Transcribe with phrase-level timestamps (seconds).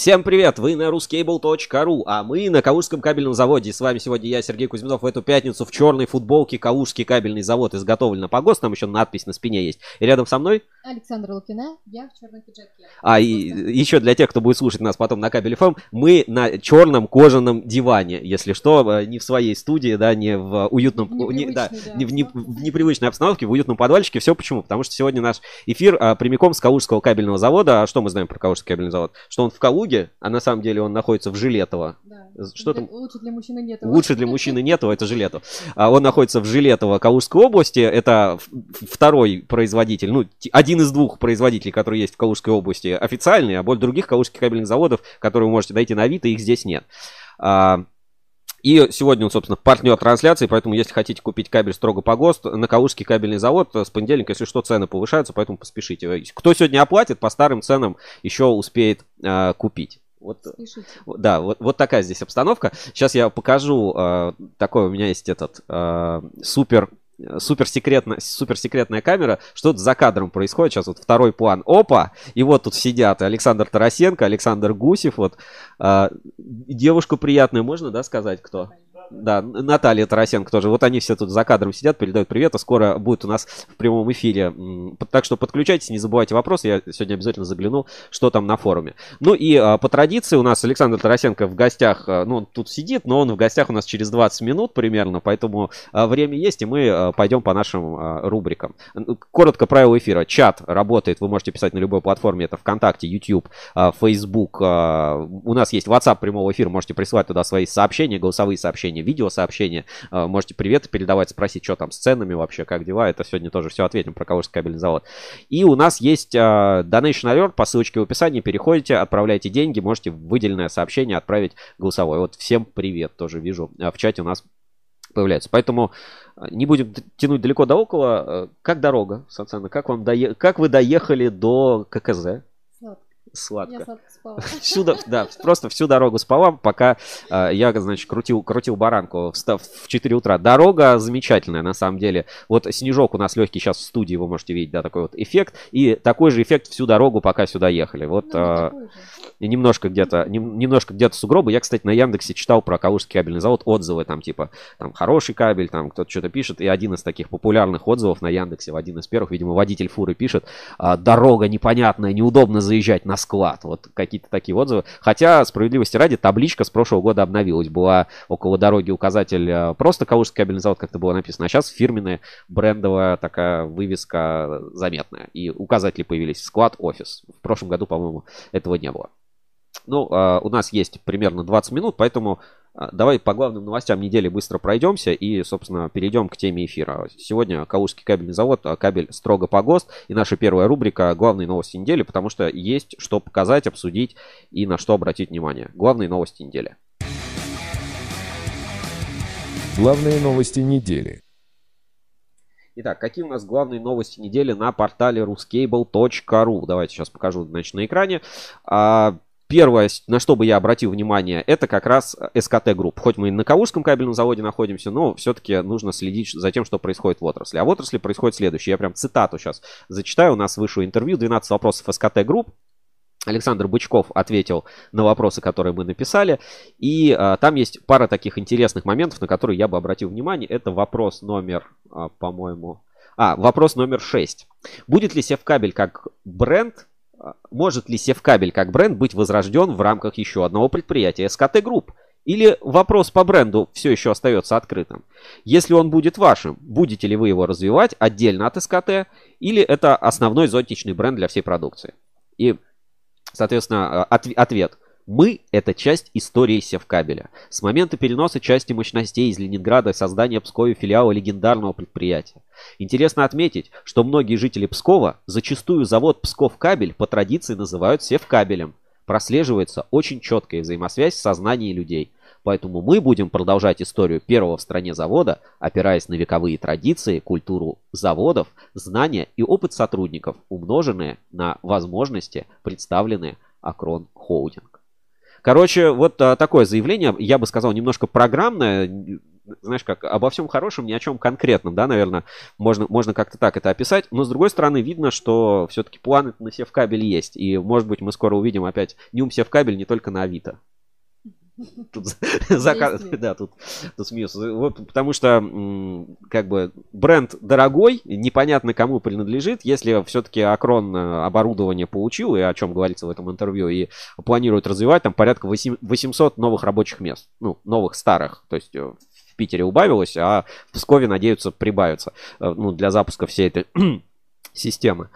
[0.00, 0.58] Всем привет!
[0.58, 3.70] Вы на ruscable.ru, а мы на Калужском кабельном заводе.
[3.70, 7.74] С вами сегодня я, Сергей Кузьминов, в эту пятницу в черной футболке Калужский кабельный завод
[7.74, 8.62] изготовлен по ГОСТ.
[8.62, 9.80] Там еще надпись на спине есть.
[9.98, 10.62] И рядом со мной...
[10.82, 12.70] Александра Лукина, я в черном пиджаке.
[13.02, 16.56] А и еще для тех, кто будет слушать нас потом на кабеле ФМ, мы на
[16.56, 21.10] черном кожаном диване, если что, э, не в своей студии, да, не в уютном...
[21.30, 24.18] Не, да, да, не в, не, в непривычной обстановке, в уютном подвальчике.
[24.20, 24.62] Все почему?
[24.62, 27.82] Потому что сегодня наш эфир а, прямиком с Калужского кабельного завода.
[27.82, 29.12] А что мы знаем про Калужский кабельный завод?
[29.28, 31.96] Что он в Калуге, Калуге, а на самом деле он находится в Жилетово.
[32.04, 32.28] Да.
[32.54, 32.90] Что для, там?
[32.94, 33.80] Лучше для мужчины нет.
[33.82, 35.42] Лучше для мужчины нету, это Жилетово.
[35.74, 37.80] А он находится в Жилетово Калужской области.
[37.80, 38.38] Это
[38.90, 43.80] второй производитель, ну, один из двух производителей, которые есть в Калужской области, официальный, а более
[43.80, 46.84] других калужских кабельных заводов, которые вы можете найти на Авито, их здесь нет.
[48.62, 52.66] И сегодня он, собственно, партнер трансляции, поэтому если хотите купить кабель строго по ГОСТ, на
[52.68, 56.22] Калужский кабельный завод с понедельника, если что, цены повышаются, поэтому поспешите.
[56.34, 60.00] Кто сегодня оплатит, по старым ценам еще успеет э, купить.
[60.20, 60.44] Вот,
[61.06, 62.72] да, вот, вот такая здесь обстановка.
[62.92, 63.94] Сейчас я покажу.
[63.96, 66.90] Э, такой у меня есть этот э, супер
[67.38, 69.38] суперсекретная, суперсекретная камера.
[69.54, 70.72] Что тут за кадром происходит?
[70.72, 71.62] Сейчас вот второй план.
[71.66, 72.12] Опа!
[72.34, 75.18] И вот тут сидят Александр Тарасенко, Александр Гусев.
[75.18, 75.36] Вот.
[75.78, 78.70] А, девушка приятная, можно, да, сказать, кто?
[79.10, 80.68] Да, Наталья Тарасенко тоже.
[80.68, 83.74] Вот они все тут за кадром сидят, передают привет, а скоро будет у нас в
[83.76, 84.54] прямом эфире.
[85.10, 86.68] Так что подключайтесь, не забывайте вопросы.
[86.68, 88.94] Я сегодня обязательно загляну, что там на форуме.
[89.18, 92.68] Ну и а, по традиции у нас Александр Тарасенко в гостях, а, ну он тут
[92.68, 96.62] сидит, но он в гостях у нас через 20 минут примерно, поэтому а, время есть,
[96.62, 98.76] и мы пойдем по нашим рубрикам.
[99.32, 100.24] Коротко правила эфира.
[100.24, 104.60] Чат работает, вы можете писать на любой платформе, это ВКонтакте, YouTube, Facebook.
[104.60, 109.84] У нас есть WhatsApp прямого эфира, можете присылать туда свои сообщения, голосовые сообщения сообщения, видеосообщения.
[110.10, 113.08] А, можете привет передавать, спросить, что там с ценами вообще, как дела.
[113.08, 115.04] Это сегодня тоже все ответим про Калужский кабельный завод.
[115.48, 118.40] И у нас есть uh, Donation Alert по ссылочке в описании.
[118.40, 122.20] Переходите, отправляйте деньги, можете выделенное сообщение отправить голосовое.
[122.20, 124.44] Вот всем привет, тоже вижу а, в чате у нас
[125.14, 125.48] появляется.
[125.50, 125.90] Поэтому
[126.50, 128.50] не будем тянуть далеко до около.
[128.62, 129.68] Как дорога, Сацана?
[129.68, 130.34] Как, вам дое...
[130.34, 132.42] как вы доехали до ККЗ?
[133.32, 133.74] Сладко.
[133.74, 134.40] Я сладко спала.
[134.60, 136.96] Всю, да, просто всю дорогу спала, пока
[137.30, 140.36] э, я, значит, крутил, крутил баранку, встав в 4 утра.
[140.38, 142.26] Дорога замечательная, на самом деле.
[142.48, 145.54] Вот снежок у нас легкий сейчас в студии, вы можете видеть, да, такой вот эффект.
[145.70, 148.06] И такой же эффект всю дорогу, пока сюда ехали.
[148.06, 151.52] Вот ну, э, немножко где-то, не, немножко где-то сугробы.
[151.52, 155.68] Я, кстати, на Яндексе читал про Калужский кабельный завод отзывы, там типа, там хороший кабель,
[155.68, 156.60] там кто-то что-то пишет.
[156.60, 160.14] И один из таких популярных отзывов на Яндексе, в один из первых, видимо, водитель фуры
[160.14, 160.46] пишет,
[160.80, 163.64] э, дорога непонятная, неудобно заезжать на склад.
[163.64, 164.84] Вот какие-то такие отзывы.
[165.00, 167.68] Хотя, справедливости ради, табличка с прошлого года обновилась.
[167.68, 171.46] Была около дороги указатель э, просто Калужский кабельный завод, как это было написано.
[171.46, 175.28] А сейчас фирменная брендовая такая вывеска заметная.
[175.32, 176.42] И указатели появились.
[176.42, 177.22] Склад, офис.
[177.28, 179.10] В прошлом году, по-моему, этого не было.
[179.86, 182.40] Ну, а, у нас есть примерно 20 минут, поэтому
[182.74, 187.08] давай по главным новостям недели быстро пройдемся и, собственно, перейдем к теме эфира.
[187.16, 189.88] Сегодня Калужский кабельный завод, а, кабель строго по ГОСТ.
[190.08, 194.16] И наша первая рубрика «Главные новости недели», потому что есть что показать, обсудить
[194.50, 195.70] и на что обратить внимание.
[195.74, 196.76] Главные новости недели.
[199.76, 201.22] Главные новости недели.
[202.76, 206.66] Итак, какие у нас главные новости недели на портале ruscable.ru?
[206.66, 208.20] Давайте сейчас покажу, значит, на экране.
[209.50, 213.00] Первое, на что бы я обратил внимание, это как раз СКТ Групп.
[213.00, 216.78] Хоть мы и на Калужском кабельном заводе находимся, но все-таки нужно следить за тем, что
[216.78, 217.58] происходит в отрасли.
[217.58, 218.70] А в отрасли происходит следующее.
[218.70, 220.34] Я прям цитату сейчас зачитаю.
[220.34, 222.50] У нас вышло интервью, 12 вопросов СКТ Групп.
[223.26, 226.38] Александр Бычков ответил на вопросы, которые мы написали.
[226.78, 230.48] И а, там есть пара таких интересных моментов, на которые я бы обратил внимание.
[230.48, 232.84] Это вопрос номер, а, по-моему...
[233.16, 234.46] А, вопрос номер 6.
[234.86, 236.86] Будет ли Севкабель как бренд
[237.50, 241.92] может ли Севкабель как бренд быть возрожден в рамках еще одного предприятия СКТ Групп?
[242.26, 245.04] Или вопрос по бренду все еще остается открытым?
[245.44, 249.08] Если он будет вашим, будете ли вы его развивать отдельно от СКТ,
[249.40, 251.94] или это основной зонтичный бренд для всей продукции?
[252.36, 252.56] И,
[253.32, 257.30] соответственно, от, ответ– мы– это часть истории Севкабеля.
[257.48, 262.42] С момента переноса части мощностей из Ленинграда и создания Пскове филиала легендарного предприятия.
[262.78, 268.74] Интересно отметить, что многие жители Пскова зачастую завод Псков Кабель по традиции называют Севкабелем.
[269.06, 272.12] Прослеживается очень четкая взаимосвязь в сознании людей.
[272.42, 278.48] Поэтому мы будем продолжать историю первого в стране завода, опираясь на вековые традиции, культуру заводов,
[278.72, 284.69] знания и опыт сотрудников, умноженные на возможности, представленные Акрон Холдинг.
[285.42, 289.20] Короче, вот а, такое заявление, я бы сказал, немножко программное,
[289.62, 292.24] знаешь, как обо всем хорошем, ни о чем конкретном, да, наверное,
[292.58, 294.06] можно, можно как-то так это описать.
[294.10, 297.36] Но, с другой стороны, видно, что все-таки планы на севкабель есть.
[297.36, 300.58] И, может быть, мы скоро увидим опять Нюм севкабель не только на Авито.
[301.92, 302.06] Тут
[302.48, 303.52] заказ, да, тут,
[303.96, 304.52] тут смеются.
[304.52, 305.42] Вот, потому что,
[306.28, 309.60] как бы, бренд дорогой, непонятно кому принадлежит.
[309.64, 313.88] Если все-таки Акрон э, оборудование получил, и о чем говорится в этом интервью, и
[314.24, 317.28] планирует развивать, там порядка 800 новых рабочих мест.
[317.40, 318.44] Ну, новых, старых.
[318.48, 322.12] То есть э, в Питере убавилось, а в Пскове надеются прибавиться.
[322.38, 323.66] Э, ну, для запуска всей этой
[324.52, 325.10] системы.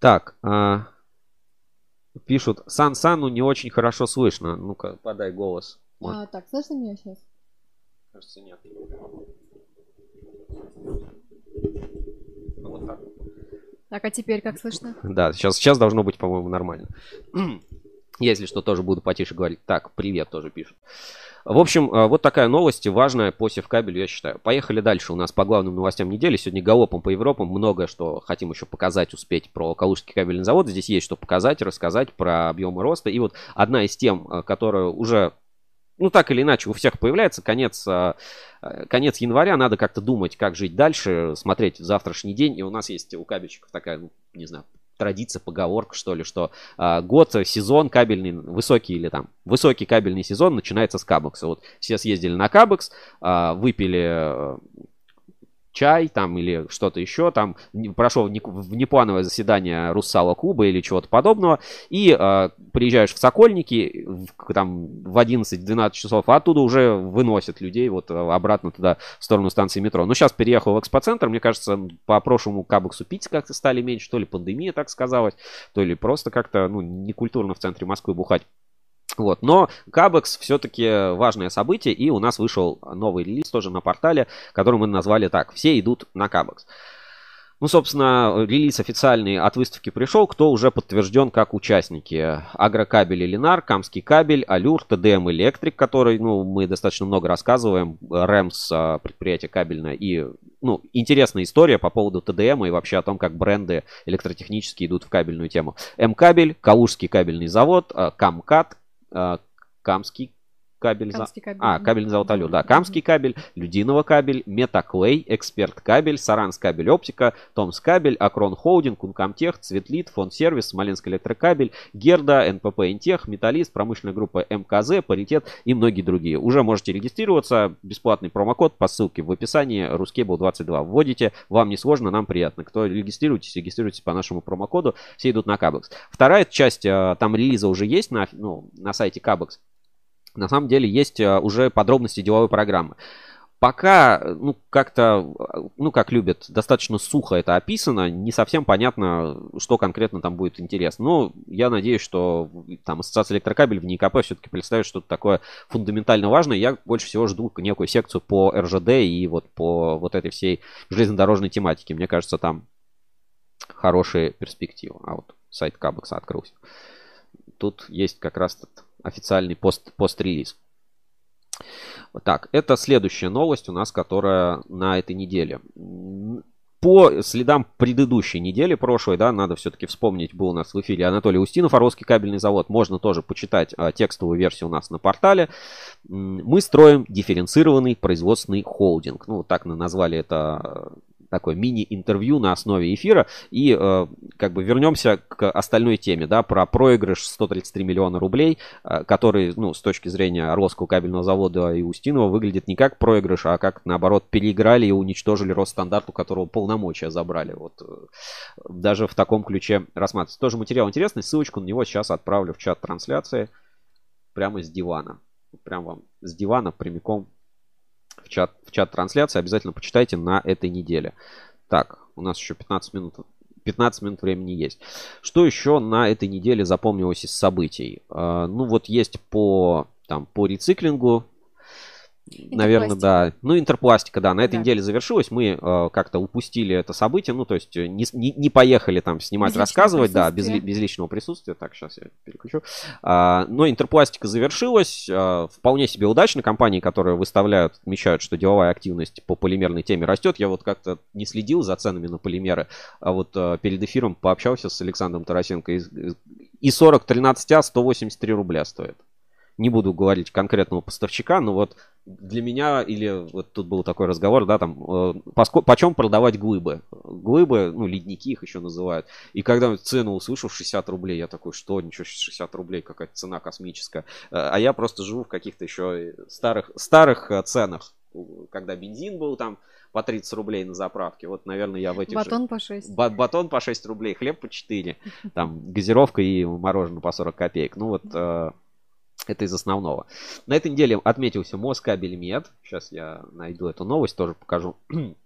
[0.00, 0.86] Так, а,
[2.26, 4.56] Пишут, Сан Сану не очень хорошо слышно.
[4.56, 5.78] Ну-ка, подай голос.
[6.00, 7.18] А, так, слышно меня сейчас?
[8.12, 8.58] Кажется, нет.
[12.56, 13.00] Вот так.
[13.88, 14.96] Так, а теперь как слышно?
[15.02, 16.88] Да, сейчас, сейчас должно быть, по-моему, нормально.
[18.20, 19.60] Если что, тоже буду потише говорить.
[19.64, 20.76] Так, привет тоже пишут.
[21.44, 24.38] В общем, э, вот такая новость, важная по севкабелю, я считаю.
[24.38, 26.36] Поехали дальше у нас по главным новостям недели.
[26.36, 27.48] Сегодня галопом по Европам.
[27.48, 30.68] Много что хотим еще показать, успеть про Калужский кабельный завод.
[30.68, 33.08] Здесь есть что показать, рассказать про объемы роста.
[33.08, 35.32] И вот одна из тем, э, которая уже
[35.96, 38.14] ну, так или иначе, у всех появляется конец, э,
[38.88, 43.14] конец января, надо как-то думать, как жить дальше, смотреть завтрашний день, и у нас есть
[43.14, 44.64] у кабельщиков такая, ну, не знаю,
[44.98, 50.56] традиция, поговорка, что ли, что а, год, сезон кабельный, высокий или там, высокий кабельный сезон
[50.56, 51.46] начинается с Кабекса.
[51.46, 52.90] Вот все съездили на Кабекс,
[53.20, 54.58] а, выпили
[55.72, 57.56] чай там или что-то еще, там
[57.94, 65.02] прошел внеплановое заседание Руссала клуба или чего-то подобного, и э, приезжаешь в Сокольники в, там
[65.02, 70.04] в 11-12 часов, а оттуда уже выносят людей вот обратно туда, в сторону станции метро.
[70.06, 74.18] Но сейчас переехал в экспоцентр, мне кажется, по прошлому Кабексу пить как-то стали меньше, то
[74.18, 75.34] ли пандемия так сказалась,
[75.74, 78.42] то ли просто как-то, ну, некультурно в центре Москвы бухать.
[79.18, 79.42] Вот.
[79.42, 84.78] Но Кабекс все-таки важное событие, и у нас вышел новый релиз тоже на портале, который
[84.78, 86.66] мы назвали так «Все идут на Кабекс».
[87.60, 92.40] Ну, собственно, релиз официальный от выставки пришел, кто уже подтвержден как участники.
[92.52, 98.98] Агрокабель и Камский кабель, Алюр, ТДМ Электрик, который, ну, мы достаточно много рассказываем, Рэмс, а,
[98.98, 100.24] предприятие кабельное, и,
[100.62, 105.08] ну, интересная история по поводу ТДМ и вообще о том, как бренды электротехнические идут в
[105.08, 105.74] кабельную тему.
[105.96, 108.76] М-кабель, Калужский кабельный завод, Камкат,
[109.82, 110.34] Камский
[110.78, 111.12] кабель.
[111.12, 111.58] Камский кабель.
[111.60, 112.62] А, кабельный завод Алю, да.
[112.62, 119.58] Камский кабель, Людиново кабель, Метаклей, Эксперт кабель, Саранс кабель оптика, Томс кабель, Акрон холдинг, Ункомтех,
[119.58, 126.02] Цветлит, Фонд сервис, Смоленск электрокабель, Герда, НПП Интех, Металлист, промышленная группа МКЗ, Паритет и многие
[126.02, 126.38] другие.
[126.38, 127.74] Уже можете регистрироваться.
[127.82, 130.84] Бесплатный промокод по ссылке в описании Ruskable22.
[130.84, 132.64] Вводите, вам не сложно, нам приятно.
[132.64, 134.94] Кто регистрируетесь, регистрируйтесь по нашему промокоду.
[135.16, 135.90] Все идут на Кабекс.
[136.10, 139.60] Вторая часть, а, там релиза уже есть на, ну, на сайте Кабекс
[140.38, 142.96] на самом деле есть э, уже подробности деловой программы.
[143.60, 145.34] Пока, ну, как-то,
[145.76, 151.04] ну, как любят, достаточно сухо это описано, не совсем понятно, что конкретно там будет интересно.
[151.04, 152.48] Но я надеюсь, что
[152.84, 156.56] там Ассоциация электрокабель в НИКП все-таки представит что-то такое фундаментально важное.
[156.56, 161.48] Я больше всего жду некую секцию по РЖД и вот по вот этой всей железнодорожной
[161.48, 161.94] тематике.
[161.94, 162.64] Мне кажется, там
[163.74, 165.00] хорошие перспективы.
[165.04, 166.54] А вот сайт Кабекса открылся.
[167.58, 170.56] Тут есть как раз этот официальный пост, пост-релиз.
[172.24, 175.60] Так, это следующая новость у нас, которая на этой неделе.
[176.80, 181.38] По следам предыдущей недели, прошлой, да, надо все-таки вспомнить, был у нас в эфире Анатолий
[181.38, 182.68] Устинов, Орловский кабельный завод.
[182.68, 185.48] Можно тоже почитать а, текстовую версию у нас на портале.
[186.06, 189.26] Мы строим дифференцированный производственный холдинг.
[189.26, 190.92] Ну, так назвали это
[191.30, 193.26] такое мини-интервью на основе эфира.
[193.50, 194.06] И э,
[194.36, 199.74] как бы вернемся к остальной теме, да, про проигрыш 133 миллиона рублей, э, который, ну,
[199.74, 204.24] с точки зрения Орловского кабельного завода и Устинова выглядит не как проигрыш, а как, наоборот,
[204.30, 207.52] переиграли и уничтожили Росстандарт, у которого полномочия забрали.
[207.52, 207.86] Вот э,
[208.68, 210.38] даже в таком ключе рассматривается.
[210.40, 213.48] Тоже материал интересный, ссылочку на него сейчас отправлю в чат трансляции
[214.34, 215.20] прямо с дивана.
[215.64, 217.28] Прям вам с дивана прямиком
[218.24, 219.38] в чат, в чат трансляции.
[219.38, 221.14] Обязательно почитайте на этой неделе.
[221.68, 223.14] Так, у нас еще 15 минут
[223.64, 224.78] 15 минут времени есть.
[225.20, 228.00] Что еще на этой неделе запомнилось из событий?
[228.08, 231.26] Uh, ну вот есть по, там, по рециклингу
[232.50, 233.32] Наверное, да.
[233.42, 234.34] Ну, интерпластика, да.
[234.34, 234.58] На этой да.
[234.58, 235.30] неделе завершилась.
[235.30, 237.34] Мы э, как-то упустили это событие.
[237.34, 240.78] Ну, то есть э, не, не, не поехали там снимать, без рассказывать, да, без, без
[240.78, 241.54] личного присутствия.
[241.54, 242.62] Так, сейчас я переключу.
[243.02, 245.08] А, но интерпластика завершилась.
[245.10, 246.42] А, вполне себе удачно.
[246.42, 250.36] Компании, которые выставляют, отмечают, что деловая активность по полимерной теме растет.
[250.38, 252.66] Я вот как-то не следил за ценами на полимеры.
[253.00, 255.72] А вот а, перед эфиром пообщался с Александром Тарасенко.
[255.72, 255.80] И,
[256.60, 258.96] и 40 13А 183 рубля стоит.
[259.58, 264.46] Не буду говорить конкретного поставщика, но вот для меня, или вот тут был такой разговор,
[264.46, 266.80] да, там, э, поско, почем продавать глыбы?
[266.90, 269.06] Глыбы, ну, ледники их еще называют.
[269.34, 274.04] И когда цену услышал 60 рублей, я такой, что, ничего, 60 рублей, какая-то цена космическая.
[274.30, 277.92] Э, а я просто живу в каких-то еще старых, старых э, ценах,
[278.50, 279.58] когда бензин был там
[279.92, 281.28] по 30 рублей на заправке.
[281.28, 282.48] Вот, наверное, я в этих Батон же...
[282.48, 282.94] по 6.
[282.94, 284.96] Ба- батон по 6 рублей, хлеб по 4,
[285.34, 287.76] там газировка и мороженое по 40 копеек.
[287.76, 288.50] Ну вот э,
[289.30, 290.06] это из основного.
[290.46, 292.50] На этой неделе отметился Москабель Мед.
[292.62, 294.76] Сейчас я найду эту новость, тоже покажу.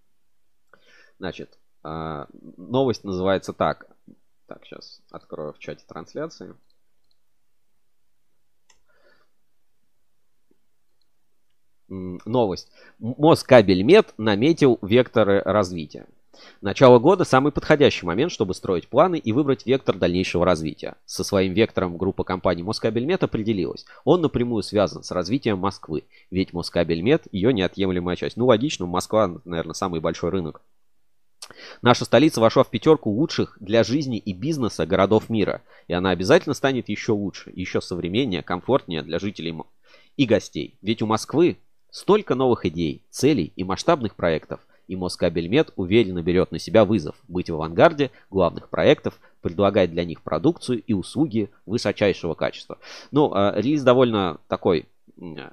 [1.19, 3.87] Значит, э, новость называется так.
[4.47, 6.55] Так, сейчас открою в чате трансляции.
[11.89, 12.71] Новость.
[12.99, 16.07] Москабельмет наметил векторы развития.
[16.61, 20.97] Начало года– самый подходящий момент, чтобы строить планы и выбрать вектор дальнейшего развития.
[21.07, 23.85] Со своим вектором группа компаний Москабельмет определилась.
[24.05, 28.37] Он напрямую связан с развитием Москвы, ведь Москабельмет– ее неотъемлемая часть.
[28.37, 30.63] Ну, логично, Москва, наверное, самый большой рынок.
[31.83, 36.55] Наша столица вошла в пятерку лучших для жизни и бизнеса городов мира, и она обязательно
[36.55, 39.55] станет еще лучше, еще современнее, комфортнее для жителей
[40.17, 40.79] и гостей.
[40.81, 41.59] Ведь у Москвы
[41.95, 47.49] Столько новых идей, целей и масштабных проектов, и Москабельмет уверенно берет на себя вызов быть
[47.49, 52.79] в авангарде главных проектов, предлагать для них продукцию и услуги высочайшего качества.
[53.11, 54.87] Ну, э, релиз довольно такой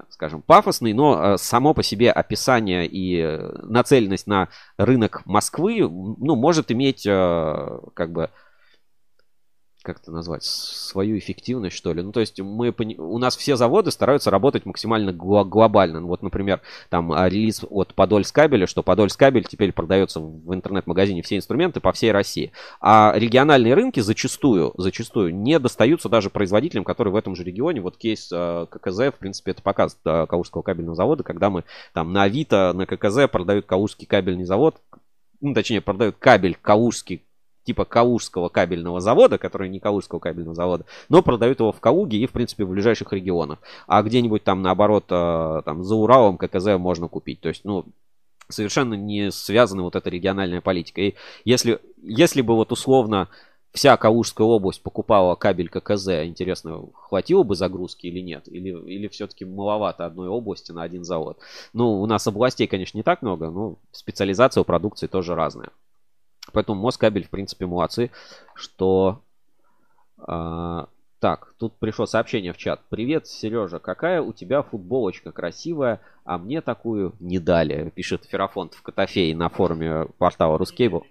[0.10, 6.72] скажем, пафосный, но э, само по себе описание и нацеленность на рынок Москвы, ну, может
[6.72, 8.32] иметь э, как бы
[9.82, 12.02] как это назвать, свою эффективность, что ли.
[12.02, 16.02] Ну, то есть мы, у нас все заводы стараются работать максимально глобально.
[16.02, 21.38] Ну, вот, например, там а, релиз от Подольскабеля, что Подольскабель теперь продается в интернет-магазине все
[21.38, 22.52] инструменты по всей России.
[22.82, 27.80] А региональные рынки зачастую, зачастую не достаются даже производителям, которые в этом же регионе.
[27.80, 32.24] Вот кейс а, ККЗ, в принципе, это показ Калужского кабельного завода, когда мы там на
[32.24, 34.76] Авито, на ККЗ продают Калужский кабельный завод,
[35.42, 37.24] ну, точнее, продают кабель Калужский
[37.64, 42.28] типа Калужского кабельного завода, который не Калужского кабельного завода, но продают его в Калуге и,
[42.28, 43.60] в принципе, в ближайших регионах.
[43.88, 47.42] А где-нибудь там, наоборот, э, там за Уралом ККЗ можно купить.
[47.42, 47.86] То есть, ну,
[48.50, 51.02] совершенно не связана вот эта региональная политика.
[51.02, 53.30] И если, если бы вот условно
[53.72, 58.48] вся Калужская область покупала кабель ККЗ, интересно, хватило бы загрузки или нет?
[58.48, 61.38] Или, или все-таки маловато одной области на один завод?
[61.74, 65.70] Ну, у нас областей, конечно, не так много, но специализация у продукции тоже разная.
[66.52, 68.12] Поэтому Москабель, в принципе, молодцы,
[68.54, 69.22] что...
[70.18, 70.88] А,
[71.20, 72.82] так, тут пришло сообщение в чат.
[72.90, 78.82] Привет, Сережа, какая у тебя футболочка красивая, а мне такую не дали, пишет Ферафонт в
[78.82, 81.06] Котофее на форуме портала Рускейбл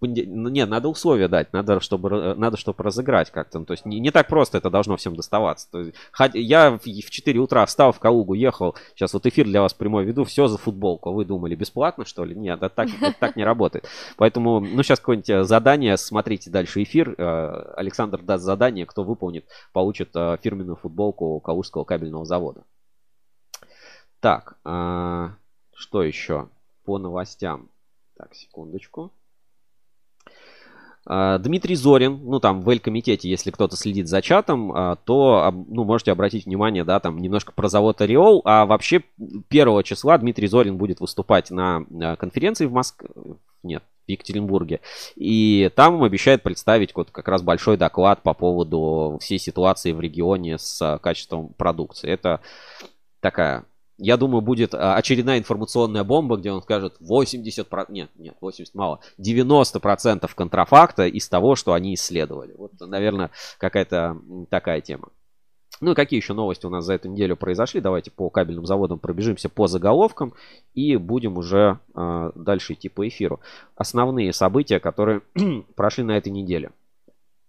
[0.00, 3.58] Ну, нет, надо условия дать, надо, чтобы, надо, чтобы разыграть как-то.
[3.58, 5.68] Ну, то есть не, не так просто это должно всем доставаться.
[5.70, 5.94] То есть,
[6.34, 10.04] я в, в 4 утра встал в Калугу, ехал, сейчас вот эфир для вас прямой
[10.04, 11.12] веду, все за футболку.
[11.12, 12.36] Вы думали, бесплатно, что ли?
[12.36, 13.88] Нет, это так, это так не работает.
[14.16, 17.14] Поэтому, ну, сейчас какое-нибудь э, задание, смотрите дальше эфир.
[17.18, 22.62] Э, Александр даст задание, кто выполнит, получит э, фирменную футболку Калужского кабельного завода.
[24.20, 26.48] Так, что еще
[26.84, 27.68] по новостям?
[28.16, 29.12] Так, секундочку.
[31.10, 35.84] А, Дмитрий Зорин, ну там в Эль-комитете, если кто-то следит за чатом, а, то, ну,
[35.84, 39.02] можете обратить внимание, да, там немножко про завод Ореол, а вообще
[39.48, 41.84] первого числа Дмитрий Зорин будет выступать на
[42.16, 43.08] конференции в Москве,
[43.62, 44.80] нет, в Екатеринбурге.
[45.16, 50.58] И там обещает представить вот как раз большой доклад по поводу всей ситуации в регионе
[50.58, 52.10] с качеством продукции.
[52.10, 52.40] Это
[53.20, 53.64] такая
[53.98, 59.00] я думаю, будет а, очередная информационная бомба, где он скажет 80%, нет, нет, 80 мало,
[59.18, 62.54] 90% контрафакта из того, что они исследовали.
[62.56, 64.16] Вот, наверное, какая-то
[64.50, 65.08] такая тема.
[65.80, 67.80] Ну и какие еще новости у нас за эту неделю произошли?
[67.80, 70.34] Давайте по кабельным заводам пробежимся по заголовкам
[70.74, 73.40] и будем уже э, дальше идти по эфиру.
[73.76, 75.22] Основные события, которые
[75.76, 76.70] прошли на этой неделе.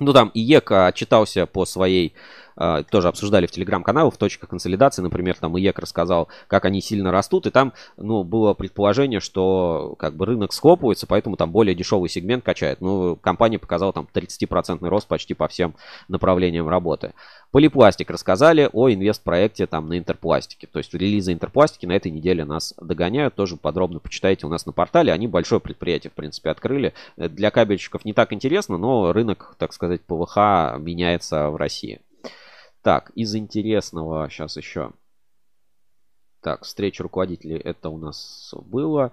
[0.00, 2.14] ну там IEK отчитался по своей
[2.60, 7.10] а, тоже обсуждали в телеграм-канале в точках консолидации, например, там IEK рассказал, как они сильно
[7.10, 12.10] растут, и там, ну, было предположение, что как бы рынок схлопывается, поэтому там более дешевый
[12.10, 12.82] сегмент качает.
[12.82, 15.74] Ну, компания показала там 30% рост почти по всем
[16.08, 17.14] направлениям работы.
[17.50, 20.66] Полипластик рассказали о инвест-проекте там на Интерпластике.
[20.66, 23.34] То есть релизы Интерпластики на этой неделе нас догоняют.
[23.36, 25.14] Тоже подробно почитайте у нас на портале.
[25.14, 26.92] Они большое предприятие, в принципе, открыли.
[27.16, 30.36] Для кабельщиков не так интересно, но рынок, так сказать, ПВХ
[30.78, 32.00] меняется в России.
[32.82, 34.92] Так, из интересного сейчас еще.
[36.40, 39.12] Так, встреча руководителей это у нас было.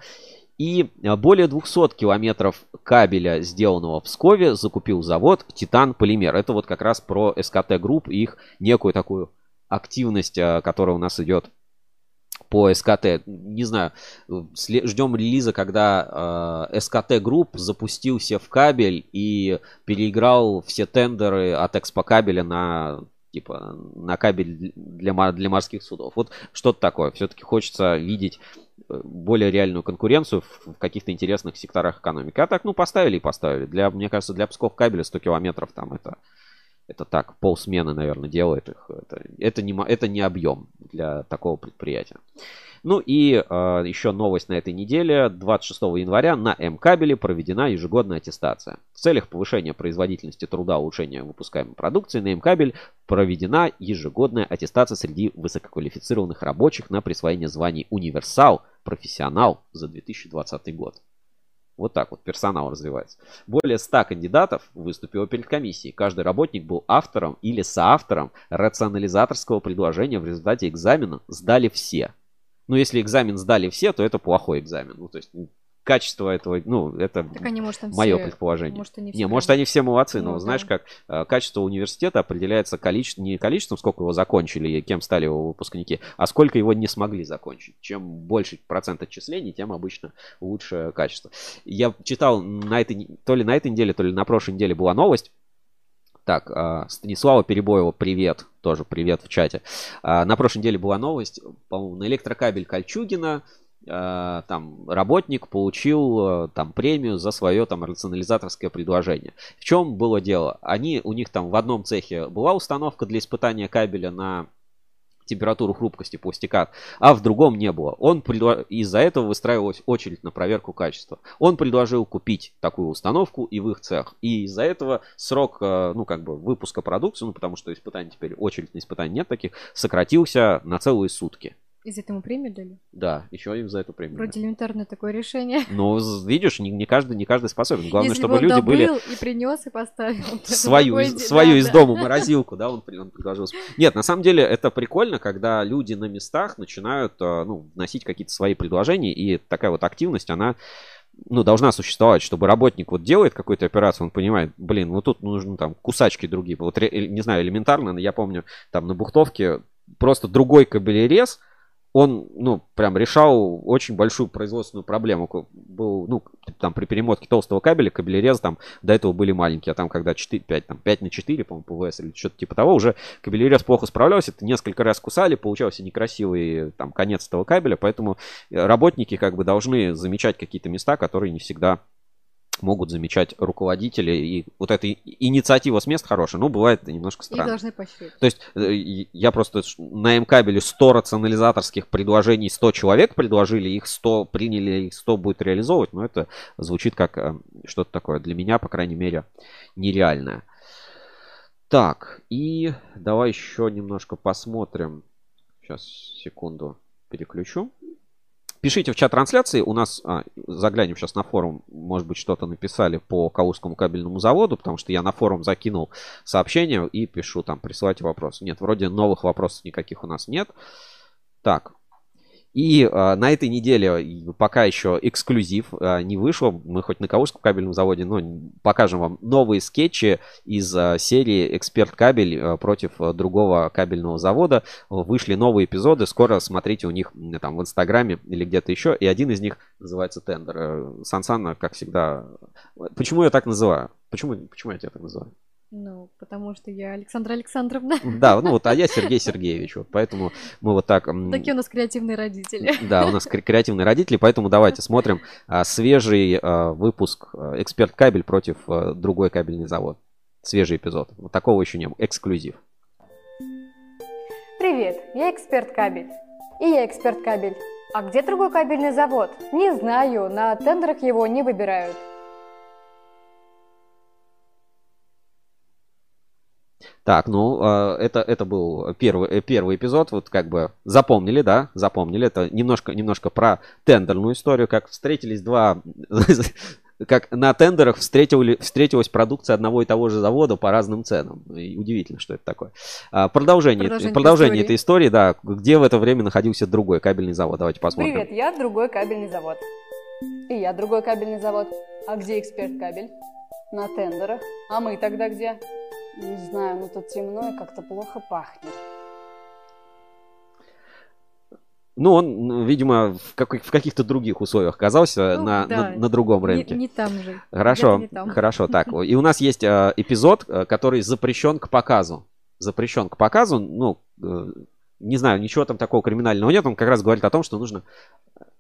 [0.58, 6.36] И а, более 200 километров кабеля, сделанного в Пскове, закупил завод Титан Полимер.
[6.36, 9.32] Это вот как раз про СКТ Групп и их некую такую
[9.68, 11.52] активность, а, которая у нас идет
[12.50, 13.24] по СКТ.
[13.26, 13.92] Не знаю,
[14.30, 22.44] ждем релиза, когда э, СКТ Групп запустился в кабель и переиграл все тендеры от Экспокабеля
[22.44, 23.02] на
[23.38, 26.14] типа на кабель для, для морских судов.
[26.16, 27.12] Вот что-то такое.
[27.12, 28.40] Все-таки хочется видеть
[28.90, 32.40] э, более реальную конкуренцию в, каких-то интересных секторах экономики.
[32.40, 33.66] А так, ну, поставили и поставили.
[33.66, 36.18] Для, мне кажется, для Псков кабеля 100 километров там это,
[36.88, 38.90] это так, полсмены, наверное, делает их.
[38.90, 42.18] Это, это, не, это не объем для такого предприятия.
[42.84, 45.30] Ну и э, еще новость на этой неделе.
[45.30, 48.78] 26 января на М-кабеле проведена ежегодная аттестация.
[48.94, 52.74] В целях повышения производительности труда, улучшения выпускаемой продукции на М-кабель
[53.06, 61.02] проведена ежегодная аттестация среди высококвалифицированных рабочих на присвоение званий универсал, профессионал за 2020 год.
[61.78, 63.20] Вот так вот персонал развивается.
[63.46, 65.94] Более 100 кандидатов выступило перед комиссией.
[65.94, 71.22] Каждый работник был автором или соавтором рационализаторского предложения в результате экзамена.
[71.28, 72.14] Сдали все.
[72.68, 74.96] Ну, если экзамен сдали все, то это плохой экзамен.
[74.98, 75.32] Ну, то есть
[75.88, 78.78] качество этого, ну, это они, может, мое все, предположение.
[78.78, 80.80] Может, они не, может, они все молодцы, но ну, знаешь, да.
[80.80, 85.48] как э, качество университета определяется количеством, не количеством, сколько его закончили и кем стали его
[85.48, 87.76] выпускники, а сколько его не смогли закончить.
[87.80, 91.32] Чем больше процент отчислений, тем обычно лучше качество.
[91.64, 94.94] Я читал на этой, то ли на этой неделе, то ли на прошлой неделе была
[94.94, 95.32] новость,
[96.28, 98.48] так, а, Станислава Перебоева, привет.
[98.60, 99.62] Тоже привет в чате.
[100.04, 103.44] А, на прошлой неделе была новость, по-моему, на электрокабель Кольчугина
[103.88, 109.34] а, там работник получил там премию за свое там рационализаторское предложение.
[109.58, 110.58] В чем было дело?
[110.62, 114.48] Они, у них там в одном цехе была установка для испытания кабеля на
[115.28, 117.92] температуру хрупкости пластикат, а в другом не было.
[118.00, 118.62] Он предло...
[118.70, 121.20] из-за этого выстраивалась очередь на проверку качества.
[121.40, 124.16] Он предложил купить такую установку и в их цех.
[124.22, 128.34] И из-за этого срок, э, ну, как бы выпуска продукции, ну, потому что испытаний теперь,
[128.34, 131.56] очередь на испытания нет таких, сократился на целые сутки.
[131.88, 132.78] И за этому премию дали?
[132.92, 134.18] Да, еще им за эту премию.
[134.18, 135.62] Вроде элементарное такое решение.
[135.70, 137.90] Ну, видишь, не, не, каждый, не каждый способен.
[137.90, 140.22] Главное, Если чтобы бы он люди были и принес и поставил.
[140.34, 141.72] это свою, из, свою Да, из да.
[141.72, 143.48] дома морозилку, да, он, он предложил.
[143.78, 148.34] Нет, на самом деле это прикольно, когда люди на местах начинают, э, ну, вносить какие-то
[148.34, 150.58] свои предложения, и такая вот активность, она
[151.30, 155.56] ну, должна существовать, чтобы работник вот делает какую-то операцию, он понимает, блин, вот тут нужны
[155.56, 156.58] там кусачки другие.
[156.60, 159.62] Вот, э, не знаю, элементарно, но я помню, там на бухтовке
[160.00, 161.40] просто другой кабелерез,
[161.98, 165.28] он, ну, прям решал очень большую производственную проблему.
[165.52, 166.24] Был, ну,
[166.60, 170.44] там при перемотке толстого кабеля, кабелерезы там до этого были маленькие, а там когда 4,
[170.46, 174.30] 5, там 5 на 4, по-моему, ПВС или что-то типа того, уже кабелерез плохо справлялся,
[174.30, 178.18] это несколько раз кусали, получался некрасивый там конец этого кабеля, поэтому
[178.52, 181.80] э, работники как бы должны замечать какие-то места, которые не всегда
[182.62, 184.12] могут замечать руководители.
[184.12, 187.46] И вот эта и- инициатива с мест хорошая, но бывает немножко Их странно.
[187.46, 188.14] должны поощрить.
[188.20, 193.88] То есть э, и- я просто на М-кабеле 100 рационализаторских предложений, 100 человек предложили, их
[193.88, 198.60] 100 приняли, их 100 будет реализовывать, но это звучит как э, что-то такое для меня,
[198.60, 199.24] по крайней мере,
[199.76, 200.44] нереальное.
[201.68, 205.04] Так, и давай еще немножко посмотрим.
[205.62, 206.78] Сейчас, секунду,
[207.10, 207.72] переключу.
[208.62, 209.62] Пишите в чат трансляции.
[209.62, 214.58] У нас, а, заглянем сейчас на форум, может быть, что-то написали по Калужскому кабельному заводу,
[214.58, 215.90] потому что я на форум закинул
[216.24, 218.44] сообщение и пишу там, присылайте вопросы.
[218.44, 220.50] Нет, вроде новых вопросов никаких у нас нет.
[221.42, 221.74] Так.
[222.58, 226.60] И а, на этой неделе пока еще эксклюзив а, не вышел.
[226.66, 228.20] Мы хоть на Калужском кабельном заводе, но
[228.64, 234.64] покажем вам новые скетчи из а, серии «Эксперт кабель» а, против а, другого кабельного завода.
[234.90, 236.08] Вышли новые эпизоды.
[236.08, 238.98] Скоро смотрите у них м, там в Инстаграме или где-то еще.
[239.00, 240.58] И один из них называется «Тендер».
[240.58, 242.26] Э, Сан Санна, как всегда...
[242.96, 243.92] Почему я так называю?
[244.10, 245.32] Почему, почему я тебя так называю?
[245.70, 247.98] Ну, потому что я Александра Александровна.
[248.04, 249.76] Да, ну вот, а я Сергей Сергеевич.
[249.76, 251.10] Вот, поэтому мы вот так...
[251.32, 252.74] Такие у нас креативные родители.
[252.90, 257.92] Да, у нас кре- креативные родители, поэтому давайте смотрим а, свежий а, выпуск а, «Эксперт
[257.92, 259.98] кабель» против а, другой кабельный завод.
[260.42, 261.10] Свежий эпизод.
[261.18, 261.96] Вот такого еще не было.
[262.00, 262.56] Эксклюзив.
[264.60, 266.08] Привет, я эксперт кабель.
[266.62, 267.56] И я эксперт кабель.
[267.94, 269.32] А где другой кабельный завод?
[269.52, 271.96] Не знаю, на тендерах его не выбирают.
[277.08, 281.70] Так, ну, а, это, это был первый, э, первый эпизод, вот как бы запомнили, да,
[281.74, 282.28] запомнили.
[282.28, 285.82] Это немножко, немножко про тендерную историю, как встретились два,
[287.08, 291.44] как на тендерах встретили, встретилась продукция одного и того же завода по разным ценам.
[291.56, 292.72] И удивительно, что это такое.
[293.14, 297.32] А, Продолжение, Продолжение продолжение, этой этой истории, да, где в это время находился другой кабельный
[297.32, 297.58] завод.
[297.58, 298.16] Давайте посмотрим.
[298.16, 299.56] Привет, я другой кабельный завод.
[300.50, 301.70] И я другой кабельный завод.
[302.06, 303.12] А где эксперт кабель?
[303.72, 304.42] На тендерах.
[304.70, 305.58] А мы тогда где?
[306.18, 308.74] Не знаю, но тут темно и как-то плохо пахнет.
[312.00, 315.78] Ну, он, ну, видимо, в, каких- в каких-то других условиях оказался Ну, на, да.
[315.78, 316.76] на, на другом Не, рынке.
[316.76, 317.42] не там же.
[317.52, 318.30] Хорошо, не там.
[318.30, 318.88] хорошо, так.
[319.04, 322.28] И у нас есть э, эпизод, э, который запрещен к показу.
[322.60, 324.46] Запрещен к показу, ну, э,
[325.00, 326.66] не знаю, ничего там такого криминального нет.
[326.68, 327.82] Он как раз говорит о том, что нужно,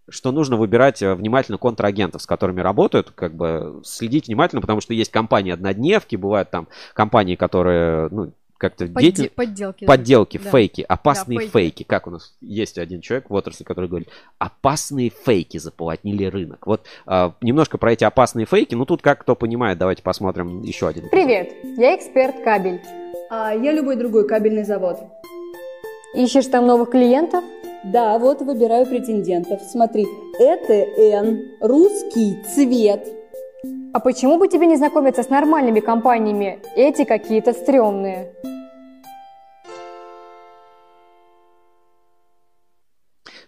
[0.09, 4.93] что нужно выбирать э, внимательно контрагентов, с которыми работают, как бы следить внимательно, потому что
[4.93, 9.29] есть компании-однодневки, бывают там компании, которые, ну, как-то Подде- деятельно...
[9.35, 9.85] Подделки.
[9.85, 10.49] Подделки, Да.
[10.49, 11.53] фейки, опасные Да, фейки.
[11.53, 11.83] фейки.
[11.83, 16.65] Как у нас есть один человек в отрасли, который говорит, опасные фейки заполотнили рынок.
[16.65, 20.87] Вот а, немножко про эти опасные фейки, ну тут как кто понимает, давайте посмотрим еще
[20.87, 21.07] один.
[21.09, 22.81] Привет, я эксперт кабель.
[23.29, 25.01] А я любой другой кабельный завод.
[26.15, 27.43] Ищешь там новых клиентов?
[27.83, 29.61] Да, вот выбираю претендентов.
[29.61, 30.05] Смотри,
[30.39, 33.07] ЭТН, русский цвет.
[33.93, 36.59] А почему бы тебе не знакомиться с нормальными компаниями?
[36.75, 38.33] Эти какие-то стрёмные.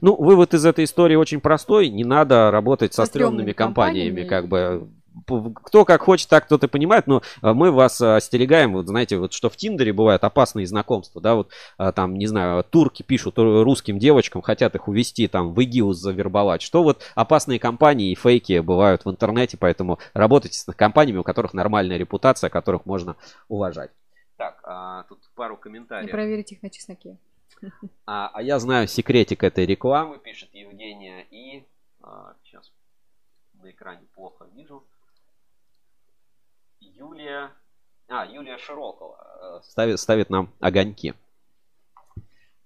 [0.02, 1.90] Ну, вывод из этой истории очень простой.
[1.90, 4.24] Не надо работать со Со стрёмными стрёмными компаниями.
[4.24, 4.30] компаниями.
[4.30, 4.90] Как бы
[5.26, 9.34] кто как хочет, так кто-то понимает, но а, мы вас а, остерегаем, вот знаете, вот
[9.34, 13.64] что в Тиндере бывают опасные знакомства, да, вот а, там, не знаю, турки пишут ру-
[13.64, 18.60] русским девочкам, хотят их увести там в ИГИЛ завербовать, что вот опасные компании и фейки
[18.60, 23.16] бывают в интернете, поэтому работайте с компаниями, у которых нормальная репутация, которых можно
[23.48, 23.92] уважать.
[24.38, 26.12] Так, а, тут пару И комментариев.
[26.12, 27.18] проверить их на чесноке.
[28.06, 31.26] А, а я знаю секретик этой рекламы, пишет Евгения.
[31.30, 31.66] И
[32.46, 32.72] сейчас
[33.62, 34.84] на экране плохо вижу.
[37.00, 37.52] Юлия.
[38.10, 41.14] А, Юлия Широкова э, ставит, ставит нам огоньки.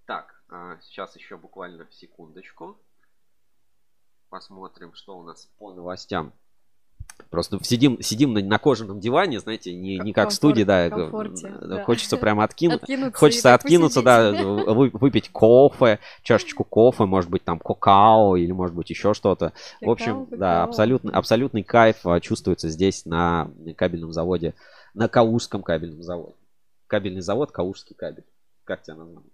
[0.06, 0.44] Так,
[0.82, 2.78] сейчас еще буквально секундочку.
[4.30, 6.34] Посмотрим, что у нас по новостям.
[7.30, 10.90] Просто сидим, сидим на, на кожаном диване, знаете, не, не как в Комфорт- студии, да,
[10.92, 11.84] комфорте, да.
[11.84, 12.84] хочется прямо откинуть.
[12.84, 14.46] Откинуться Хочется откинуться, да, посидеть.
[14.46, 19.52] вы- выпить кофе, чашечку кофе, может быть, там какао или, может быть, еще что-то.
[19.82, 24.54] В общем, Какао, да, абсолютно, абсолютный кайф а, чувствуется здесь на кабельном заводе,
[24.94, 26.36] на Калужском кабельном заводе.
[26.86, 28.26] Кабельный завод, Калужский кабель.
[28.64, 29.26] Как тебя назвали?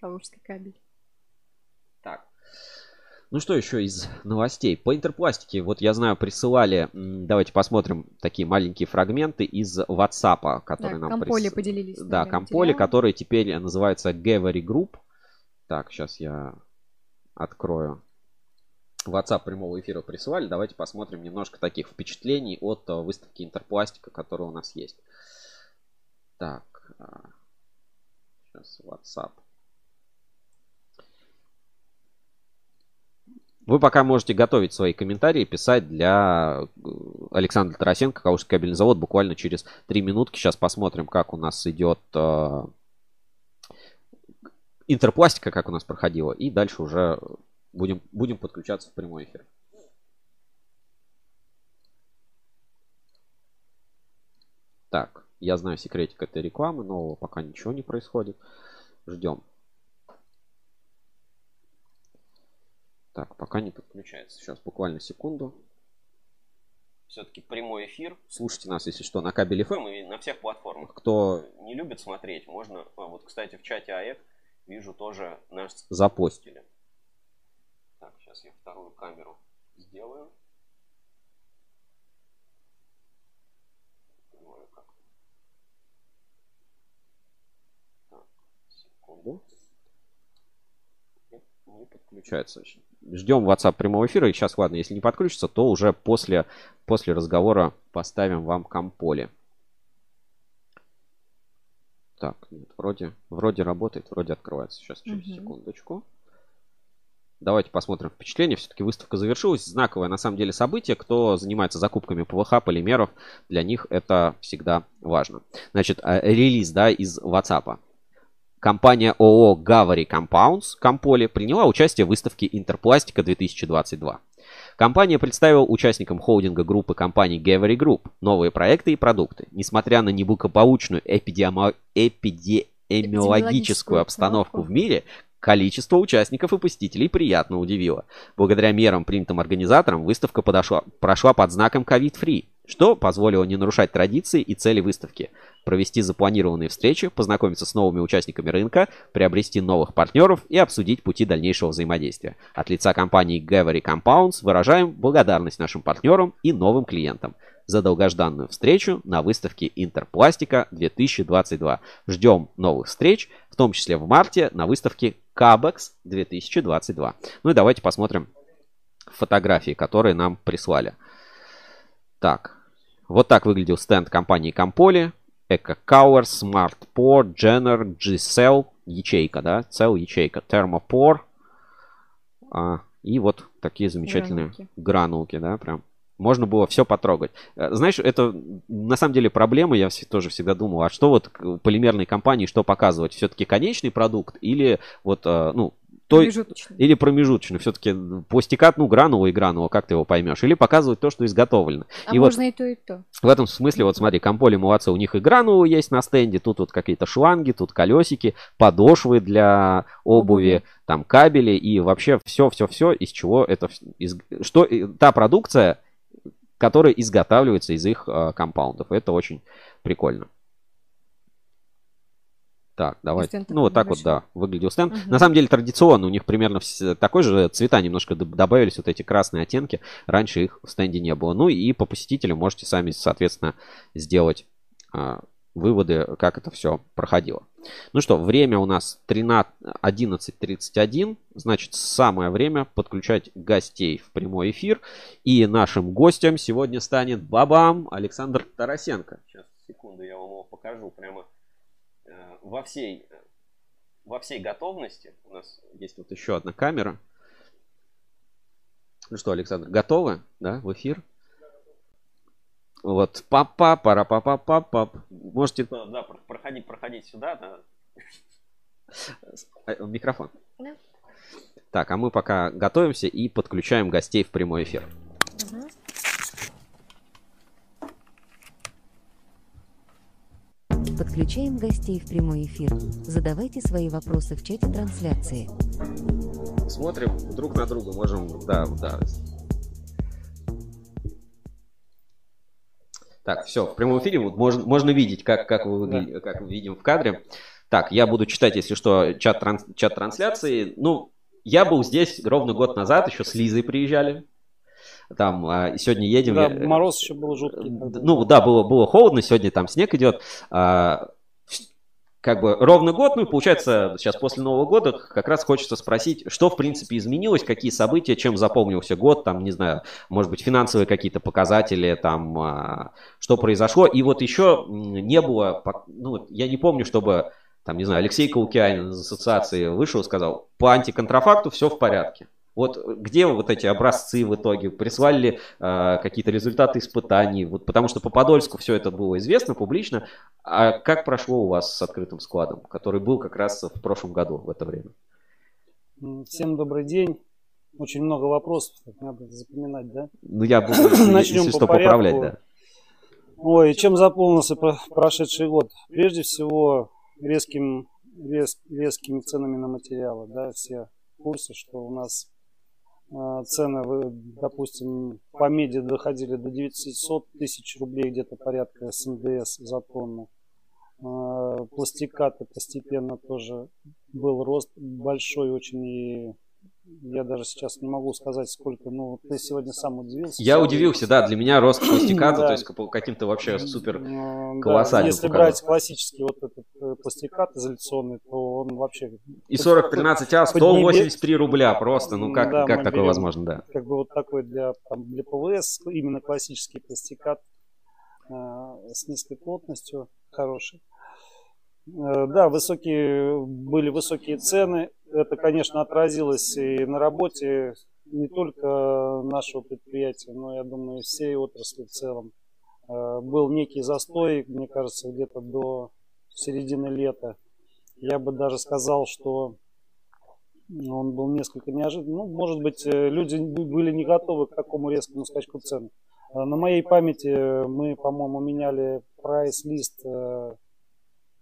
[0.00, 0.80] Калужский кабель.
[3.34, 4.76] Ну что еще из новостей?
[4.76, 11.08] По интерпластике, вот я знаю, присылали, давайте посмотрим такие маленькие фрагменты из WhatsApp, которые Да,
[11.08, 11.98] нам Комполи прис- поделились.
[11.98, 12.78] Да, Комполи, материалом.
[12.78, 14.98] который теперь называется Gavery Group.
[15.66, 16.54] Так, сейчас я
[17.34, 18.04] открою.
[19.04, 20.46] WhatsApp прямого эфира присылали.
[20.46, 25.00] Давайте посмотрим немножко таких впечатлений от э, выставки Интерпластика, которая у нас есть.
[26.38, 26.62] Так,
[28.52, 29.32] сейчас WhatsApp.
[33.66, 36.88] Вы пока можете готовить свои комментарии, писать для э,
[37.30, 40.38] Александра Тарасенко, Калужский кабельный завод, буквально через три минутки.
[40.38, 42.64] Сейчас посмотрим, как у нас идет э,
[44.86, 46.32] интерпластика, как у нас проходила.
[46.32, 47.18] И дальше уже
[47.72, 49.46] будем, будем подключаться в прямой эфир.
[54.90, 58.36] Так, я знаю секретик этой рекламы, но пока ничего не происходит.
[59.06, 59.42] Ждем.
[63.14, 64.38] Так, пока не подключается.
[64.38, 65.54] Сейчас буквально секунду.
[67.06, 68.18] Все-таки прямой эфир.
[68.28, 70.94] Слушайте нас, если что, на кабеле FM и на всех платформах.
[70.94, 72.80] Кто не любит смотреть, можно...
[72.96, 74.18] а, вот, кстати, в чате АЭК
[74.66, 76.64] вижу тоже нас запостили.
[78.00, 79.38] Так, сейчас я вторую камеру
[79.76, 80.32] сделаю.
[88.10, 88.26] Так,
[88.68, 89.40] секунду.
[91.66, 92.62] Не подключается.
[93.12, 94.28] Ждем WhatsApp прямого эфира.
[94.28, 96.46] И сейчас, ладно, если не подключится, то уже после,
[96.86, 99.30] после разговора поставим вам комполе.
[102.18, 104.78] Так, нет, вроде, вроде работает, вроде открывается.
[104.78, 105.34] Сейчас, через Мгм.
[105.34, 106.04] секундочку.
[107.40, 108.56] Давайте посмотрим впечатление.
[108.56, 109.66] Все-таки выставка завершилась.
[109.66, 110.96] Знаковое на самом деле событие.
[110.96, 113.10] Кто занимается закупками ПВХ, полимеров,
[113.48, 115.42] для них это всегда важно.
[115.72, 117.78] Значит, э, релиз да, из WhatsApp.
[118.64, 124.20] Компания ООО Gavary Compounds Комполи приняла участие в выставке Интерпластика 2022.
[124.76, 129.48] Компания представила участникам холдинга группы компаний Gavary Group новые проекты и продукты.
[129.50, 135.04] Несмотря на неблагополучную эпидемо- эпидемиологическую обстановку в мире,
[135.40, 138.06] количество участников и посетителей приятно удивило.
[138.34, 144.40] Благодаря мерам, принятым организатором, выставка подошла, прошла под знаком COVID-free, что позволило не нарушать традиции
[144.40, 145.28] и цели выставки.
[145.64, 151.70] Провести запланированные встречи, познакомиться с новыми участниками рынка, приобрести новых партнеров и обсудить пути дальнейшего
[151.70, 152.36] взаимодействия.
[152.54, 157.34] От лица компании Gavery Compounds выражаем благодарность нашим партнерам и новым клиентам
[157.66, 161.80] за долгожданную встречу на выставке Интерпластика 2022.
[162.06, 167.14] Ждем новых встреч, в том числе в марте на выставке Cabex 2022.
[167.42, 168.28] Ну и давайте посмотрим
[169.06, 170.94] фотографии, которые нам прислали.
[172.18, 172.56] Так,
[173.08, 175.12] вот так выглядел стенд компании Campoly.
[175.48, 181.20] Eco Cower, Smart Pour, Jenner, G-Cell, ячейка, да, Cell ячейка, Thermopore.
[182.50, 184.68] А, и вот такие замечательные Гранулки.
[184.76, 185.82] гранулки, да, прям.
[186.16, 187.32] Можно было все потрогать.
[187.56, 188.32] Э, Знаешь, это
[188.68, 191.30] на самом деле проблема, я вс- тоже всегда думал, а что вот
[191.62, 193.14] полимерной компании, что показывать?
[193.14, 195.74] Все-таки конечный продукт или вот, э, ну,
[196.06, 196.76] той, Промежуточный.
[196.76, 197.94] или промежуточный, все-таки
[198.28, 200.42] пластикат, ну, гранула и гранула, как ты его поймешь?
[200.44, 201.86] Или показывать то, что изготовлено.
[202.06, 203.04] А и вот можно и то, и то.
[203.22, 206.58] в этом смысле, вот смотри, Комполи молодцы, у них и гранулы есть на стенде, тут
[206.58, 213.44] вот какие-то шланги, тут колесики, подошвы для обуви, там кабели и вообще все-все-все, из чего
[213.44, 215.80] это, из, что, та продукция,
[216.58, 218.92] которая изготавливается из их э, компаундов.
[218.92, 219.42] Это очень
[219.82, 220.28] прикольно.
[222.76, 223.44] Так, давайте.
[223.48, 224.92] Ну, вот так вот, да, выглядел стенд.
[224.92, 225.10] Мгм.
[225.10, 226.60] На самом деле, традиционно у них примерно
[226.98, 229.80] такой же цвета, немножко добавились вот эти красные оттенки.
[230.06, 231.34] Раньше их в стенде не было.
[231.34, 233.54] Ну и по посетителям можете сами, соответственно,
[233.94, 234.46] сделать
[234.92, 235.20] а,
[235.54, 237.46] выводы, как это все проходило.
[237.92, 241.16] Ну что, время у нас 13, 11.31.
[241.34, 244.80] Значит, самое время подключать гостей в прямой эфир.
[245.22, 249.20] И нашим гостем сегодня станет Бабам Александр Тарасенко.
[249.26, 251.24] Сейчас, секунду, я вам его покажу прямо
[252.42, 253.14] во всей, э,
[254.04, 255.14] во всей готовности.
[255.24, 256.98] У нас есть вот еще одна камера.
[259.10, 261.02] Ну что, Александр, готовы, да, в эфир?
[262.82, 267.60] Вот, папа, пара папа пап Можете, да, про- проходить, проходить сюда, да.
[269.66, 270.30] Э, Микрофон.
[270.58, 270.76] Да.
[271.70, 274.86] Так, а мы пока готовимся и подключаем гостей в прямой эфир.
[275.50, 275.68] Мгм.
[280.98, 282.70] Подключаем гостей в прямой эфир.
[283.02, 285.48] Задавайте свои вопросы в чате трансляции.
[286.68, 289.00] Смотрим друг на друга, можем, да, да.
[293.24, 296.48] Так, все, в прямом эфире вот можно, можно видеть, как, как, вы выгля- как мы
[296.48, 297.24] видим в кадре.
[297.68, 300.74] Так, я буду читать, если что, чат, транс- чат трансляции.
[300.76, 304.26] Ну, я был здесь ровно год назад, еще с Лизой приезжали.
[305.16, 306.34] Там а, сегодня едем.
[306.34, 307.70] Да, я- мороз еще был жуткий.
[307.70, 310.20] Ну да, было, было холодно, сегодня там снег идет.
[310.50, 311.08] А,
[312.24, 316.24] как бы ровно год, ну и получается, сейчас после Нового года как раз хочется спросить,
[316.28, 320.86] что в принципе изменилось, какие события, чем запомнился год, там, не знаю, может быть, финансовые
[320.86, 323.84] какие-то показатели, там, а, что произошло.
[323.86, 327.30] И вот еще не было, ну, я не помню, чтобы,
[327.62, 332.28] там, не знаю, Алексей Каукианин из ассоциации вышел и сказал, по антиконтрафакту все в порядке.
[332.54, 334.70] Вот где вот эти образцы в итоге?
[334.70, 337.44] Прислали ли э, какие-то результаты испытаний?
[337.44, 340.06] Вот, потому что по Подольску все это было известно публично.
[340.44, 344.36] А как прошло у вас с открытым складом, который был как раз в прошлом году
[344.36, 344.90] в это время?
[346.26, 347.18] Всем добрый день.
[347.76, 350.08] Очень много вопросов, надо запоминать, да?
[350.22, 351.96] Ну, я буду, Начнем если по что, порядку.
[351.96, 352.38] поправлять, да.
[353.36, 355.70] Ой, чем заполнился про- прошедший год?
[355.88, 360.88] Прежде всего, резким, рез- резкими ценами на материалы, да, все
[361.18, 362.28] в курсе, что у нас
[363.10, 369.80] цены, вы, допустим, по меди доходили до 900 тысяч рублей, где-то порядка с НДС за
[369.80, 370.28] тонну.
[371.00, 373.68] Э, Пластикаты постепенно тоже
[374.12, 376.34] был рост большой очень и
[377.02, 380.42] я даже сейчас не могу сказать сколько, ну ты сегодня сам удивился.
[380.42, 383.98] Я удивился, да, для меня рост пластиката, то есть каким-то вообще супер...
[384.60, 389.18] Колоссальным Если брать классический вот этот э, пластикат изоляционный, то он вообще
[389.48, 393.62] И 40-13 А, 183 рубля просто, ну как, как такое возможно, да.
[393.72, 397.40] как бы вот такой для, там, для ПВС, именно классический пластикат
[398.30, 398.34] э,
[398.92, 400.82] с низкой плотностью, хороший.
[401.86, 404.90] Э, Да, высокие, были высокие цены.
[405.14, 407.74] Это, конечно, отразилось и на работе
[408.06, 412.32] не только нашего предприятия, но, я думаю, всей отрасли в целом.
[412.88, 415.92] Э, Был некий застой, мне кажется, где-то до
[416.30, 417.36] середины лета.
[417.96, 419.54] Я бы даже сказал, что
[420.68, 422.16] он был несколько неожиданный.
[422.16, 425.90] Ну, может быть, э, люди были не готовы к такому резкому скачку цен.
[426.34, 430.02] Э, На моей памяти мы, по-моему, меняли прайс-лист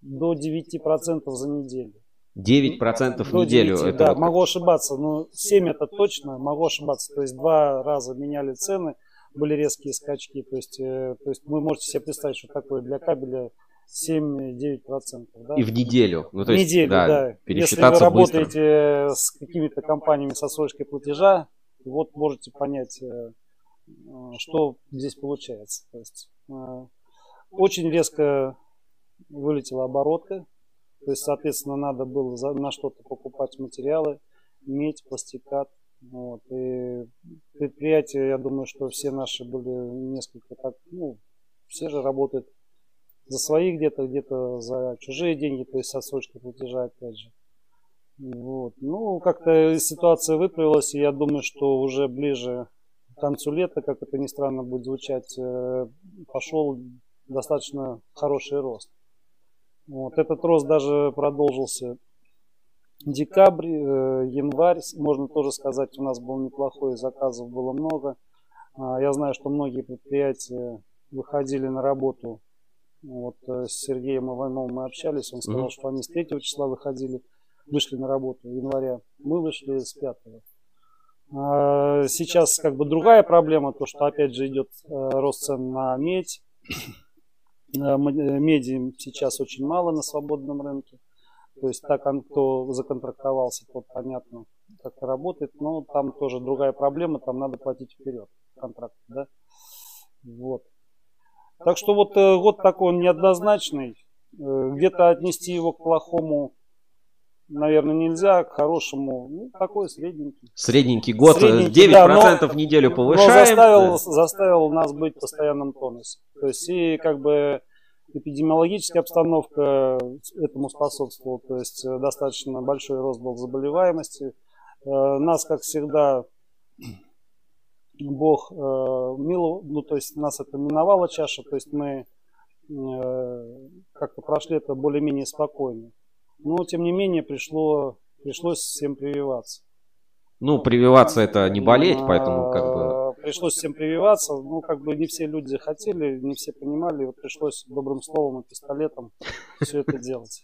[0.02, 2.01] до 9% за неделю.
[2.36, 3.76] 9% в До неделю.
[3.76, 7.14] 9, это да, вот могу ошибаться, но 7 это точно, могу ошибаться.
[7.14, 8.94] То есть два раза меняли цены,
[9.34, 10.42] были резкие скачки.
[10.42, 13.50] То есть, э, то есть вы можете себе представить, что такое для кабеля
[13.86, 15.26] 7-9%.
[15.46, 15.54] Да?
[15.56, 16.28] И в неделю.
[16.32, 17.06] Ну, то есть, неделю, да.
[17.06, 18.40] да, Если вы пересчитаться быстро.
[18.40, 21.48] работаете с какими-то компаниями с отсрочкой платежа,
[21.84, 25.84] вот можете понять, э, э, что здесь получается.
[25.92, 26.30] То есть,
[27.50, 28.56] очень резко
[29.28, 30.46] вылетела оборотка.
[31.04, 34.18] То есть, соответственно, надо было за- на что-то покупать материалы,
[34.66, 35.68] медь, пластикат.
[36.00, 36.40] Вот.
[36.50, 37.04] И
[37.58, 41.18] предприятия, я думаю, что все наши были несколько так, ну,
[41.66, 42.46] все же работают
[43.26, 47.30] за свои где-то, где-то за чужие деньги, то есть с отсрочкой платежа, опять же.
[48.18, 48.74] Вот.
[48.80, 52.68] Ну, как-то ситуация выправилась, и я думаю, что уже ближе
[53.16, 55.86] к концу лета, как это ни странно будет звучать, э,
[56.28, 56.78] пошел
[57.26, 58.90] достаточно хороший рост.
[59.88, 60.18] Вот.
[60.18, 61.96] Этот рост даже продолжился
[63.04, 68.16] декабрь, э, январь, можно тоже сказать, у нас был неплохой, заказов было много.
[68.74, 72.40] А, Я знаю, что многие предприятия выходили на работу.
[73.02, 75.70] Вот э, с Сергеем Ивановым мы общались, он сказал, Мгм.
[75.70, 77.20] что они с 3 числа выходили,
[77.66, 79.00] вышли на работу января.
[79.18, 80.16] Мы вышли с 5.
[81.34, 85.96] А, Сейчас как бы другая проблема, то что опять же идет э, рост цен на
[85.96, 86.40] медь.
[87.74, 90.98] Э, э, Меди сейчас очень мало на свободном рынке.
[91.60, 94.44] То есть так, кто законтрактовался, тот понятно,
[94.82, 95.52] как это работает.
[95.60, 99.26] Но там тоже другая проблема, там надо платить вперед контракт, да.
[100.24, 100.62] Вот.
[101.64, 103.96] Так что вот э, год такой он неоднозначный.
[104.32, 106.54] Где-то отнести его к плохому,
[107.52, 110.50] наверное, нельзя, к хорошему, ну, такой средненький.
[110.54, 113.46] Средненький год, э, Средненький, 9% да, в неделю Но повышаем.
[113.46, 116.18] заставил, заставил нас быть в постоянном тонусе.
[116.40, 117.60] То есть и как бы
[118.12, 119.98] эпидемиологическая обстановка
[120.36, 121.40] этому способствовала.
[121.46, 124.32] То есть э, достаточно большой рост был заболеваемости.
[124.84, 126.24] Э, Нас, как всегда,
[128.00, 132.04] Бог миловал, ну то есть нас это миновала чаша, то есть мы
[133.92, 135.90] как-то прошли это более-менее спокойно.
[136.44, 139.62] Но тем не менее пришло, пришлось всем прививаться.
[140.40, 143.22] Ну, прививаться это не болеть, поэтому как бы...
[143.22, 144.34] Пришлось всем прививаться.
[144.34, 147.04] Ну, как бы не все люди хотели, не все понимали.
[147.04, 149.12] Вот пришлось добрым словом и пистолетом
[149.60, 150.42] все это делать.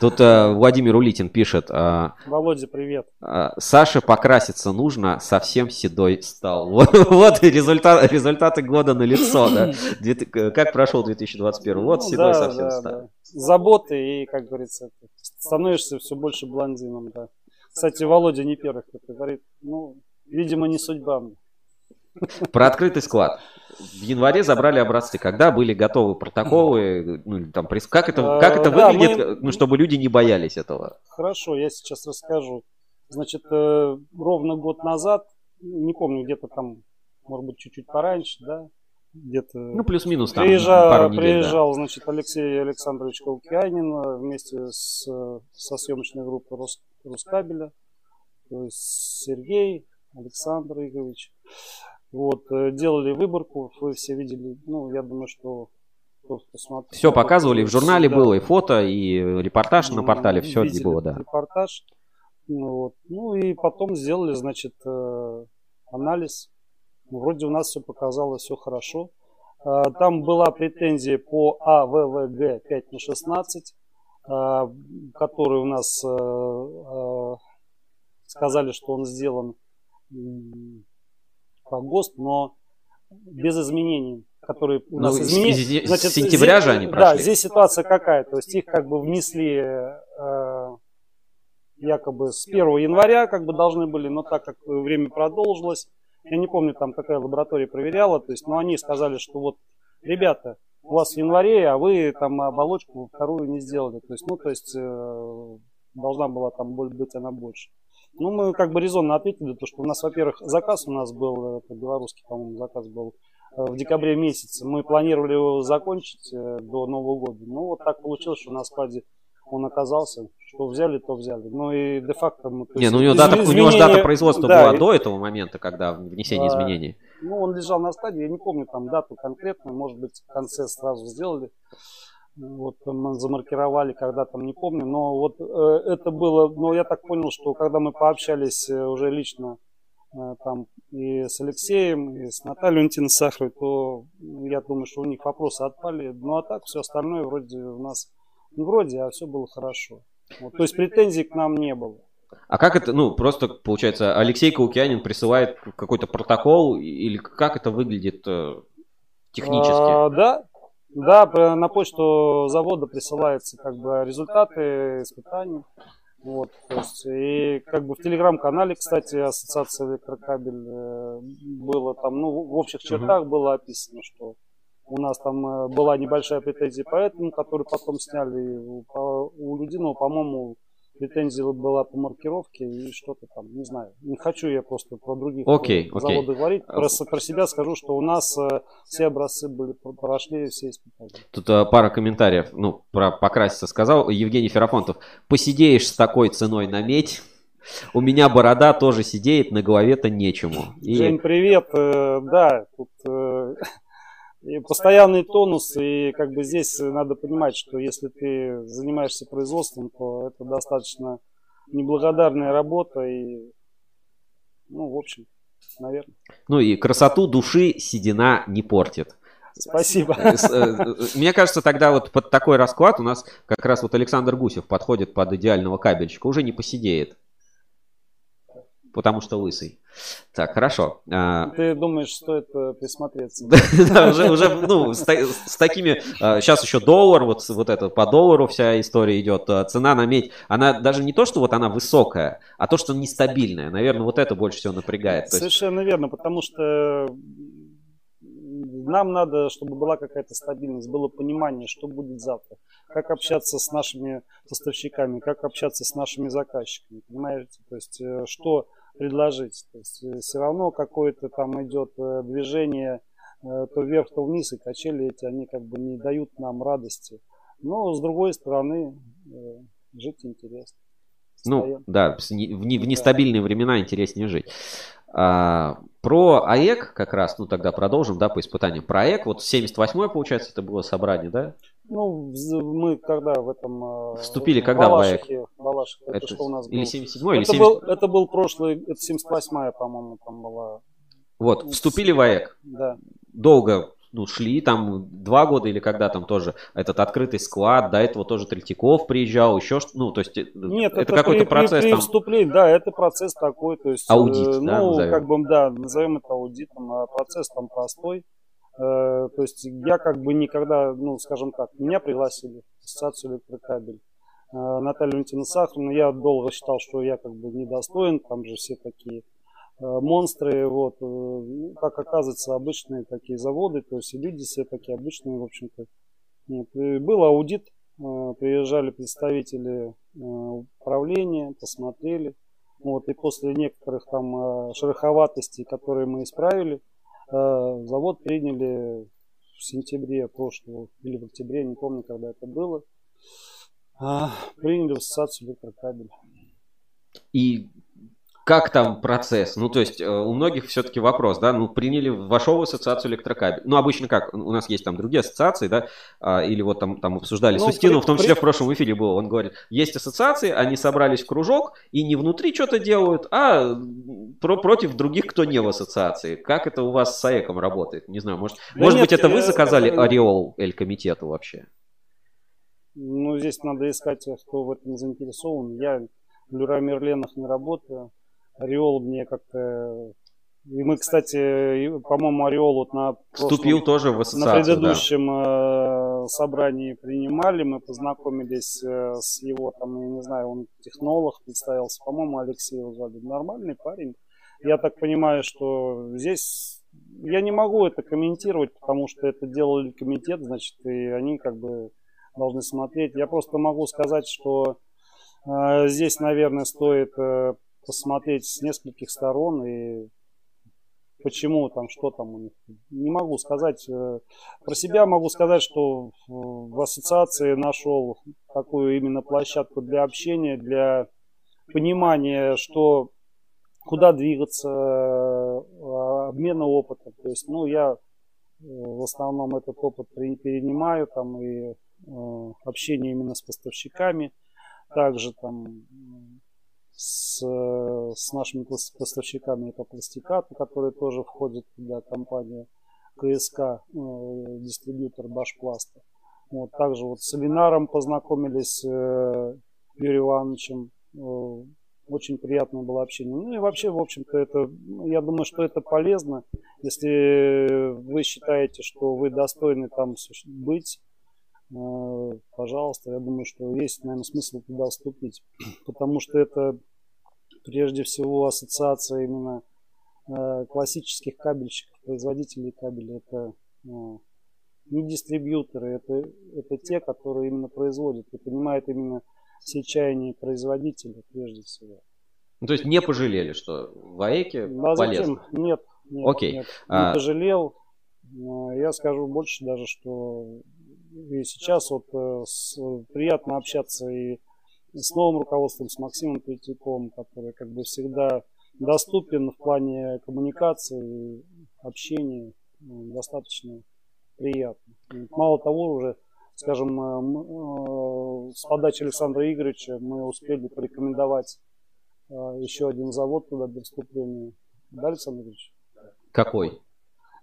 [0.00, 3.06] Тут э, Владимир Улитин пишет, а, Володя, привет.
[3.20, 6.68] а, Саше покраситься нужно, совсем седой стал.
[6.70, 9.72] Вот, вот и результат, результаты года на лицо, да.
[10.04, 11.84] Э, как прошел 2021?
[11.84, 12.92] Вот Ну, седой да, совсем да, стал.
[12.92, 13.08] да.
[13.22, 17.28] Заботы и, как говорится, это, становишься все больше блондином, да.
[17.72, 19.40] Кстати, Володя не первый, кто говорит.
[19.62, 21.36] Ну, видимо, не судьба мне.
[22.52, 23.40] Про открытый склад.
[23.78, 25.18] В январе забрали образцы.
[25.18, 27.22] Когда были готовы протоколы?
[27.24, 30.98] Ну, там, как это, как это да, выглядит, мы- ну, чтобы люди не боялись этого?
[31.08, 32.62] Хорошо, я сейчас расскажу.
[33.08, 35.24] Значит, э, ровно год назад,
[35.60, 36.82] не помню, где-то там,
[37.28, 38.66] может быть, чуть-чуть пораньше, да,
[39.12, 39.58] где-то...
[39.58, 41.16] Ну, плюс-минус там приезжал, пару недель.
[41.16, 41.22] да.
[41.22, 45.06] приезжал, значит, Алексей Александрович Каукианин э, вместе с,
[45.52, 47.70] со съемочной группой Рус, Рускабеля,
[48.48, 51.32] то есть Сергей, Александр Игоревич.
[52.14, 55.68] Вот, э, делали выборку, вы все видели, ну, я думаю, что
[56.52, 56.88] посмотрел.
[56.92, 58.14] Все показывали, в журнале Да.
[58.14, 61.16] было и фото, и репортаж на Ну, портале, все видели было, да.
[61.18, 61.84] Репортаж.
[62.46, 62.94] Ну, вот.
[63.08, 65.44] ну и потом сделали, значит, э,
[65.90, 66.50] анализ.
[67.10, 69.10] Вроде у нас все показало, все хорошо.
[69.64, 73.74] А, Там была претензия по АВВГ 5 на 16,
[74.28, 74.70] а,
[75.14, 77.36] который у нас э, э,
[78.26, 79.54] сказали, что он сделан
[81.68, 82.54] по ГОСТ, но
[83.10, 85.86] без изменений, которые у Ну, нас с- изменения.
[85.86, 87.22] с- с сентября же они Да, прошли.
[87.22, 88.24] здесь ситуация какая?
[88.24, 90.76] То есть их как бы внесли э,
[91.76, 95.88] якобы с 1 января как бы должны были, но так как время продолжилось,
[96.24, 99.56] я не помню там какая лаборатория проверяла, то есть, но они сказали, что вот,
[100.02, 104.36] ребята, у вас в январе, а вы там оболочку вторую не сделали, то есть, ну,
[104.36, 105.58] то есть э,
[105.94, 107.70] должна была там быть она больше.
[108.18, 111.58] Ну, мы как бы резонно ответили, то, что у нас, во-первых, заказ у нас был,
[111.58, 113.14] это белорусский, по-моему, заказ был
[113.56, 114.66] э, в декабре месяце.
[114.66, 117.40] Мы планировали его закончить э, до Нового года.
[117.46, 119.02] Ну, вот так получилось, что на складе
[119.46, 120.28] он оказался.
[120.38, 121.48] Что взяли, то взяли.
[121.48, 122.66] Ну и де-факто мы...
[122.74, 124.92] Не, есть ну у него, дата, у него же дата производства да, была и- до
[124.92, 126.96] этого момента, когда внесение изменений.
[127.22, 130.66] Ну, он лежал на стадии, я не помню там дату конкретно, может быть, в конце
[130.68, 131.50] сразу сделали.
[132.36, 134.86] Вот мы замаркировали, когда там, не помню.
[134.86, 139.10] Но вот э, это было, ну, я так понял, что когда мы пообщались э, уже
[139.10, 139.58] лично
[140.12, 144.04] э, там и с Алексеем, и с Натальей Валентиной Сахаровой, то
[144.48, 146.08] я думаю, что у них вопросы отпали.
[146.08, 148.10] Ну, а так все остальное вроде у нас,
[148.56, 150.00] не вроде, а все было хорошо.
[150.40, 151.98] Вот, то есть претензий к нам не было.
[152.48, 158.26] А как это, ну, просто, получается, Алексей Каукианин присылает какой-то протокол, или как это выглядит
[158.26, 158.56] э,
[159.32, 159.72] технически?
[159.72, 160.44] А, да,
[160.94, 161.26] Да,
[161.56, 165.62] на почту завода присылаются как бы результаты испытаний.
[166.22, 171.20] Вот, то есть, и как бы в телеграм-канале, кстати, Ассоциация электрокабель э,
[171.60, 174.34] было там, ну, в общих чертах было описано, что
[174.86, 178.56] у нас там э, была небольшая претензия по этому, который потом сняли.
[178.56, 178.84] У,
[179.36, 180.56] у Людинова, по-моему,
[180.98, 183.92] претензия была по маркировке и что-то там, не знаю.
[184.02, 185.90] Не хочу я просто про других э, окей.
[185.94, 186.66] заводов говорить.
[186.66, 191.10] Про, про себя скажу, что у нас э, все образцы были прошли все испытания.
[191.30, 194.08] Тут э, пара комментариев, ну, про покраситься сказал.
[194.08, 194.96] Евгений Ферапонтов.
[195.28, 197.22] Посидеешь с такой ценой на медь.
[197.94, 200.74] У меня борода тоже сидеет, на голове-то нечему.
[200.82, 201.68] И- Жень, привет.
[201.72, 202.90] Э, Да, тут
[204.44, 210.28] и постоянный тонус, и как бы здесь надо понимать, что если ты занимаешься производством, то
[210.28, 211.18] это достаточно
[211.72, 213.52] неблагодарная работа, и,
[214.68, 215.26] ну, в общем,
[215.78, 216.14] наверное.
[216.48, 219.16] ну и красоту души седина не портит.
[219.56, 220.14] Спасибо.
[220.36, 224.34] С- э, Мне кажется, тогда вот под такой расклад у нас как раз вот Александр
[224.36, 226.26] Гусев подходит под идеального кабельщика.
[226.26, 227.16] Уже не посидеет.
[228.94, 229.80] Потому что лысый.
[230.32, 231.02] Так, хорошо.
[231.10, 233.46] А, Ты думаешь, стоит э, присмотреться?
[233.92, 236.00] Да, уже, уже, ну, с, та- с такими,
[236.40, 240.30] сейчас еще доллар, вот, вот это по доллару вся история идет, а, цена на медь,
[240.48, 244.34] она даже не то, что вот она высокая, а то, что нестабильная, наверное, вот это
[244.34, 245.24] больше всего напрягает.
[245.24, 247.08] Есть, Совершенно верно, потому что
[248.86, 252.56] нам надо, чтобы была какая-то стабильность, было понимание, что будет завтра,
[252.88, 258.66] как общаться с нашими поставщиками, как общаться с нашими заказчиками, понимаете, то есть э, что
[258.98, 263.00] предложить, то есть все равно какое-то там идет э, движение
[263.42, 267.20] э, то вверх, то вниз, и качели эти, они как бы не дают нам радости.
[267.60, 268.98] Но с другой стороны,
[269.32, 269.60] э,
[269.94, 270.78] жить интересно.
[271.46, 274.46] ну, да, в, не- в нестабильные времена интереснее жить.
[275.16, 278.84] А, про АЭК как раз, ну тогда продолжим, да, по испытаниям.
[278.84, 281.54] Про АЭК, вот 78-й, получается, это было собрание, да?
[281.88, 282.32] Ну,
[282.62, 284.14] мы когда в этом...
[284.14, 286.84] э, Вступили когда в Балашихе, в Балашихе, это, что у нас или было?
[286.84, 290.80] 77-й, или это, 70 был, это был прошлый, это 78-я, по-моему, там была.
[291.38, 292.56] Вот, вступили в АЭК.
[292.62, 292.96] Да.
[293.32, 298.24] долго ну, шли, там два года или когда там тоже этот открытый склад, до этого
[298.24, 301.90] тоже Третьяков приезжал, еще что ну, то есть э, Нет, это, это, какой-то процесс при,
[301.90, 302.00] там.
[302.00, 305.12] вступлении, да, это процесс такой, то есть, Аудит, э, да, ну, назовем.
[305.12, 308.22] как бы, да, назовем это аудитом, а процесс там простой.
[308.76, 314.00] Э, то есть я как бы никогда, ну, скажем так, меня пригласили в ассоциацию электрокабель.
[314.54, 318.76] Э, Наталья Валентина Сахарова, я долго считал, что я как бы недостоин, там же все
[318.76, 319.22] такие э,
[319.80, 324.96] монстры, вот, э, ну, как оказывается, обычные такие заводы, то есть и люди все такие
[324.96, 325.84] обычные, в общем-то.
[326.46, 327.66] Был аудит,
[327.96, 332.34] приезжали представители управления, посмотрели,
[332.80, 336.82] вот, и после некоторых там шероховатостей, которые мы исправили,
[337.28, 339.08] завод приняли
[339.56, 342.82] в сентябре прошлого или в октябре, не помню, когда это было,
[343.98, 346.10] а, приняли в ассоциацию электрокабель.
[347.32, 347.68] И
[348.44, 349.56] как там процесс?
[349.56, 353.62] Ну, то есть, э, у многих все-таки вопрос, да, ну, приняли, вошел в ассоциацию электрокабель.
[353.64, 354.34] Ну, обычно как?
[354.34, 355.88] У нас есть там другие ассоциации, да,
[356.20, 358.94] а, или вот там, там обсуждали Ну, с Устиновым, в том числе в прошлом эфире
[358.94, 363.76] было, он говорит, есть ассоциации, они собрались в кружок и не внутри что-то делают, а
[364.40, 366.36] про- против других, кто не в ассоциации.
[366.36, 368.08] Как это у вас с АЭКом работает?
[368.08, 371.66] Не знаю, может, Да может нет, быть, это вы э, заказали э, ореол Эль-комитету вообще?
[372.94, 375.76] Ну, здесь надо искать, кто в этом заинтересован.
[375.80, 376.00] Я
[376.50, 378.12] в Люра Мерленах не работаю.
[378.58, 380.12] Ореол мне как-то...
[380.66, 384.62] И мы, кстати, по-моему, Ореол вот на прошлом- Вступил тоже в на ассоциацию, да.
[384.64, 391.34] предыдущем э, собрании принимали, мы познакомились э, с его, там, я не знаю, он технолог
[391.44, 394.14] представился, по-моему, Алексей его звали, нормальный парень.
[394.62, 396.82] Я так понимаю, что здесь
[397.22, 401.90] я не могу это комментировать, потому что это делали комитет, значит, и они как бы
[402.36, 403.14] должны смотреть.
[403.14, 404.78] Я просто могу сказать, что
[405.46, 407.52] э, здесь, наверное, стоит э,
[407.86, 410.08] посмотреть с нескольких сторон и
[411.24, 412.52] почему там, что там у них.
[412.90, 413.88] Не могу сказать.
[413.88, 414.20] э,
[414.64, 418.18] Про себя могу сказать, что в ассоциации нашел
[418.52, 421.08] такую именно площадку для общения, для
[421.72, 423.10] понимания, что
[423.80, 427.12] куда двигаться, э, обмена опытом.
[427.22, 427.96] То есть, ну, я э,
[428.60, 431.74] в основном этот опыт перенимаю там и
[432.64, 434.32] общение именно с поставщиками,
[434.94, 435.86] также там
[436.96, 442.66] с, с нашими пос- поставщиками по пластикату, который тоже входит туда компания
[443.16, 443.78] КСК, э,
[444.60, 446.00] дистрибьютор Башпласта.
[446.50, 449.54] Вот, также вот с Ленаром познакомились, э,
[449.96, 451.64] Юрием Ивановичем, э,
[452.06, 453.34] очень приятное было общение.
[453.34, 456.42] Ну и вообще, в общем-то, это, ну, я думаю, что это полезно.
[456.82, 460.14] Если вы считаете, что вы достойны там
[460.44, 461.00] быть,
[462.56, 465.42] пожалуйста, я думаю, что есть, наверное, смысл туда вступить.
[465.86, 466.78] Потому что это
[467.64, 469.62] прежде всего ассоциация именно
[470.28, 473.16] э, классических кабельщиков, производителей кабеля.
[473.18, 473.52] Это
[473.84, 473.88] э,
[474.90, 476.22] не дистрибьюторы, это,
[476.54, 479.22] это те, которые именно производят и понимают именно
[479.60, 482.00] все чаяния производителя прежде всего.
[482.60, 485.46] Ну, то есть не пожалели, что в АЭКе А полезно.
[485.52, 486.52] Нет, нет, Окей.
[486.52, 486.66] нет.
[486.88, 487.74] А- Не пожалел.
[488.24, 490.60] Э, Я скажу больше даже, что
[491.14, 492.78] и сейчас вот э, с-
[493.12, 494.38] приятно общаться и
[494.92, 498.42] с новым руководством, с Максимом Третьяковым, который как бы всегда
[498.78, 501.42] доступен в плане коммуникации,
[501.82, 503.82] общения, Ну, достаточно
[504.36, 504.94] приятно.
[505.30, 506.16] Мало того, уже,
[506.54, 511.60] скажем, э, э, с подачи Александра Игоревича мы успели порекомендовать
[512.30, 514.52] э, еще один завод туда для вступления.
[514.90, 515.72] Да, Александр Игоревич?
[516.32, 516.80] Какой?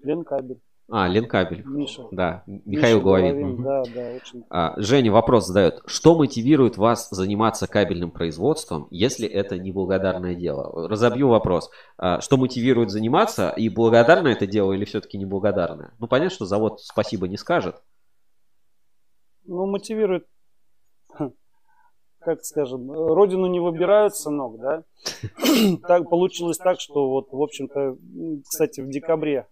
[0.04, 0.62] Ленкабель.
[0.94, 1.64] А, Ленкабель.
[1.66, 2.04] Миша.
[2.12, 3.32] Да, Михаил Миша Головин.
[3.32, 3.64] Головин, Мгм.
[3.64, 4.44] Да, да, очень.
[4.50, 5.82] А, Женя вопрос задает.
[5.86, 10.90] Что мотивирует вас заниматься кабельным производством, если это неблагодарное дело?
[10.90, 11.70] Разобью вопрос.
[11.98, 13.54] А, Что мотивирует заниматься?
[13.56, 15.94] И благодарное это дело или все-таки неблагодарное?
[16.00, 17.78] Ну, понятно, что завод спасибо не скажет.
[19.46, 20.28] Ну, мотивирует,
[22.20, 24.84] как скажем, родину не выбирают, сынок, да?
[25.88, 27.98] Так получилось так, что вот, в общем-то,
[28.48, 29.48] кстати, в декабре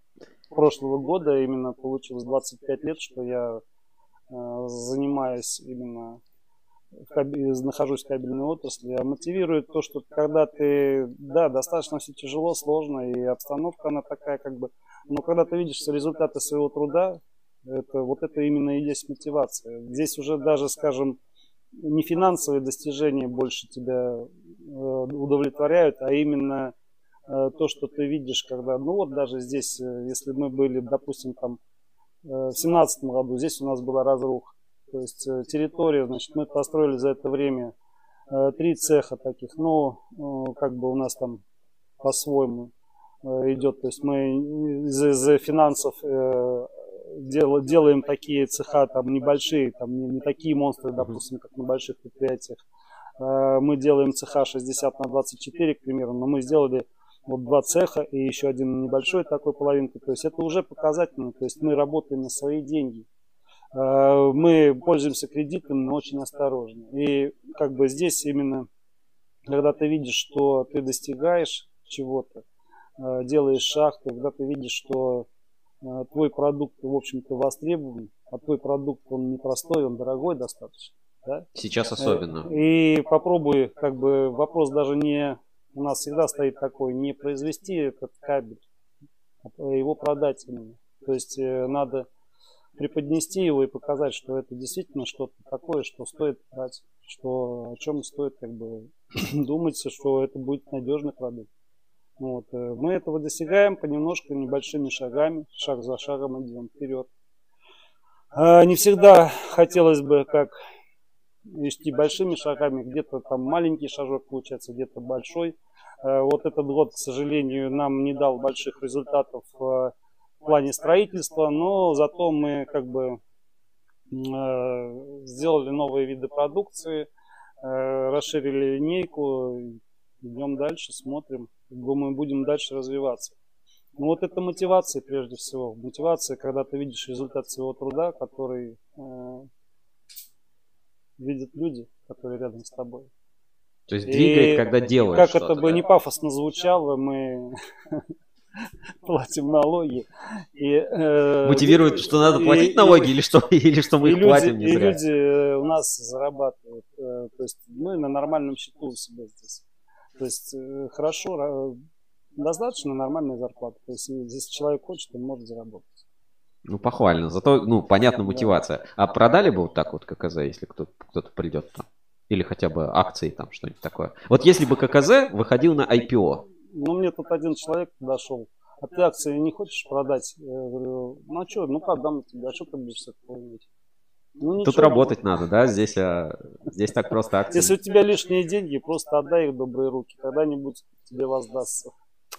[0.49, 6.19] прошлого года именно получилось 25 лет, что я э, занимаюсь именно
[7.63, 13.11] нахожусь в кабельной отрасли, а мотивирует то, что когда ты, да, достаточно все тяжело, сложно,
[13.11, 14.69] и обстановка она такая как бы,
[15.07, 17.19] но когда ты видишь результаты своего труда,
[17.65, 19.81] это, вот это именно и есть мотивация.
[19.81, 21.19] Здесь уже даже, скажем,
[21.71, 24.25] не финансовые достижения больше тебя э,
[24.65, 26.73] удовлетворяют, а именно
[27.57, 31.59] то, что ты видишь, когда, ну вот даже здесь, э, если мы были, допустим, там
[32.23, 34.51] э, в семнадцатом году, здесь у нас была разруха.
[34.91, 37.73] То есть э, территория, значит, мы построили за это время
[38.31, 41.43] э, три цеха таких, но э, как бы у нас там
[41.97, 42.71] по-своему
[43.23, 43.81] э, идет.
[43.81, 44.37] То есть мы
[44.87, 46.67] из, из финансов э,
[47.17, 51.99] дел- делаем такие цеха там небольшие, там не, не такие монстры, допустим, как на больших
[51.99, 52.57] предприятиях.
[53.19, 56.87] Э, Мы делаем цеха 60 на 24, к примеру, но мы сделали
[57.29, 60.01] вот два цеха и еще один небольшой такой половинкой.
[60.01, 61.31] То есть это уже показательно.
[61.31, 63.05] То есть мы работаем на свои деньги.
[63.75, 66.85] Э, Мы пользуемся кредитом, но очень осторожно.
[66.99, 68.67] И как бы здесь именно,
[69.45, 72.43] когда ты видишь, что ты достигаешь чего-то,
[72.97, 75.27] э, делаешь шаг, когда ты видишь, что
[75.81, 80.95] э, твой продукт, в общем-то, востребован, а твой продукт, он непростой, он дорогой достаточно.
[81.27, 81.45] Да?
[81.53, 82.47] Сейчас особенно.
[82.49, 85.37] И попробуй, как бы, вопрос даже не,
[85.73, 88.59] у нас всегда стоит такой, не произвести этот кабель,
[89.43, 90.75] а его продать именно.
[91.05, 92.07] То есть э, надо
[92.77, 98.03] преподнести его и показать, что это действительно что-то такое, что стоит брать, что о чем
[98.03, 98.89] стоит как бы
[99.33, 101.51] думать, что это будет надежный продукт.
[102.19, 102.45] Вот.
[102.51, 107.07] э, Мы этого достигаем понемножку, небольшими шагами, шаг за шагом идем вперед.
[108.29, 110.51] А, Не всегда хотелось бы, как
[111.53, 115.55] идти большими шагами, где-то там маленький шажок получается, где-то большой.
[116.03, 119.93] Э, Вот этот год, к сожалению, нам не дал больших результатов э, в
[120.39, 123.17] плане строительства, но зато мы как бы э,
[125.25, 127.07] сделали новые виды продукции,
[127.61, 129.59] расширили линейку,
[130.21, 133.33] идем дальше, смотрим, думаю, будем дальше развиваться.
[133.97, 135.75] Ну вот это мотивация прежде всего.
[135.75, 138.77] Мотивация, когда ты видишь результат своего труда, который
[141.19, 143.03] видят люди, которые рядом с тобой.
[143.87, 145.75] То есть двигает, И когда делаешь Как это бы да?
[145.75, 147.53] не пафосно звучало, мы
[149.01, 150.05] платим налоги.
[150.53, 154.11] И, э, Мотивирует, что надо и- платить и- налоги или что, или что мы и
[154.11, 154.91] их люди, платим не и зря?
[154.91, 156.85] люди э, у нас зарабатывают.
[156.97, 159.63] э, То есть мы на нормальном счету у себя здесь.
[160.17, 161.75] То есть э, хорошо,
[162.35, 163.77] достаточно нормальная зарплата.
[163.85, 166.05] То есть если человек хочет, он может заработать.
[166.63, 167.29] Ну, похвально.
[167.29, 168.85] Зато, ну, понятна мотивация.
[168.95, 171.85] А продали бы вот так вот ККЗ, если кто- кто-то придет там?
[172.27, 174.13] Или хотя бы акции там, что-нибудь такое.
[174.29, 178.47] Вот если бы ККЗ выходил на IPO, Ну, мне тут один человек подошел.
[178.81, 180.35] А ты акции не хочешь продать?
[180.37, 183.67] Я говорю, ну а что, ну продам тебе, а что ты будешь с этого иметь?
[184.35, 185.65] Ну, тут работать надо, да?
[185.67, 186.37] Здесь, а,
[186.71, 187.57] здесь так просто акции.
[187.57, 190.15] Если у тебя лишние деньги, просто отдай их в добрые руки.
[190.21, 191.89] Когда-нибудь тебе воздастся.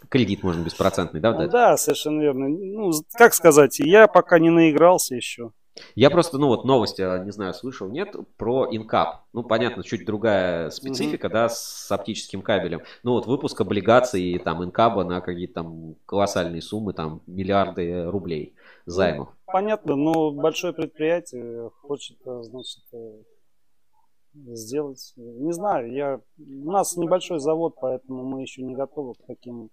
[0.09, 1.51] Кредит можно беспроцентный, да, Ну дать?
[1.51, 2.49] да, совершенно верно.
[2.49, 5.53] Ну, как сказать, я пока не наигрался еще.
[5.95, 9.24] Я просто, ну вот новости, а, не знаю, слышал, нет, про инкап.
[9.32, 12.82] Ну, понятно, чуть другая специфика, да, с оптическим кабелем.
[13.03, 18.55] Ну вот выпуск облигаций, там, инкаба на какие-то там колоссальные суммы, там, миллиарды рублей
[18.86, 19.28] займов.
[19.47, 23.22] Понятно, но большое предприятие хочет, э, значит, э,
[24.34, 25.12] сделать.
[25.16, 26.20] Не знаю, я...
[26.38, 29.70] у нас небольшой завод, поэтому мы еще не готовы к таким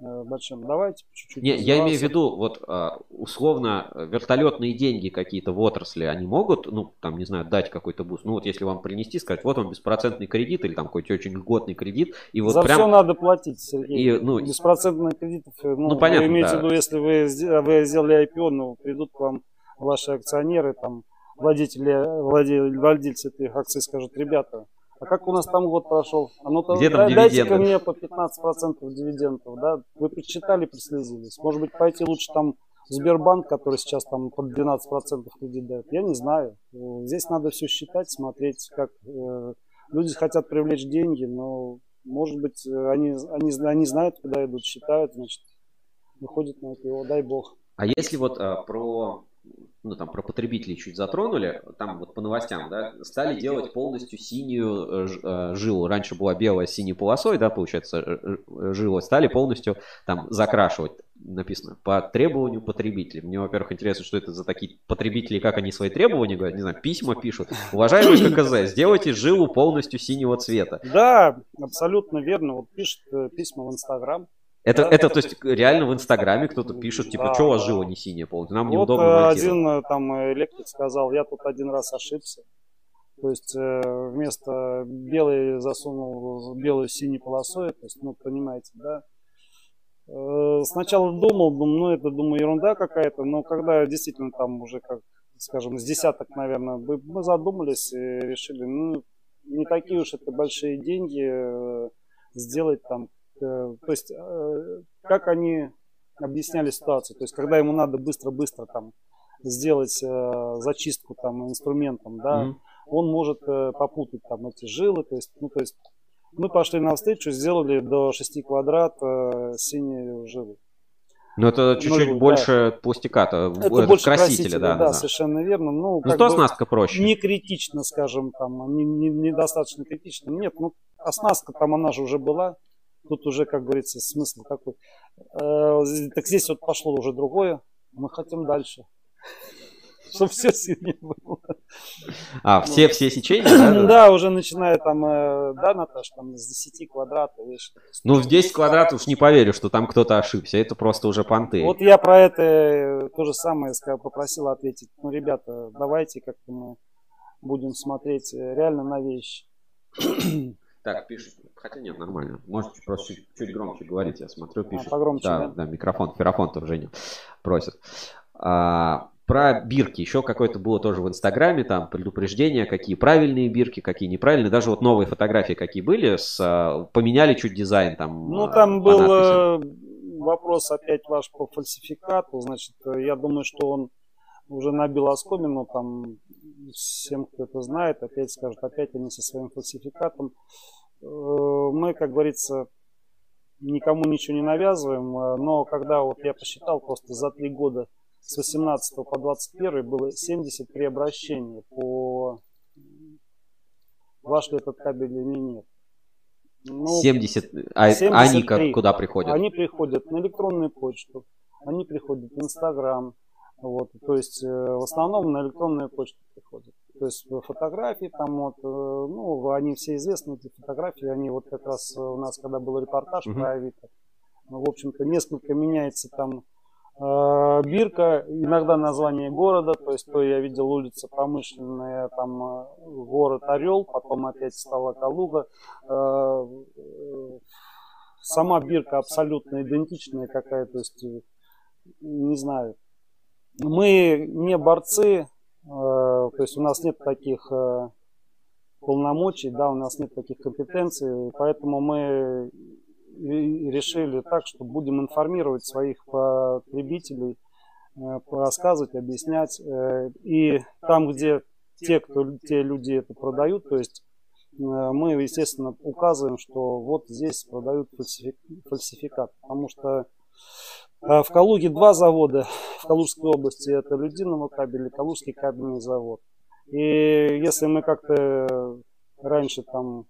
[0.00, 0.66] большим.
[0.66, 1.42] Давайте чуть-чуть.
[1.42, 6.66] Не, я имею в виду, вот а, условно, вертолетные деньги какие-то в отрасли, они могут,
[6.66, 8.24] ну, там, не знаю, дать какой-то буст.
[8.24, 11.74] Ну, вот если вам принести, сказать, вот вам беспроцентный кредит или там какой-то очень льготный
[11.74, 12.78] кредит, и вот За прям...
[12.78, 13.98] все надо платить, Сергей.
[13.98, 15.50] И, ну, Беспроцентные кредиты.
[15.62, 16.58] Ну, Ну, понятно, Вы имеете да.
[16.58, 19.42] в виду, если вы, вы сделали IPO, ну, придут к вам
[19.78, 21.02] ваши акционеры, там,
[21.36, 24.66] владельцы, владельцы этих акций скажут, ребята,
[25.00, 26.30] а как у нас там год прошел?
[26.44, 29.82] А ну-то Где там дай- дайте-ка дивиденды?» мне по 15% дивидендов, да?
[29.94, 31.38] Вы прочитали, прислезились.
[31.38, 32.54] Может быть, пойти лучше там
[32.88, 35.86] в Сбербанк, который сейчас там под 12% кредит дает.
[35.92, 36.56] Я не знаю.
[36.72, 39.52] Здесь надо все считать, смотреть, как э,
[39.92, 45.40] люди хотят привлечь деньги, но может быть они, они, они знают, куда идут, считают, значит,
[46.20, 47.56] выходят на это, дай бог.
[47.76, 49.24] А если вот а, про,
[49.88, 55.06] ну, там, про потребителей чуть затронули, там вот по новостям, да, стали делать полностью синюю
[55.06, 55.86] э, э, жилу.
[55.86, 58.36] Раньше была белая с синей полосой, да, получается, э,
[58.72, 59.00] жила.
[59.00, 59.76] Стали полностью
[60.06, 63.22] там закрашивать, написано, по требованию потребителей.
[63.22, 66.80] Мне, во-первых, интересно, что это за такие потребители, как они свои требования говорят, не знаю,
[66.80, 67.48] письма пишут.
[67.72, 70.80] Уважаемый ККЗ, сделайте жилу полностью синего цвета.
[70.84, 72.54] Да, абсолютно верно.
[72.54, 73.00] Вот пишет
[73.34, 74.28] письма в Инстаграм.
[74.64, 77.84] Это, это, то есть, реально в Инстаграме кто-то пишет, типа, Да, что у вас жила
[77.84, 79.42] не синяя полностью, нам Вот неудобно э, монтировать.
[79.42, 82.42] один э, там э, электрик сказал, я тут один раз ошибся.
[83.20, 83.80] То есть э,
[84.10, 89.02] вместо белой засунул белую синей полосой, то есть, ну, понимаете, да.
[90.08, 95.00] Э, Сначала думал, думаю, ну, это, думаю, ерунда какая-то, но когда действительно там уже, как,
[95.38, 99.02] скажем, с десяток, наверное, мы задумались и решили, ну,
[99.44, 101.88] не такие уж это большие деньги э,
[102.34, 103.08] сделать там.
[103.42, 105.68] Э, То есть, э, как они
[106.20, 108.92] объясняли ситуацию, то есть, когда ему надо быстро-быстро там
[109.42, 112.60] сделать э, зачистку там инструментом, да, Мгм.
[112.86, 115.76] он может э, попутать там эти жилы, то есть, ну, то есть,
[116.32, 120.56] мы пошли навстречу, сделали до 6 квадрат э, синие жилы.
[121.40, 122.18] Ну, это чуть-чуть Ну, да.
[122.18, 124.92] больше пластиката, Это этот больше красителя, красителя, да, да, да, да.
[124.92, 125.70] совершенно верно.
[125.70, 127.02] Ну, Ну, что оснастка проще?
[127.04, 130.30] не критично, скажем, там, не, не- недостаточно критично.
[130.32, 132.56] Нет, ну, оснастка там, она же уже была.
[133.08, 134.74] Тут уже, как говорится, смысл какой.
[135.40, 135.82] Э,
[136.14, 137.60] так здесь вот пошло уже другое.
[137.92, 138.82] Мы хотим дальше.
[140.14, 141.38] Чтобы все сильнее было.
[142.42, 143.82] А, все, все сечения, да, да?
[143.86, 147.72] Да, уже начиная там, э, да, Наташ, там с 10 квадратов, видишь.
[148.04, 150.56] Ну, в 10 квадратов уж не поверю, что там кто-то ошибся.
[150.56, 151.62] Это просто уже понты.
[151.62, 154.88] Вот я про это э, то же самое сказал, попросил ответить.
[155.02, 156.76] Ну, ребята, давайте как-то мы
[157.42, 159.44] будем смотреть реально на вещи.
[160.82, 161.34] Так, пишут.
[161.60, 162.40] Хотя нет, нормально.
[162.46, 164.90] Можете просто чуть, чуть громче говорить, я смотрю, пишут.
[164.90, 165.48] погромче, да, да?
[165.48, 166.90] да, микрофон, ферафон тоже Женя
[167.42, 167.78] просит.
[168.34, 174.08] А, про бирки еще какое-то было тоже в Инстаграме, там предупреждения, какие правильные бирки, какие
[174.08, 174.50] неправильные.
[174.50, 178.30] Даже вот новые фотографии какие были, с, а, поменяли чуть дизайн там.
[178.30, 179.62] Ну, а, там был надписям.
[179.62, 182.40] э, вопрос опять ваш по фальсификату.
[182.40, 183.90] Значит, э, я думаю, что он
[184.48, 186.16] уже набил оскомину, там
[186.72, 190.32] всем, кто это знает, опять скажут, опять они со своим фальсификатом.
[191.00, 192.66] Э, Мы, как говорится,
[193.60, 197.86] никому ничего не навязываем, э, но когда вот я посчитал просто за три года
[198.20, 202.40] с 18 по 21 было 73 обращения по
[204.22, 205.64] ваш ли этот кабель или нет.
[206.64, 207.44] Ну, 70.
[207.74, 208.08] А 73.
[208.08, 209.32] они как, куда приходят?
[209.32, 211.24] Они приходят на электронную почту,
[211.64, 213.14] они приходят в Инстаграм.
[213.60, 216.74] Вот, то есть э, в основном на электронную почту приходят.
[216.98, 221.48] То есть э, фотографии там вот, э, ну, они все известны, эти фотографии, они вот
[221.48, 223.34] как раз э, у нас, когда был репортаж Мгм.
[223.40, 223.88] про Авито,
[224.50, 226.44] ну, в общем-то, несколько меняется там
[227.00, 233.84] э, бирка, иногда название города, то есть то я видел улица промышленная, там город Орел,
[233.84, 235.46] потом опять стала Калуга.
[235.88, 236.46] Э,
[238.20, 241.02] Сама бирка абсолютно идентичная какая, то есть
[242.00, 242.74] не знаю.
[243.62, 245.26] Мы не борцы,
[245.68, 247.88] то есть у нас нет таких э,
[248.80, 252.50] полномочий, да, у нас нет таких компетенций, поэтому мы
[253.18, 257.36] решили так, что будем информировать своих потребителей,
[257.96, 258.00] э,
[258.30, 259.60] рассказывать, объяснять.
[259.60, 261.42] э, И там, где
[261.76, 264.04] те, кто, те люди это продают, то есть
[264.52, 268.36] э, мы, естественно, указываем, что вот здесь продают фальсифи-
[268.68, 270.06] фальсификат, потому что
[271.00, 272.46] В Калуге два завода
[272.80, 273.70] в Калужской области.
[273.70, 276.20] Это Людиново кабель и Калужский кабельный завод.
[276.66, 278.80] И если мы как-то
[279.22, 280.06] раньше там,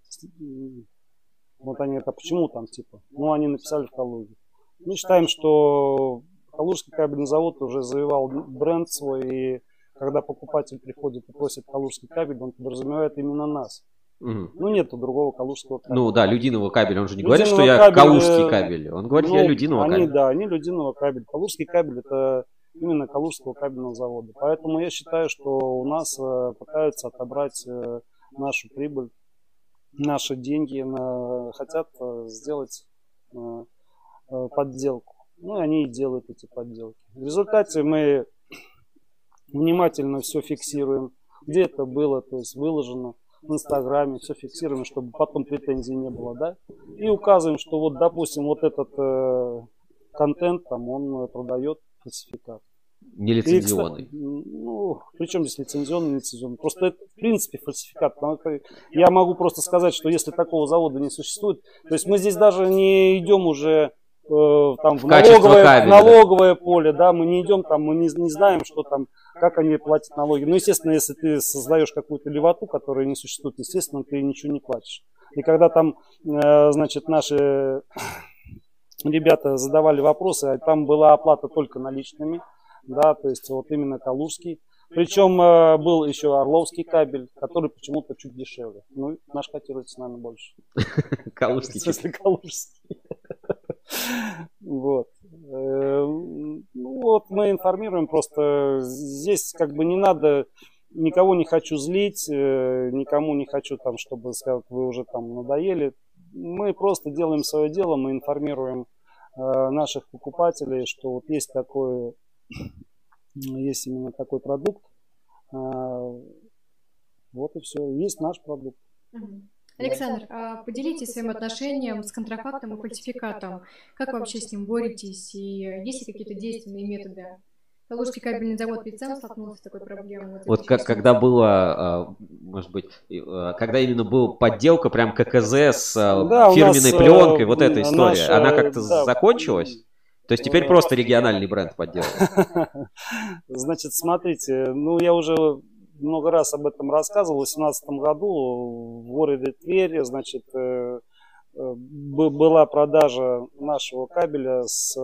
[1.58, 4.34] вот они это почему там типа, ну они написали в Калуге.
[4.80, 6.22] Мы считаем, что
[6.52, 9.62] Калужский кабельный завод уже завоевал бренд свой, и
[9.94, 13.84] когда покупатель приходит и просит Калужский кабель, он подразумевает именно нас.
[14.20, 14.50] Мгм.
[14.54, 16.00] Ну, нету другого Калужского кабеля.
[16.00, 18.90] Ну да, Людиного кабель, он же не говорит, что Людиного я кабель, Калужский кабель.
[18.90, 20.10] Он говорит, Ну, я Людиного они, кабель.
[20.10, 21.24] Да, они Людиного кабель.
[21.24, 22.44] Калужский кабель это
[22.74, 24.32] именно Калужского кабельного завода.
[24.34, 28.00] Поэтому я считаю, что у нас э, пытаются отобрать э,
[28.32, 29.10] нашу прибыль,
[29.92, 30.84] наши деньги,
[31.52, 32.86] хотят э, сделать
[34.28, 35.14] подделку.
[35.38, 36.98] Ну, и они и делают эти подделки.
[37.14, 38.26] В результате мы
[39.52, 41.12] внимательно все фиксируем,
[41.46, 46.34] где это было, то есть выложено в Инстаграме, все фиксируем, чтобы потом претензий не было,
[46.34, 46.56] да,
[46.96, 49.60] и указываем, что вот, допустим, вот этот э,
[50.12, 52.60] контент там он э, продает фальсификат.
[53.16, 54.08] И, кстати, Нелицензионный.
[54.12, 56.56] Ну, причем здесь лицензионный, лицензионный.
[56.56, 58.16] Просто это, в принципе, фальсификат.
[58.90, 62.68] Я могу просто сказать, что если такого завода не существует, то есть мы здесь даже
[62.68, 63.92] не идем уже
[64.28, 68.30] там в, налоговое, кабеля, в налоговое поле, да, мы не идем там, мы не, не
[68.30, 70.44] знаем, что там, как они платят налоги.
[70.44, 75.02] Ну, естественно, если ты создаешь какую-то левоту, которая не существует, естественно, ты ничего не платишь.
[75.32, 77.36] И когда там, э, значит, наши
[79.04, 82.40] ребята задавали вопросы, а там была оплата только наличными,
[82.84, 84.60] да, то есть вот именно Калужский.
[84.90, 88.82] Причем э, был еще Орловский кабель, который почему-то чуть дешевле.
[88.90, 90.54] Ну, наш котируется нами больше.
[90.74, 91.82] В Калужский чуть.
[91.82, 92.98] смысле, Калужский.
[94.60, 95.08] Вот.
[95.24, 96.04] Э,
[96.74, 100.46] Ну вот мы информируем, просто здесь как бы не надо,
[100.90, 105.94] никого не хочу злить, э, никому не хочу там, чтобы сказать, вы уже там надоели.
[106.32, 108.86] Мы просто делаем свое дело, мы информируем
[109.36, 112.14] э, наших покупателей, что вот есть такой,
[113.34, 114.84] есть именно такой продукт.
[115.50, 116.26] Вот
[117.56, 117.90] и все.
[117.92, 118.78] Есть наш продукт.
[119.78, 123.62] Александр, а поделитесь своим отношением с контрафактом и фальсификатом.
[123.94, 125.34] Как вы вообще с ним боретесь?
[125.34, 127.26] И есть ли какие-то действенные методы?
[127.88, 130.42] Калужский кабельный завод ведь сам столкнулся с такой проблемой.
[130.44, 135.94] Вот как, когда было, а, может быть, а, когда именно была подделка прям ККЗ с
[135.94, 139.84] Да, фирменной нас, э, пленкой, вот эта история, наша, она как-то да, закончилась?
[140.26, 142.90] То есть теперь э, просто региональный бренд подделывают?
[143.48, 145.34] Значит, смотрите, ну я уже
[146.00, 147.40] много раз об этом рассказывал.
[147.40, 151.00] В 2018 году в городе Тверь, значит, э,
[151.54, 154.96] э, была продажа нашего кабеля с,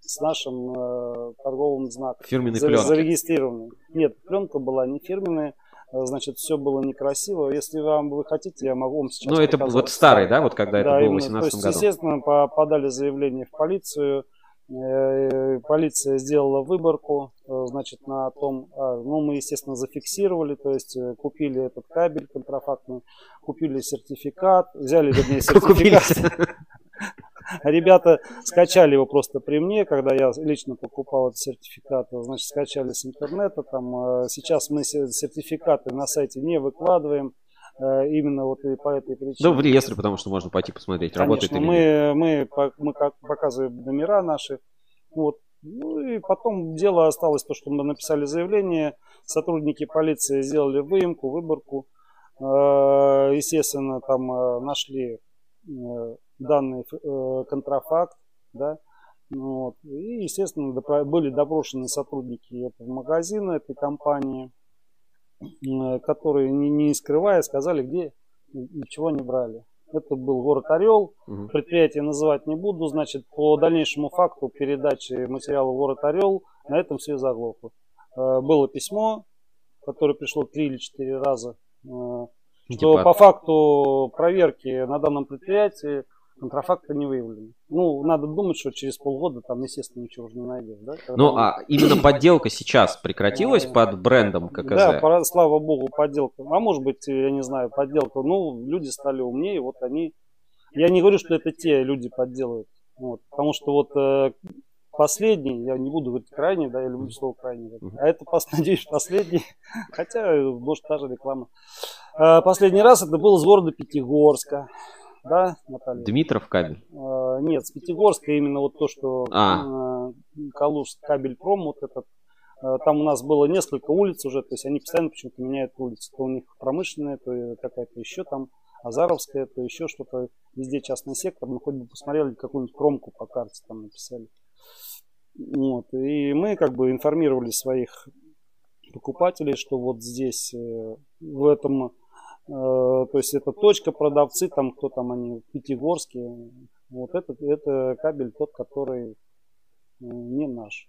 [0.00, 2.24] с нашим э, торговым знаком.
[2.26, 2.86] Фирменной За- пленки.
[2.86, 3.70] Зарегистрированной.
[3.94, 5.54] Нет, пленка была не фирменная.
[5.96, 7.50] Значит, все было некрасиво.
[7.52, 10.80] Если вам вы хотите, я могу вам сейчас Ну, это вот старый, да, вот когда
[10.80, 11.40] это было в именно.
[11.40, 11.86] 2018 То есть, году?
[11.86, 14.24] естественно, по- подали заявление в полицию.
[14.70, 20.96] Э, Полиция сделала выборку, э, значит, на том, а, ну, мы, естественно, зафиксировали, то есть
[20.96, 23.02] э, купили этот кабель контрафактный,
[23.42, 26.32] купили сертификат, взяли, вернее, сертификат.
[27.62, 33.04] Ребята скачали его просто при мне, когда я лично покупал этот сертификат, значит, скачали с
[33.04, 33.62] интернета.
[33.64, 37.34] Там, сейчас мы се- сертификаты на сайте не выкладываем,
[37.78, 39.50] именно вот и по этой причине.
[39.50, 42.16] Ну, в реестре, потому что можно пойти посмотреть, работает Конечно, или нет.
[42.16, 44.60] мы, мы, мы показываем номера наши.
[45.14, 45.38] Вот.
[45.62, 51.86] Ну и потом дело осталось то, что мы написали заявление, сотрудники полиции сделали выемку, выборку.
[52.38, 58.16] Э, Естественно, там э, нашли э, данный э, контрафакт,
[58.52, 58.76] да,
[59.30, 59.74] Ну вот.
[59.84, 60.72] И, естественно,
[61.04, 64.50] были допрошены сотрудники этого магазина, этой компании, э,
[66.00, 68.12] которые, не, не скрывая, сказали, где
[68.52, 69.64] и и чего они брали.
[69.92, 71.48] Это был город Орел, Мгм.
[71.48, 77.16] предприятие называть не буду, значит, по дальнейшему факту передачи материала город Орел, на этом все
[77.16, 77.70] заглохло.
[78.16, 79.24] Э, Было письмо,
[79.84, 82.28] которое пришло три или четыре раза, э, что
[82.78, 86.04] Типа, по факту проверки на данном предприятии
[86.40, 87.48] контрафакта не выявлено.
[87.68, 90.78] Ну, надо думать, что через полгода там, естественно, ничего уже не найдешь.
[90.82, 90.92] Да?
[91.06, 95.00] Когда Ну, а именно подделка сейчас прекратилась под брендом Да, ККЗ?
[95.00, 96.42] пора- слава богу, подделка.
[96.42, 98.20] А может быть, я не знаю, подделка.
[98.22, 100.12] Ну, люди стали умнее, вот они...
[100.72, 102.66] Я не говорю, что это те люди подделывают.
[102.98, 104.32] Вот, потому что вот э,
[104.90, 107.70] последний, я не буду говорить крайний, да, я люблю слово крайний.
[107.98, 109.42] А это, надеюсь, последний.
[109.92, 111.46] Хотя, э, может, та же реклама.
[112.18, 114.68] Э, Последний раз это было с города Пятигорска.
[115.24, 116.04] Да, Наталья?
[116.04, 116.84] Дмитров кабель.
[116.92, 120.08] Э, Нет, с Пятигорска именно вот то, что А.
[120.08, 120.12] э,
[120.54, 122.04] Калуж кабельпром, вот этот.
[122.62, 126.10] э, Там у нас было несколько улиц уже, то есть они постоянно почему-то меняют улицы.
[126.16, 128.48] То у них промышленная, то какая-то еще там
[128.82, 130.28] Азаровская, то еще что-то.
[130.54, 131.48] Везде частный сектор.
[131.48, 134.28] Мы хоть бы посмотрели какую-нибудь промку по карте там написали.
[135.36, 135.86] Вот.
[135.94, 138.08] И мы как бы информировали своих
[138.92, 141.92] покупателей, что вот здесь, э, в этом,
[142.46, 146.50] то есть это точка, продавцы, там кто там они, Пятигорские,
[146.90, 149.14] вот это, это кабель тот, который э,
[150.00, 150.88] не наш.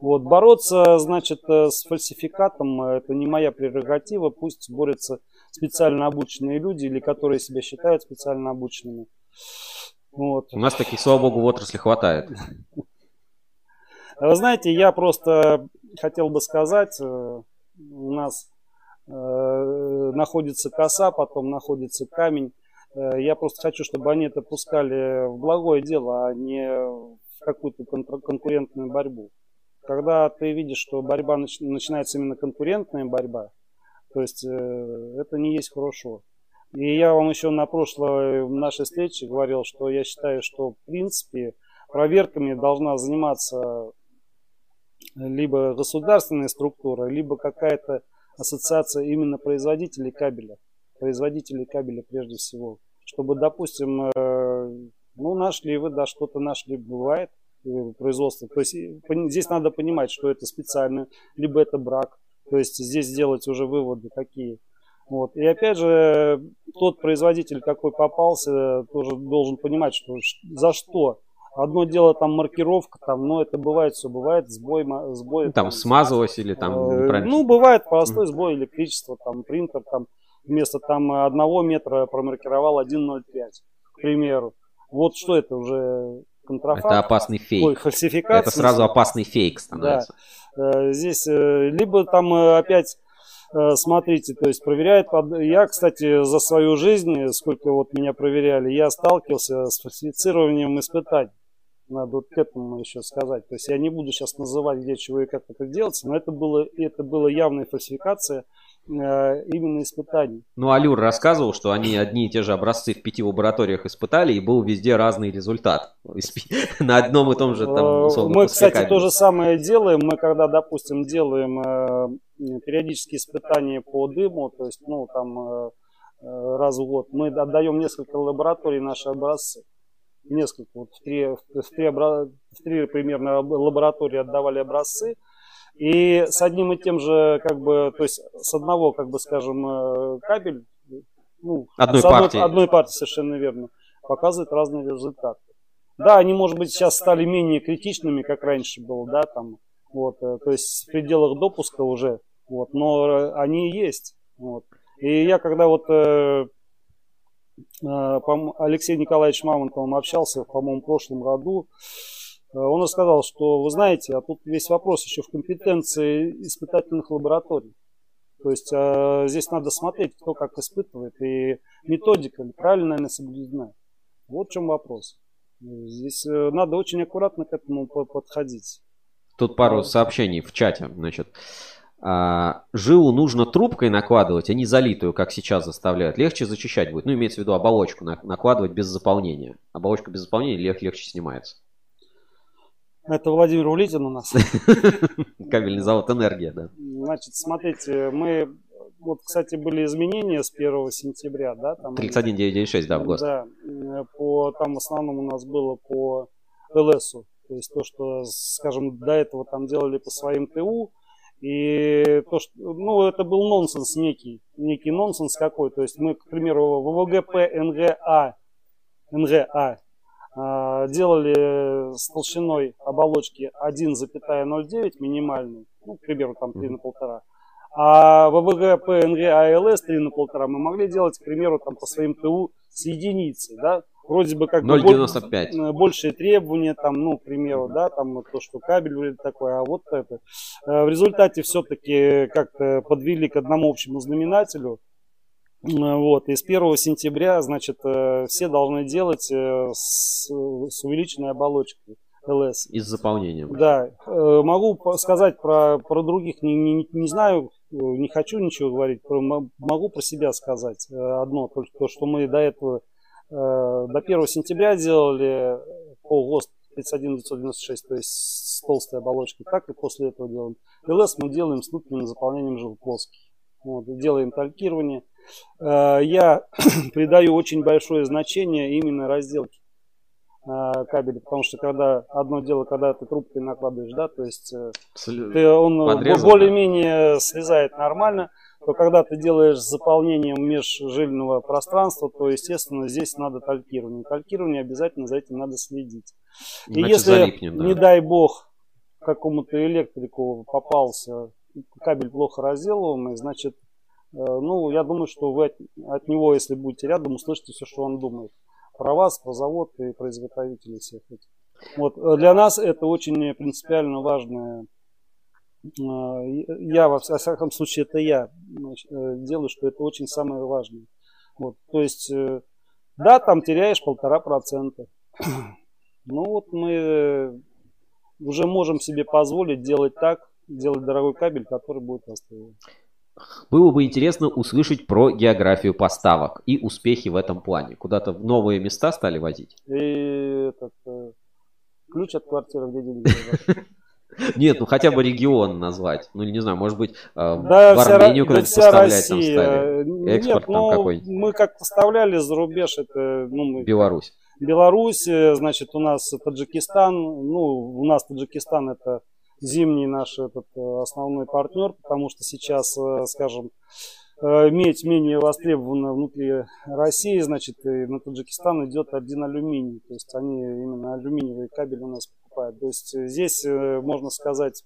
[0.00, 5.18] Вот, бороться, значит, с фальсификатом, это не моя прерогатива, пусть борются
[5.50, 9.06] специально обученные люди или которые себя считают специально обученными.
[10.12, 10.52] Вот.
[10.52, 12.30] У нас таких, слава богу, в отрасли хватает.
[14.20, 15.68] Вы знаете, я просто
[16.00, 18.53] хотел бы сказать, э, у нас э,
[19.06, 22.52] находится коса, потом находится камень.
[22.94, 27.84] Э, я просто хочу, чтобы они это пускали в благое дело, а не в какую-то
[27.84, 29.30] конкурентную борьбу.
[29.82, 33.50] Когда ты видишь, что борьба начинается именно конкурентная борьба,
[34.14, 36.22] то есть это не есть хорошо.
[36.74, 41.52] И я вам еще на прошлой нашей встрече говорил, что я считаю, что в принципе
[41.88, 43.92] проверками должна заниматься
[45.14, 48.02] либо государственная структура, либо какая-то
[48.38, 50.56] ассоциация именно производителей кабеля.
[50.98, 52.78] Производителей кабеля прежде всего.
[53.04, 57.30] Чтобы, допустим, э, ну, нашли вы, да, что-то нашли, бывает
[57.64, 57.68] э,
[57.98, 58.48] производство.
[58.48, 58.74] То есть
[59.30, 61.06] здесь надо понимать, что это специально,
[61.36, 62.16] либо это брак.
[62.50, 64.58] То есть здесь сделать уже выводы какие.
[65.08, 65.36] Вот.
[65.36, 66.40] И опять же,
[66.78, 70.16] тот производитель, какой попался, тоже должен понимать, что
[70.54, 71.20] за что
[71.56, 74.84] Одно дело там маркировка, там, но это бывает, все бывает, сбой,
[75.14, 75.44] сбой.
[75.46, 80.06] Там, там смазалось или там э, Ну, бывает простой сбой электричества, там принтер там
[80.44, 83.22] вместо там одного метра промаркировал 1,05,
[83.92, 84.54] к примеру.
[84.90, 86.86] Вот что это уже контрафакт.
[86.86, 87.64] Это опасный фейк.
[87.64, 88.40] Ой, фальсификация.
[88.40, 90.14] Это сразу опасный фейк становится.
[90.56, 90.88] Да.
[90.88, 92.96] Э, здесь э, либо там э, опять
[93.76, 95.06] смотрите, то есть проверяет.
[95.38, 101.30] Я, кстати, за свою жизнь, сколько вот меня проверяли, я сталкивался с фальсифицированием испытаний.
[101.94, 103.46] Надо вот к этому еще сказать.
[103.46, 106.32] То есть я не буду сейчас называть, где чего и как это делается, но это
[106.32, 108.44] было, это была явная фальсификация
[108.88, 110.42] э, именно испытаний.
[110.56, 114.40] Ну, Алюр рассказывал, что они одни и те же образцы в пяти лабораториях испытали, и
[114.40, 115.94] был везде разный результат.
[116.80, 120.00] На одном и том же там, э, Мы, кстати, то же самое делаем.
[120.02, 122.08] Мы, когда, допустим, делаем э,
[122.66, 125.70] периодические испытания по дыму, то есть, ну, там,
[126.20, 129.62] раз в год, мы отдаем несколько лабораторий наши образцы
[130.30, 135.14] несколько, вот в три, в три, в три примерно лаборатории отдавали образцы.
[135.76, 139.66] И с одним и тем же, как бы, то есть с одного, как бы, скажем,
[139.66, 140.64] э, кабель,
[141.42, 142.38] ну, одной, с одной партии.
[142.38, 143.68] одной партии, совершенно верно,
[144.02, 145.40] показывает разные результаты.
[145.98, 149.56] Да, они, может быть, сейчас стали менее критичными, как раньше было, да, там,
[149.92, 154.64] вот, э, то есть в пределах допуска уже, вот, но они есть, вот.
[154.98, 156.46] И я когда вот э, Э,
[158.58, 161.68] Алексей Николаевич Мамонтовым общался, по-моему, в прошлом году.
[162.52, 167.74] Э, он рассказал, что, вы знаете, а тут весь вопрос еще в компетенции испытательных лабораторий.
[168.42, 173.72] То есть э, здесь надо смотреть, кто как испытывает, и методика правильно, наверное, соблюдена.
[174.28, 175.18] Вот в чем вопрос.
[175.60, 178.82] Здесь надо очень аккуратно к этому подходить.
[179.38, 181.28] Тут пару сообщений в чате, значит.
[182.06, 186.18] А, жилу нужно трубкой накладывать, а не залитую, как сейчас заставляют.
[186.18, 187.06] Легче зачищать будет.
[187.06, 189.56] Ну, имеется в виду оболочку накладывать без заполнения.
[189.72, 191.56] Оболочка без заполнения лег легче снимается.
[193.04, 194.34] Это Владимир Улитин у нас.
[195.50, 196.68] Кабельный завод «Энергия», да.
[196.76, 198.54] Значит, смотрите, мы...
[199.00, 201.74] Вот, кстати, были изменения с 1 сентября, да?
[201.74, 203.22] Там 31996, да, в ГОСТ.
[203.22, 203.46] Да,
[204.16, 206.28] по, там в основном у нас было по
[206.74, 207.24] ЛСу.
[207.48, 210.92] То есть то, что, скажем, до этого там делали по своим ТУ,
[211.44, 215.70] и то, что, ну, это был нонсенс некий, некий нонсенс какой.
[215.70, 218.36] То есть мы, к примеру, ВВГП НГА,
[219.10, 219.78] НГА
[220.36, 227.20] э, делали с толщиной оболочки 1,09 минимальный, ну, к примеру, там 3 на полтора.
[227.76, 232.14] А ВВГ, ПНГ, АЛС 3 на полтора мы могли делать, к примеру, там по своим
[232.14, 235.56] ТУ с единицей, да, вроде бы как 0,95.
[235.56, 239.64] Бы большие требования, там, ну, к примеру, да, там то, что кабель вроде такой, а
[239.64, 240.18] вот это.
[240.66, 244.78] Э, в результате все-таки как-то подвели к одному общему знаменателю.
[245.64, 251.96] Э, вот, и с 1 сентября, значит, э, все должны делать с, с увеличенной оболочкой.
[252.26, 252.66] ЛС.
[252.70, 253.52] И с заполнением.
[253.52, 253.90] Да.
[254.06, 259.02] Могу сказать про, про других, не, не, не знаю, не хочу ничего говорить,
[259.58, 262.82] могу про себя сказать одно, только то, что мы до этого
[263.30, 265.58] Э, до 1 сентября делали
[266.02, 270.56] по ГОСТ 31996, то есть с толстой оболочкой, так и после этого делаем.
[270.86, 272.78] ЛС мы делаем с внутренним заполнением жил.
[273.64, 275.02] Вот, делаем талькирование.
[275.60, 276.44] Э, я
[276.92, 279.58] придаю очень большое значение именно разделке.
[280.44, 284.72] Кабеле, потому что когда одно дело, когда ты трубкой накладываешь, да, то есть э,
[285.04, 288.30] ты, он Подрезал, более-менее слезает нормально,
[288.64, 294.04] то когда ты делаешь с заполнением межжильного пространства, то, естественно, здесь надо талькирование.
[294.04, 296.12] Талькирование обязательно за этим надо следить.
[296.68, 297.64] И иначе если, залипнет, да.
[297.64, 298.50] не дай бог,
[299.00, 301.30] какому-то электрику попался
[301.80, 303.54] кабель плохо разделываемый, значит,
[304.12, 305.54] э, ну, я думаю, что вы от,
[305.86, 308.32] от него, если будете рядом, услышите все, что он думает.
[308.76, 311.28] Про вас, про завод и производителей всех этих.
[311.76, 314.66] Вот, э, для нас это очень принципиально важное.
[315.64, 318.28] э, Я, во вся- всяком случае, это я э,
[319.18, 320.86] делаю, что это очень самое важное.
[321.38, 322.12] Вот, то есть,
[322.96, 324.86] да, там теряешь полтора процента.
[326.06, 327.42] Ну вот мы
[328.20, 330.18] уже можем себе позволить делать так,
[330.48, 332.56] делать дорогой кабель, который будет востребован.
[333.50, 337.76] Было бы интересно услышать про географию поставок и успехи в этом плане.
[337.76, 339.56] Куда-то в новые места стали возить?
[339.66, 341.12] И этот э,
[341.90, 343.10] ключ от квартиры, где деньги.
[344.36, 346.08] Нет, ну хотя бы регион назвать.
[346.14, 349.84] Ну, не знаю, может быть, э, Да, в Армению да куда-нибудь вся поставлять там стали.
[349.84, 351.02] Нет, Экспорт там ну, какой?
[351.06, 354.12] мы как поставляли за рубеж, это ну, мы Беларусь.
[354.40, 357.40] Беларусь, э, значит, у нас Таджикистан, ну,
[357.78, 359.00] у нас Таджикистан это
[359.44, 363.50] зимний наш этот э, основной партнер, потому что сейчас, э, скажем,
[364.22, 370.14] э, медь менее востребована внутри России, значит, и на Таджикистан идет один алюминий, то есть
[370.14, 372.58] они именно алюминиевые кабели у нас покупают.
[372.58, 374.64] То есть здесь можно сказать,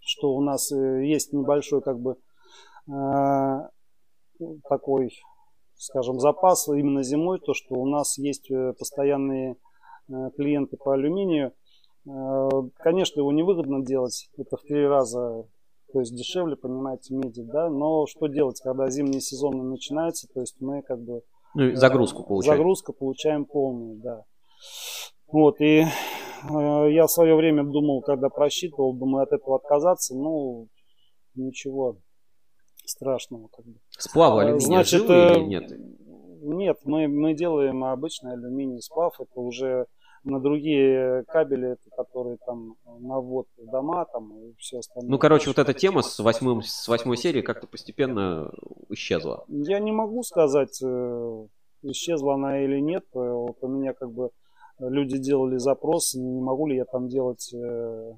[0.00, 2.16] что у нас есть небольшой как бы
[4.68, 5.10] такой
[5.76, 9.56] скажем, запас именно зимой, то, что у нас есть постоянные
[10.36, 11.52] клиенты по алюминию.
[12.06, 15.46] Э, Конечно, его невыгодно делать, это в три раза,
[15.92, 20.56] то есть дешевле, понимаете, меди, да, но что делать, когда зимний сезон начинается, то есть
[20.60, 21.22] мы как бы
[21.54, 22.56] Ну, и загрузку получаем.
[22.56, 24.22] Загрузка получаем полную, да.
[25.26, 25.86] Вот, и э,
[26.48, 30.68] я в свое время думал, когда просчитывал, думаю, от этого отказаться, ну,
[31.34, 31.98] ничего
[32.84, 33.48] страшного.
[33.48, 33.74] Как бы.
[33.90, 35.70] Сплавы Э, алюминия значит, э, или нет?
[36.40, 39.86] Нет, мы, мы делаем обычный алюминий сплав, это уже
[40.24, 45.10] на другие кабели, которые там навод в дома там и все остальное.
[45.10, 48.50] Ну, короче, вот эта тема с, восьмым, с восьмой серии как-то постепенно
[48.90, 49.44] исчезла.
[49.48, 51.46] Я не могу сказать, э,
[51.82, 53.04] исчезла она или нет.
[53.14, 54.30] Э, Вот у меня как бы
[54.78, 58.12] люди делали запрос, не могу ли я там делать э,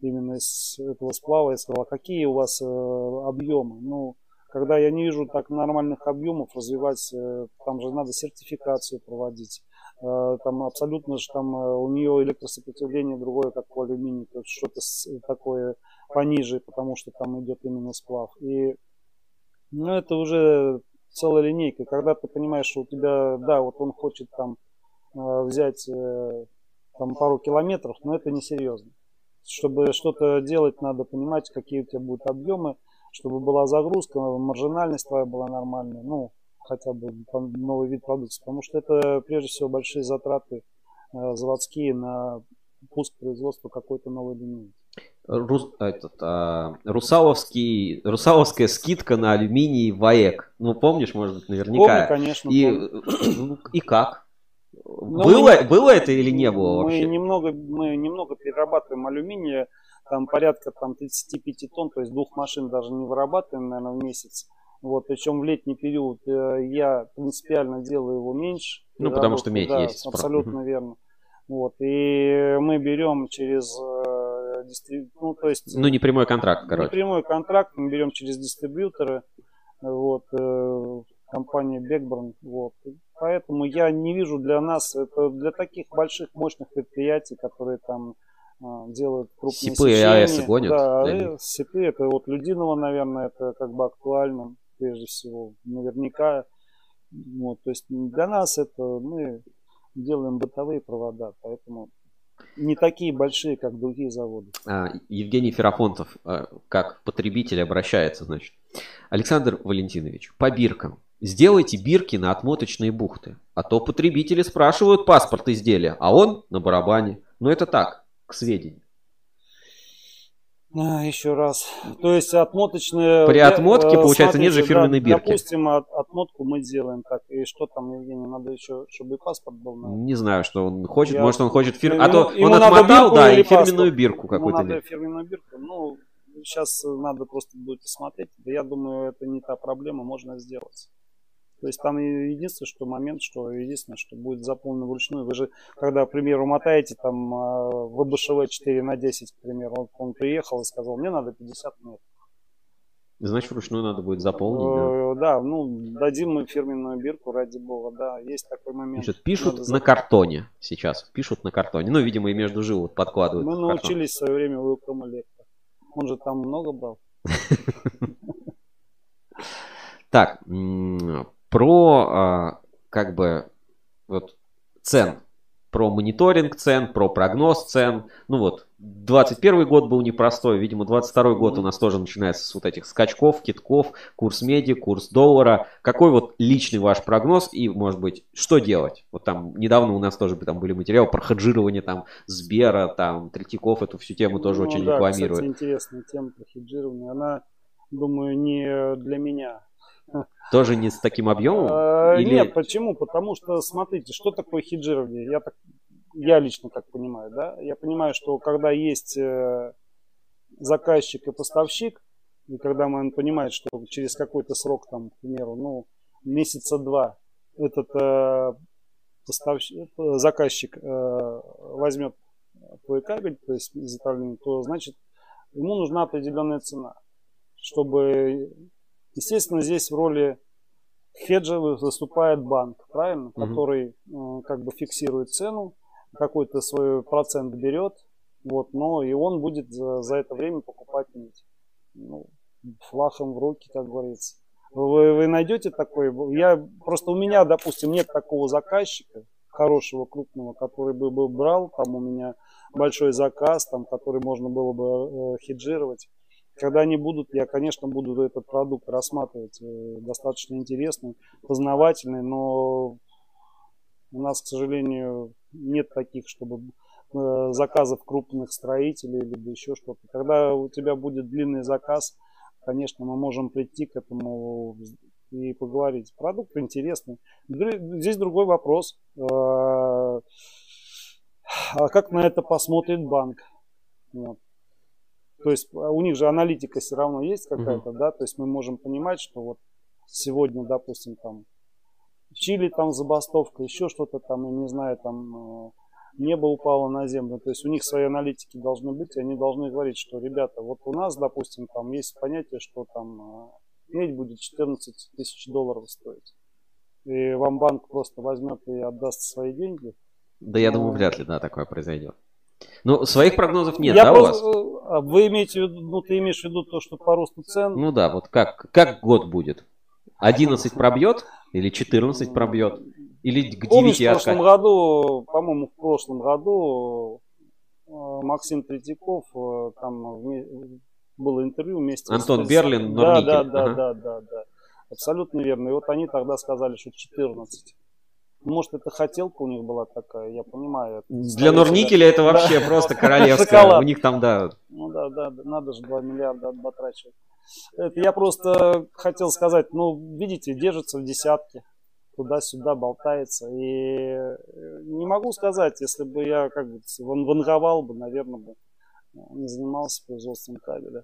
[0.00, 1.52] именно из этого сплава.
[1.52, 3.80] Я сказал, а какие у вас объемы?
[3.80, 4.16] Ну,
[4.48, 7.12] когда я не вижу так нормальных объемов развивать,
[7.64, 9.62] там же надо сертификацию проводить.
[10.02, 14.50] Э, Там абсолютно же там э, у нее электросопротивление другое, как у алюминия, то есть
[14.50, 15.76] что-то с- такое
[16.12, 18.30] пониже, потому что там идет именно сплав.
[18.40, 18.76] И
[19.70, 20.80] ну, это уже
[21.10, 21.84] целая линейка.
[21.84, 24.56] Когда ты понимаешь, что у тебя, да, вот он хочет там
[25.14, 26.44] э, взять э,
[26.98, 28.90] там пару километров, но это несерьезно.
[29.44, 32.76] Чтобы что-то делать, надо понимать, какие у тебя будут объемы,
[33.12, 36.32] чтобы была загрузка, маржинальность твоя была нормальная, ну,
[36.66, 38.40] хотя бы новый вид продукции.
[38.40, 40.62] Потому что это, прежде всего, большие затраты
[41.12, 42.42] э, заводские на
[42.90, 44.74] пуск производства какой-то новой линейки.
[45.28, 50.54] Рус- этот, а, русаловский, русаловская скидка на алюминий ВАЭК.
[50.58, 52.06] Ну, помнишь, может быть, наверняка.
[52.06, 52.48] Помню, конечно.
[52.48, 53.02] и, помню.
[53.36, 54.26] ну, и как?
[54.72, 57.06] Ну, было, мы было это или не было мы вообще?
[57.06, 59.68] немного, мы немного перерабатываем алюминия,
[60.08, 64.48] там порядка там, 35 тонн, то есть двух машин даже не вырабатываем, наверное, в месяц.
[64.82, 68.82] Вот, причем в летний период э, я принципиально делаю его меньше.
[68.98, 70.06] Ну, потому что медь да, есть.
[70.06, 70.96] Абсолютно верно.
[71.48, 74.64] Вот, и мы берем через э,
[75.20, 76.90] ну, то есть Ну, не прямой контракт, не короче.
[76.90, 79.22] прямой контракт мы берем через дистрибьютора,
[79.80, 82.72] вот, э, компания Бекборн, вот.
[83.18, 88.14] Поэтому я не вижу для нас, это для таких больших, мощных предприятий, которые там
[88.88, 90.12] делают крупные СИПы и сечения.
[90.12, 91.36] АЭСы гонят Да.
[91.38, 96.44] СИПы, это вот Людиново, наверное, это как бы актуально, прежде всего, наверняка.
[97.10, 99.42] Вот, то есть для нас это мы
[99.94, 101.88] делаем бытовые провода, поэтому
[102.56, 104.50] не такие большие, как другие заводы.
[104.66, 108.54] А, Евгений Ферапонтов, а, как потребитель, обращается, значит.
[109.10, 110.98] Александр Валентинович, по биркам.
[111.20, 113.36] Сделайте бирки на отмоточные бухты.
[113.54, 117.20] А то потребители спрашивают паспорт изделия, а он на барабане.
[117.40, 118.82] Но это так, к сведению.
[120.78, 121.66] А, Еще раз.
[122.02, 123.26] То есть отмоточные...
[123.26, 125.26] При отмотке, э, получается, нет же смотрите, фирменной да, бирки.
[125.26, 127.22] Допустим, от- отмотку мы делаем так.
[127.28, 129.76] И что там, Евгений, надо еще, чтобы и паспорт был.
[129.76, 130.04] наверное.
[130.04, 131.14] Не знаю, что он хочет.
[131.14, 132.04] Я- Может, он хочет фирменную.
[132.04, 133.94] А Ему- то ему он надо отмотал, да, и фирменную паспорт?
[133.94, 134.58] бирку Ему какую-то.
[134.62, 134.84] надо нет.
[134.84, 135.58] фирменную бирку.
[135.58, 135.96] Ну,
[136.44, 138.28] сейчас надо просто будет смотреть.
[138.38, 140.88] Да я думаю, это не та проблема, можно сделать.
[141.60, 145.24] То есть там единственное, что момент, что единственное, что будет заполнено вручную.
[145.24, 149.90] Вы же, когда, к примеру, мотаете там а, ВБШВ 4 на 10, к примеру, вот
[149.98, 152.00] он приехал и сказал, мне надо 50 метров.
[153.18, 154.62] Значит, вручную надо будет заполнить.
[154.62, 155.12] да.
[155.12, 155.66] Э, Да, ну,
[155.98, 159.04] дадим мы фирменную бирку, ради бога, да, есть такой момент.
[159.04, 159.84] Значит, пишут Надо на заполнить.
[159.84, 161.10] картоне сейчас.
[161.14, 161.90] Пишут на картоне.
[161.90, 163.46] Ну, видимо, и между жил вот подкладывают.
[163.46, 165.44] Мы в научились в свое время у Electro.
[165.94, 166.98] Он же там много брал.
[170.08, 170.40] Так,
[171.56, 173.46] про а, как бы
[174.08, 174.36] вот
[174.82, 175.20] цен.
[175.70, 178.04] Про мониторинг цен, про прогноз цен.
[178.28, 180.58] Ну вот, 21 год был непростой.
[180.58, 185.08] Видимо, 22 год у нас тоже начинается с вот этих скачков, китков, курс меди, курс
[185.08, 185.66] доллара.
[185.80, 189.06] Какой вот личный ваш прогноз и, может быть, что делать?
[189.10, 193.82] Вот там недавно у нас тоже там были материалы про хеджирование там Сбера, там Третьяков
[193.82, 195.40] эту всю тему тоже Ну очень да, рекламирует.
[195.40, 197.10] Кстати, интересная тема про хеджирование.
[197.10, 197.44] Она,
[197.90, 199.65] думаю, не для меня.
[200.52, 201.68] Тоже не с таким объемом?
[201.70, 202.94] А, Или- Нет, почему?
[202.94, 205.26] Потому что, смотрите, что такое хеджирование?
[205.26, 205.54] Я, так,
[206.14, 207.60] я лично как понимаю, да?
[207.60, 209.72] Я понимаю, что когда есть э,
[210.58, 212.00] заказчик и поставщик,
[212.46, 215.86] и когда man понимает, что через какой-то срок, там, к примеру, ну,
[216.24, 217.18] месяца два,
[217.56, 218.52] этот э,
[219.26, 222.14] поставщик, э, заказчик э, возьмет
[222.84, 224.94] твой кабель, то есть изготовление, то значит
[225.52, 226.94] ему нужна определенная цена,
[227.56, 228.50] чтобы,
[229.16, 230.38] естественно, здесь в роли
[231.26, 233.48] хеджа выступает банк, правильно, Мгм.
[233.48, 235.74] который э, как бы фиксирует цену,
[236.14, 237.94] какой-то свой процент берет,
[238.44, 241.44] вот, но и он будет за, за это время покупать нить.
[241.94, 242.26] Ну,
[242.80, 244.36] флахом в руки, как говорится.
[244.72, 246.12] Вы, вы найдете такой?
[246.36, 251.94] Я просто у меня, допустим, нет такого заказчика хорошего, крупного, который бы, бы брал, там
[251.94, 252.34] у меня
[252.74, 256.08] большой заказ, там, который можно было бы э, хеджировать.
[256.56, 262.96] Когда они будут, я, конечно, буду этот продукт рассматривать э, достаточно интересный, познавательный, но
[264.12, 266.62] у нас, к сожалению, нет таких, чтобы
[267.12, 270.00] э, заказов крупных строителей либо еще что-то.
[270.10, 272.16] Когда у тебя будет длинный заказ,
[272.64, 274.76] конечно, мы можем прийти к этому
[275.30, 276.14] и поговорить.
[276.16, 277.18] Продукт интересный.
[277.48, 278.98] Здесь другой вопрос.
[279.18, 280.20] Э,
[281.74, 283.38] А как на это посмотрит банк?
[284.12, 284.38] Вот.
[285.46, 288.46] То есть а у них же аналитика все равно есть какая-то, да, то есть мы
[288.46, 289.58] можем понимать, что вот
[290.08, 291.44] сегодня, допустим, там
[292.30, 295.70] в Чили там забастовка, еще что-то там, я не знаю, там э,
[296.18, 297.38] небо упало на землю.
[297.38, 300.78] То есть у них свои аналитики должны быть, и они должны говорить, что, ребята, вот
[300.84, 303.48] у нас, допустим, там есть понятие, что там э,
[303.90, 306.34] медь будет 14 тысяч долларов стоить.
[307.04, 309.94] И вам банк просто возьмет и отдаст свои деньги.
[310.40, 312.16] Да я думаю, вряд ли, да, такое произойдет.
[312.84, 314.42] Ну, своих прогнозов нет, Я да, у вас?
[314.88, 317.42] Э, а Вы имеете в виду, ну ты имеешь в виду то, что по росту
[317.42, 317.74] цен?
[317.74, 319.64] Ну да, вот как, как год будет?
[320.18, 321.24] 11 пробьет?
[321.52, 322.80] Или 14 пробьет?
[323.22, 327.20] Или к Помнишь, 9 в прошлом году, по-моему, в прошлом году
[327.86, 327.90] э,
[328.22, 330.78] Максим Третьяков, э, там вме-
[331.16, 333.26] было интервью вместе Антон с- Берлин, да, Норникель.
[333.26, 333.74] да, да, Ага.
[333.74, 334.44] да, да, да.
[334.90, 335.68] Абсолютно верно.
[335.70, 337.74] И вот они тогда сказали, что 14.
[338.46, 340.98] Может, это хотелка у них была такая, я понимаю.
[340.98, 342.32] это Для Норникеля это да.
[342.32, 343.60] вообще просто королевское.
[343.60, 343.80] Шоколад.
[343.80, 347.14] У них там, да, Ну да, да, да, надо же 2 миллиарда отбатрачивать.
[347.76, 351.62] Это я просто хотел сказать, ну, видите, держится в десятке,
[352.16, 353.48] туда-сюда болтается.
[353.48, 354.36] И э,
[354.84, 359.48] не могу сказать, если бы я как бы ван- ванговал бы, наверное, бы э, не
[359.48, 361.02] занимался производством кабеля.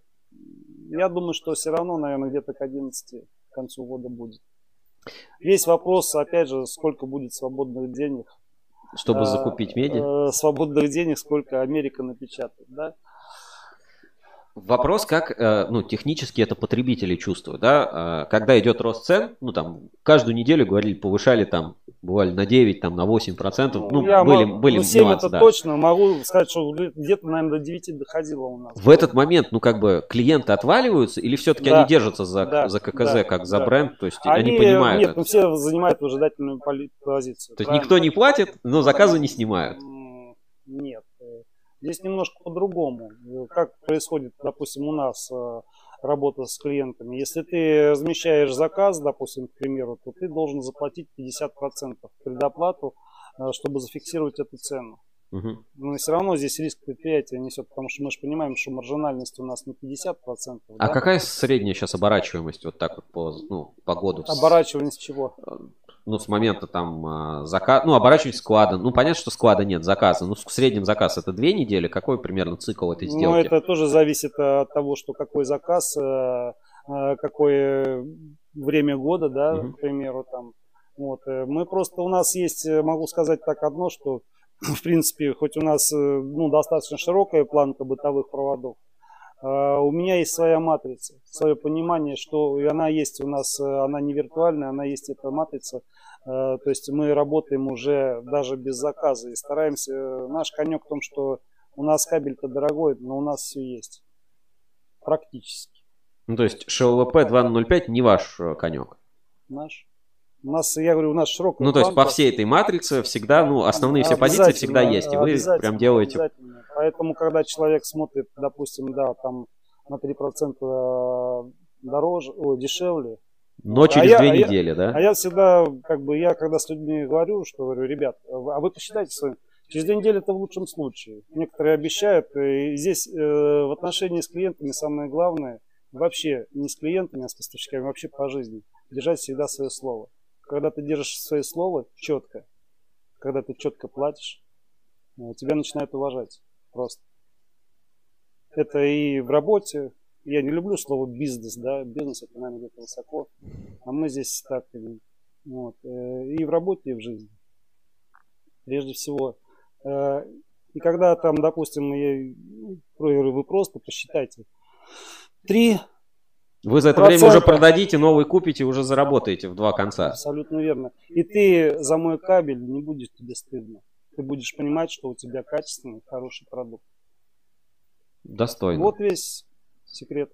[0.91, 4.41] Я думаю, что все равно, наверное, где-то к 11 к концу года будет.
[5.41, 8.27] Весь вопрос, опять же, сколько будет свободных денег.
[8.95, 10.29] чтобы Э, закупить меди.
[10.29, 12.95] э, Свободных денег, сколько Америка напечатает, да?
[14.55, 19.53] Вопрос, как, э, ну, технически это потребители чувствуют, да, Э, когда идет рост цен, ну,
[19.53, 24.23] там, каждую неделю говорили, повышали там, бывали на 9, там, на 8 процентов, ну, я
[24.25, 25.39] были, могу- были ну, 7 нюансы, это да.
[25.41, 25.77] точно.
[25.79, 28.73] Могу сказать, что где-то, наверное, до 9 доходило у нас.
[28.77, 31.79] В этот момент, ну, как бы, клиенты отваливаются или все-таки Да.
[31.81, 33.65] они держатся за, Да, за ККЗ, да, как за да.
[33.65, 35.19] бренд, то есть они, понимают Нет, это.
[35.21, 37.57] ну все занимают выжидательную поли- позицию.
[37.57, 37.83] То есть правильно?
[37.85, 39.79] никто не платит, но заказы не снимают.
[40.67, 41.03] Нет.
[41.83, 43.11] Э, Здесь немножко по-другому.
[43.11, 45.61] Э, Как происходит, допустим, у нас э,
[46.03, 47.17] работа с клиентами.
[47.17, 52.95] Если ты размещаешь заказ, допустим, к примеру, то ты должен заплатить 50% предоплату,
[53.39, 55.01] э, чтобы зафиксировать эту цену.
[55.33, 55.65] Мгм.
[55.77, 59.45] Но все равно здесь риск предприятия несет, потому что мы же понимаем, что маржинальность у
[59.45, 60.61] нас не 50%.
[60.79, 60.93] А да?
[60.93, 64.25] какая средняя сейчас оборачиваемость вот так вот по, ну, по году?
[64.27, 65.35] С чего?
[66.05, 68.77] Ну, с момента там заказа, ну, оборачивать склада.
[68.79, 70.27] Ну, понятно, что склада нет, заказа.
[70.27, 71.89] Ну, в среднем заказ это две недели.
[71.89, 73.47] Какой примерно цикл этой Ну, сделки?
[73.47, 76.53] это тоже зависит от того, что какой заказ, э,
[77.21, 78.05] какой, э,
[78.55, 79.73] время года, да, Мгм.
[79.75, 80.53] к примеру, там.
[80.99, 81.21] Вот.
[81.27, 84.21] э, Мы просто, у нас есть, э, могу сказать так одно, что,
[84.61, 88.92] в принципе, хоть у нас, ну, достаточно широкая планка бытовых проводов, а,
[89.49, 94.13] у меня есть своя матрица, свое понимание, что она есть у нас, э, она не
[94.13, 95.79] виртуальная, она есть эта матрица.
[96.25, 99.93] Э, То есть мы работаем уже даже без заказа и стараемся.
[100.29, 101.41] Наш конек в том, что
[101.75, 104.05] у нас кабель-то дорогой, но у нас все есть.
[105.01, 105.83] Практически.
[106.29, 108.97] Ну, то есть ШЛВП 205 не ваш э, конек.
[109.49, 109.89] Наш.
[110.45, 113.47] У нас, я говорю, у нас широкая Ну, то есть по всей этой матрице всегда,
[113.47, 115.13] ну, основные все позиции всегда есть.
[115.13, 116.31] И вы прям делаете...
[116.75, 119.47] Поэтому, когда человек смотрит, допустим, да, там
[119.89, 123.17] на 3% дороже, ой, дешевле,
[123.65, 124.93] Но через я- две а я- недели, да?
[124.95, 128.71] А я всегда, как бы, я когда с людьми говорю, что говорю, ребят, а вы
[128.71, 129.37] посчитайте своим.
[129.69, 131.23] Через две недели это в лучшем случае.
[131.35, 132.27] Некоторые обещают.
[132.37, 135.61] И здесь э, в отношении с клиентами самое главное,
[135.93, 140.09] вообще не с клиентами, а с поставщиками, вообще по жизни, держать всегда свое слово.
[140.43, 142.45] Когда ты держишь свое слово четко,
[143.19, 144.43] когда ты четко платишь,
[145.19, 146.41] э, тебя начинают уважать
[146.73, 147.03] просто.
[148.51, 149.93] Это и в работе.
[150.25, 153.29] Я не люблю слово бизнес, да, бизнес это, наверное, где-то высоко.
[153.85, 154.65] А мы здесь так,
[155.45, 155.89] вот, э,
[156.29, 157.29] и в работе, и в жизни.
[158.65, 159.37] Прежде всего.
[159.85, 160.23] Э,
[160.75, 164.45] И когда там, допустим, я, ну, говорю, вы просто посчитайте.
[165.47, 165.77] Три,
[166.65, 167.47] Вы за это время уже процента.
[167.51, 170.11] продадите, новый купите, уже заработаете в два конца.
[170.11, 170.93] абсолютно верно.
[171.09, 173.81] И ты за мой кабель не будешь тебе стыдно.
[174.17, 176.85] Ты будешь понимать, что у тебя качественный, хороший продукт.
[178.25, 178.83] Достойно.
[178.83, 179.47] Вот весь
[179.87, 180.31] секрет.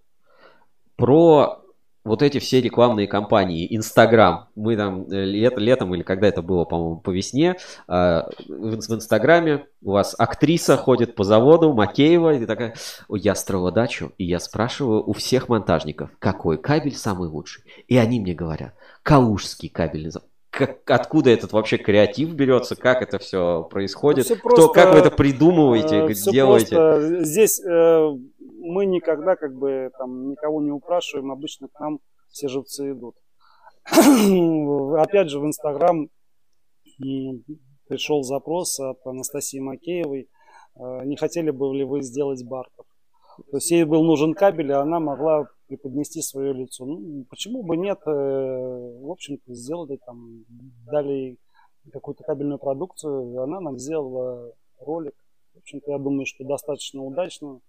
[0.97, 1.63] Про
[2.05, 4.49] вот эти все рекламные кампании, Инстаграм.
[4.55, 7.57] Мы там э, лет- летом или когда это было, по-моему, по весне,
[7.87, 12.75] э, в Инстаграме у вас актриса ходит по заводу, Макеева, и такая,
[13.09, 17.65] «Ой, я строила дачу, и я спрашиваю у всех монтажников, какой кабель самый лучший.
[17.87, 20.29] И они мне говорят, калужский кабельный завод.
[20.51, 25.11] Как, откуда этот вообще креатив берется, как это все происходит, Кто, просто, как вы это
[25.11, 26.75] придумываете, Э, всё делаете?
[26.77, 27.25] просто.
[27.25, 28.09] Здесь э,
[28.61, 32.01] мы никогда как бы там никого не упрашиваем, обычно к нам
[32.31, 33.15] все живцы идут.
[34.99, 36.09] Опять же в Инстаграм
[37.89, 40.29] пришел запрос от Анастасии Макеевой.
[40.77, 42.85] э, Не хотели бы ли вы сделать бартер?
[43.51, 46.85] То есть ей был нужен кабель, и она могла преподнести свое лицо.
[46.87, 47.99] Ну, почему бы нет?
[48.07, 50.45] э, В общем-то, сделали там,
[50.91, 51.37] дали
[51.93, 55.15] какую-то кабельную продукцию, она нам сделала ролик.
[55.55, 57.61] В общем-то, я думаю, что достаточно удачно,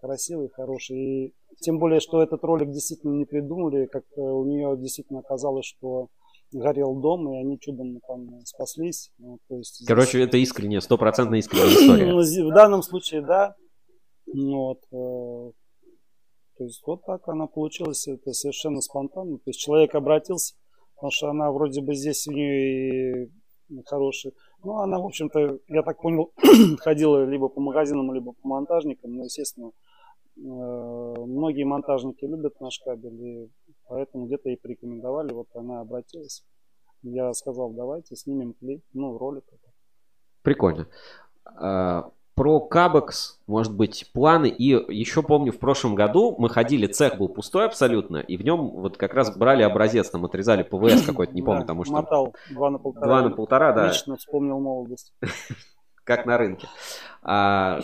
[0.00, 0.98] красивый, хороший.
[1.26, 5.66] И тем более, что этот ролик действительно не придумали, как э, у нее действительно оказалось,
[5.66, 6.08] что
[6.52, 9.10] горел дом, и они чудом там спаслись.
[9.18, 12.12] Ну, то есть здесь- Короче, это искренняя, стопроцентно искренняя история.
[12.12, 13.54] ну, В данном случае, да.
[14.32, 15.29] Ну, Вот, э,
[16.60, 19.38] то есть вот так она получилась, это совершенно спонтанно.
[19.38, 20.54] То есть человек обратился,
[20.94, 23.30] потому что она вроде бы здесь у нее и
[23.86, 24.34] хороший.
[24.62, 26.34] Ну, она, в общем-то, я так понял,
[26.80, 29.16] ходила либо по магазинам, либо по монтажникам.
[29.16, 29.70] Но, естественно,
[30.36, 33.50] э, многие монтажники любят наш кабель, и
[33.88, 35.32] поэтому где-то ей порекомендовали.
[35.32, 36.44] Вот она обратилась.
[37.00, 39.44] Я сказал, давайте снимем клип, ну, ролик.
[40.42, 40.88] Прикольно.
[41.46, 44.48] А, Про Кабекс, может быть, планы.
[44.48, 48.70] И еще помню, в прошлом году мы ходили, цех был пустой абсолютно, и в нем
[48.70, 52.70] вот как раз брали образец, там отрезали ПВС какой-то, не помню, потому что Мотал два
[52.70, 53.06] на полтора.
[53.06, 55.12] два на полтора, да, Лично вспомнил молодость.
[56.04, 56.68] как на рынке.
[57.22, 57.80] А,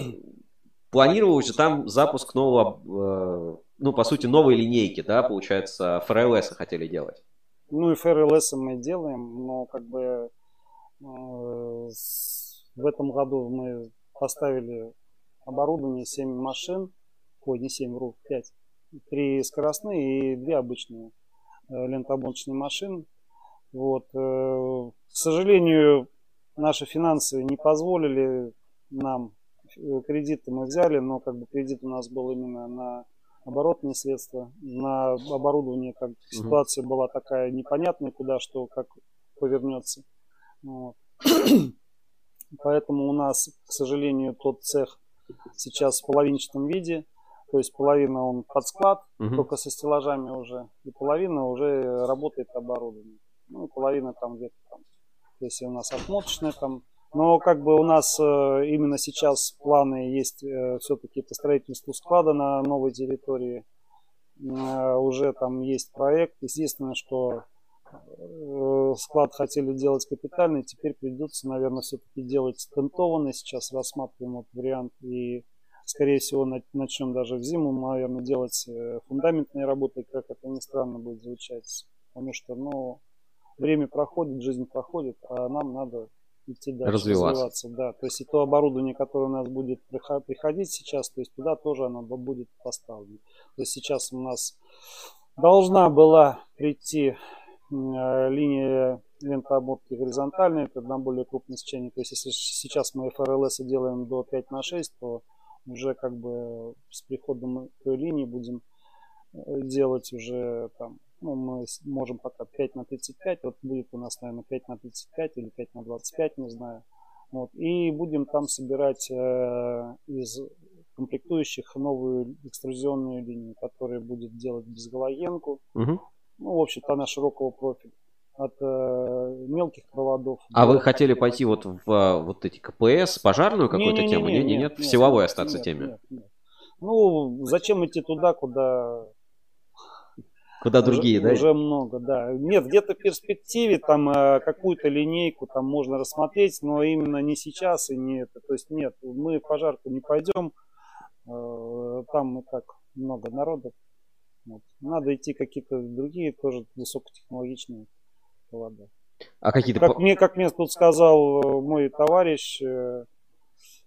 [0.90, 6.88] планировалось же там запуск нового, э, ну, по сути, новой линейки, да, получается, ФРЛС хотели
[6.88, 7.22] делать.
[7.70, 10.30] Ну и ФРЛС мы делаем, но как бы
[11.00, 14.92] э, в этом году мы поставили
[15.44, 16.92] оборудование 7 машин,
[17.44, 18.52] ой, не 7, вру, 5.
[19.10, 21.10] Три скоростные и две обычные
[21.68, 23.04] э, лентобоночные машины.
[23.72, 24.06] Вот.
[24.14, 26.08] э, К сожалению,
[26.56, 28.52] наши финансы не позволили
[28.90, 29.32] нам
[29.76, 33.04] э, кредиты мы взяли, но как бы кредит у нас был именно на
[33.44, 38.86] оборотные средства, на оборудование, как ситуация была такая непонятная, куда что, как
[39.38, 40.02] повернется.
[40.62, 40.96] Вот.
[42.62, 44.98] Поэтому у нас, к сожалению, тот цех
[45.56, 47.04] сейчас в половинчатом виде.
[47.50, 49.36] То есть половина он под склад, Мгм.
[49.36, 53.18] только со стеллажами уже, и половина уже работает оборудование.
[53.48, 54.80] Ну, половина там где-то там,
[55.40, 56.82] если у нас отмоточная там.
[57.14, 58.22] Но как бы у нас э,
[58.66, 60.38] именно сейчас планы есть
[60.80, 63.64] все-таки это строительство склада на новой территории.
[64.40, 66.34] Э, уже там есть проект.
[66.40, 67.40] Естественно, что э,
[68.96, 73.32] склад хотели делать капитальный, теперь придется, наверное, все-таки делать стентованный.
[73.32, 75.44] Сейчас рассматриваем вот вариант и
[75.84, 80.58] скорее всего, на- начнем даже в зиму, наверное, делать э, фундаментные работы, как это ни
[80.60, 81.86] странно будет звучать.
[82.12, 83.00] потому что, ну,
[83.58, 86.08] время проходит, жизнь проходит, а нам надо
[86.46, 87.28] идти дальше, Развиваться.
[87.46, 87.68] развиваться.
[87.68, 91.32] Да, то есть и то оборудование, которое у нас будет прихо- приходить сейчас, то есть
[91.34, 93.18] туда тоже оно бу- будет поставлено.
[93.56, 94.58] То есть сейчас у нас
[95.36, 97.16] должна была прийти
[97.70, 101.90] э, линия лентообмотки горизонтальная, это на более крупное сечение.
[101.90, 105.22] То есть если сейчас мы ФРЛС делаем до 5 на 6, то
[105.66, 108.62] уже как бы с приходом той линии будем
[109.32, 114.20] э, делать уже там, ну, мы можем пока 5 на 35, вот будет у нас,
[114.20, 116.82] наверное, 5 на 35 или 5 на 25, не знаю.
[117.32, 117.50] Вот.
[117.54, 120.38] И будем там собирать э, из
[120.94, 125.60] комплектующих новую экструзионную линию, которая будет делать безгалогенку.
[125.74, 126.00] Мгм.
[126.38, 127.92] Ну, в общем-то, она широкого профиля.
[128.38, 128.64] От э,
[129.48, 130.40] мелких проводов.
[130.52, 134.28] А до- вы хотели пойти вот в а, вот эти КПС, пожарную какую-то Не-не-не, тему?
[134.28, 135.86] Нет, нет, нет, в силовой остаться нет, теме.
[135.86, 136.26] нет, нет.
[136.80, 139.06] Ну, зачем идти туда, куда
[140.62, 141.32] Куда уже- другие, да?
[141.32, 142.32] Уже много, да.
[142.34, 147.88] Нет, где-то в перспективе там э, какую-то линейку там можно рассмотреть, но именно не сейчас
[147.88, 148.40] и не это.
[148.46, 150.52] То есть нет, мы в пожарку не пойдем.
[151.26, 152.64] э, Там и так
[152.94, 153.72] много народу.
[154.46, 154.62] Вот.
[154.80, 157.86] Надо идти какие-то другие тоже высокотехнологичные
[158.48, 158.86] провода.
[159.40, 159.80] А какие-то...
[159.80, 163.04] Как мне, как мне тут сказал э, мой товарищ, э,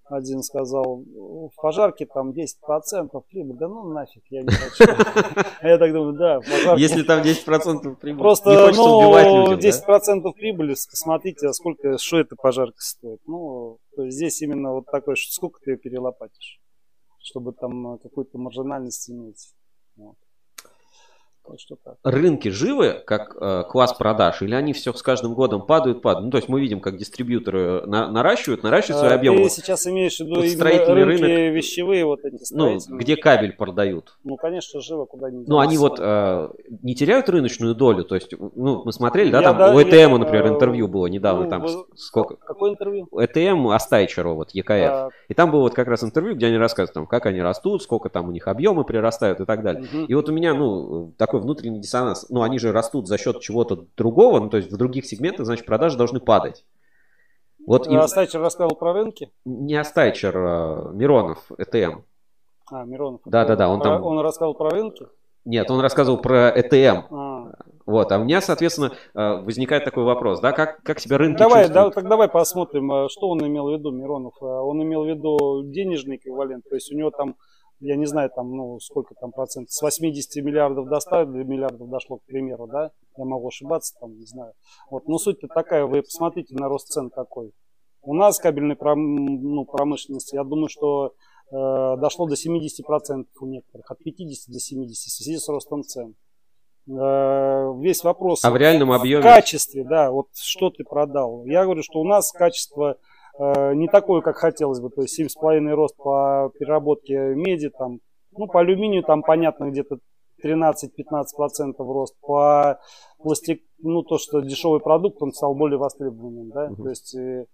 [0.09, 3.57] один сказал, в пожарке там 10% прибыль.
[3.57, 4.91] Да ну нафиг, я не хочу.
[5.61, 6.81] А я так думаю, да, в пожарке.
[6.81, 9.69] Если там 10% прибыли, Просто, ну, людям, да?
[9.69, 13.19] 10% прибыли, посмотрите, а сколько, что эта пожарка стоит.
[13.27, 16.59] Ну, то есть здесь именно вот такой, сколько ты ее перелопатишь,
[17.19, 19.53] чтобы там э, какую-то маржинальность иметь.
[19.95, 20.15] Вот.
[22.03, 26.25] Рынки живы, как э, класс продаж, или они все с каждым годом падают, падают?
[26.25, 29.43] Ну, то есть мы видим, как дистрибьюторы на- наращивают, наращивают свои А, объемы.
[29.43, 31.55] Ты сейчас имеешь в виду строительный рынки рынок.
[31.55, 34.13] вещевые, вот эти Ну, где кабель продают.
[34.23, 36.49] Ну, конечно, живо куда нибудь Ну, они вот э,
[36.83, 39.83] не теряют рыночную долю, то есть, ну, мы смотрели, да, Я там да- у я,
[39.87, 42.35] ЭТМ, например, э, интервью было недавно, ну, там вы- сколько...
[42.35, 43.07] Какое интервью?
[43.17, 44.69] ЭТМ Астайчерова, вот, ЕКФ.
[44.69, 47.81] Так, И там было вот как раз интервью, где они рассказывают, там, как они растут,
[47.83, 49.83] сколько там у них объемы прирастают и так далее.
[49.91, 50.05] мгм.
[50.05, 52.27] И вот у меня, ну, такой внутренний диссонанс.
[52.29, 55.65] Ну, они же растут за счет чего-то другого, ну, то есть в других сегментах, значит,
[55.65, 56.65] продажи должны падать.
[57.65, 59.31] Вот А Стайчер рассказывал про рынки?
[59.45, 62.01] не Астайчер, а Миронов, ЭТМ.
[62.71, 63.21] А, Миронов.
[63.25, 65.07] Да-да-да, он там- Он рассказывал про рынки?
[65.45, 67.13] Нет, он рассказывал про ЭТМ.
[67.13, 67.51] А.
[67.85, 71.63] Вот, а у меня, соответственно, э, возникает такой вопрос, да, как, как себя рынки Давай,
[71.63, 71.89] чувствуют?
[71.95, 74.33] да, так давай посмотрим, а, что он имел в виду, Миронов.
[74.41, 77.35] А, Он имел в виду денежный эквивалент, то есть у него там,
[77.79, 82.17] я не знаю, там, ну, сколько там процентов, с 80 миллиардов до 100 миллиардов дошло,
[82.17, 84.53] к примеру, да, я могу ошибаться, там, не знаю.
[84.89, 87.51] Вот, но суть-то такая, вы посмотрите на рост цен какой.
[88.01, 91.13] У нас кабельной пром- ну, промышленности, я думаю, что
[91.51, 96.15] э, дошло до 70% у некоторых, от 50 до 70 в связи с ростом цен.
[96.87, 99.21] Э, весь вопрос А в реальном в объеме?
[99.21, 101.45] качестве, да, вот что ты продал.
[101.45, 102.97] Я говорю, что у нас качество
[103.39, 107.99] не такое, как хотелось бы, то есть 7,5 рост по переработке меди, там,
[108.31, 109.99] ну, по алюминию там, понятно, где-то
[110.43, 112.79] 13-15% рост, по
[113.17, 116.83] пластик, ну, то, что дешевый продукт, он стал более востребованным, да, Мгм.
[116.83, 117.45] то есть э,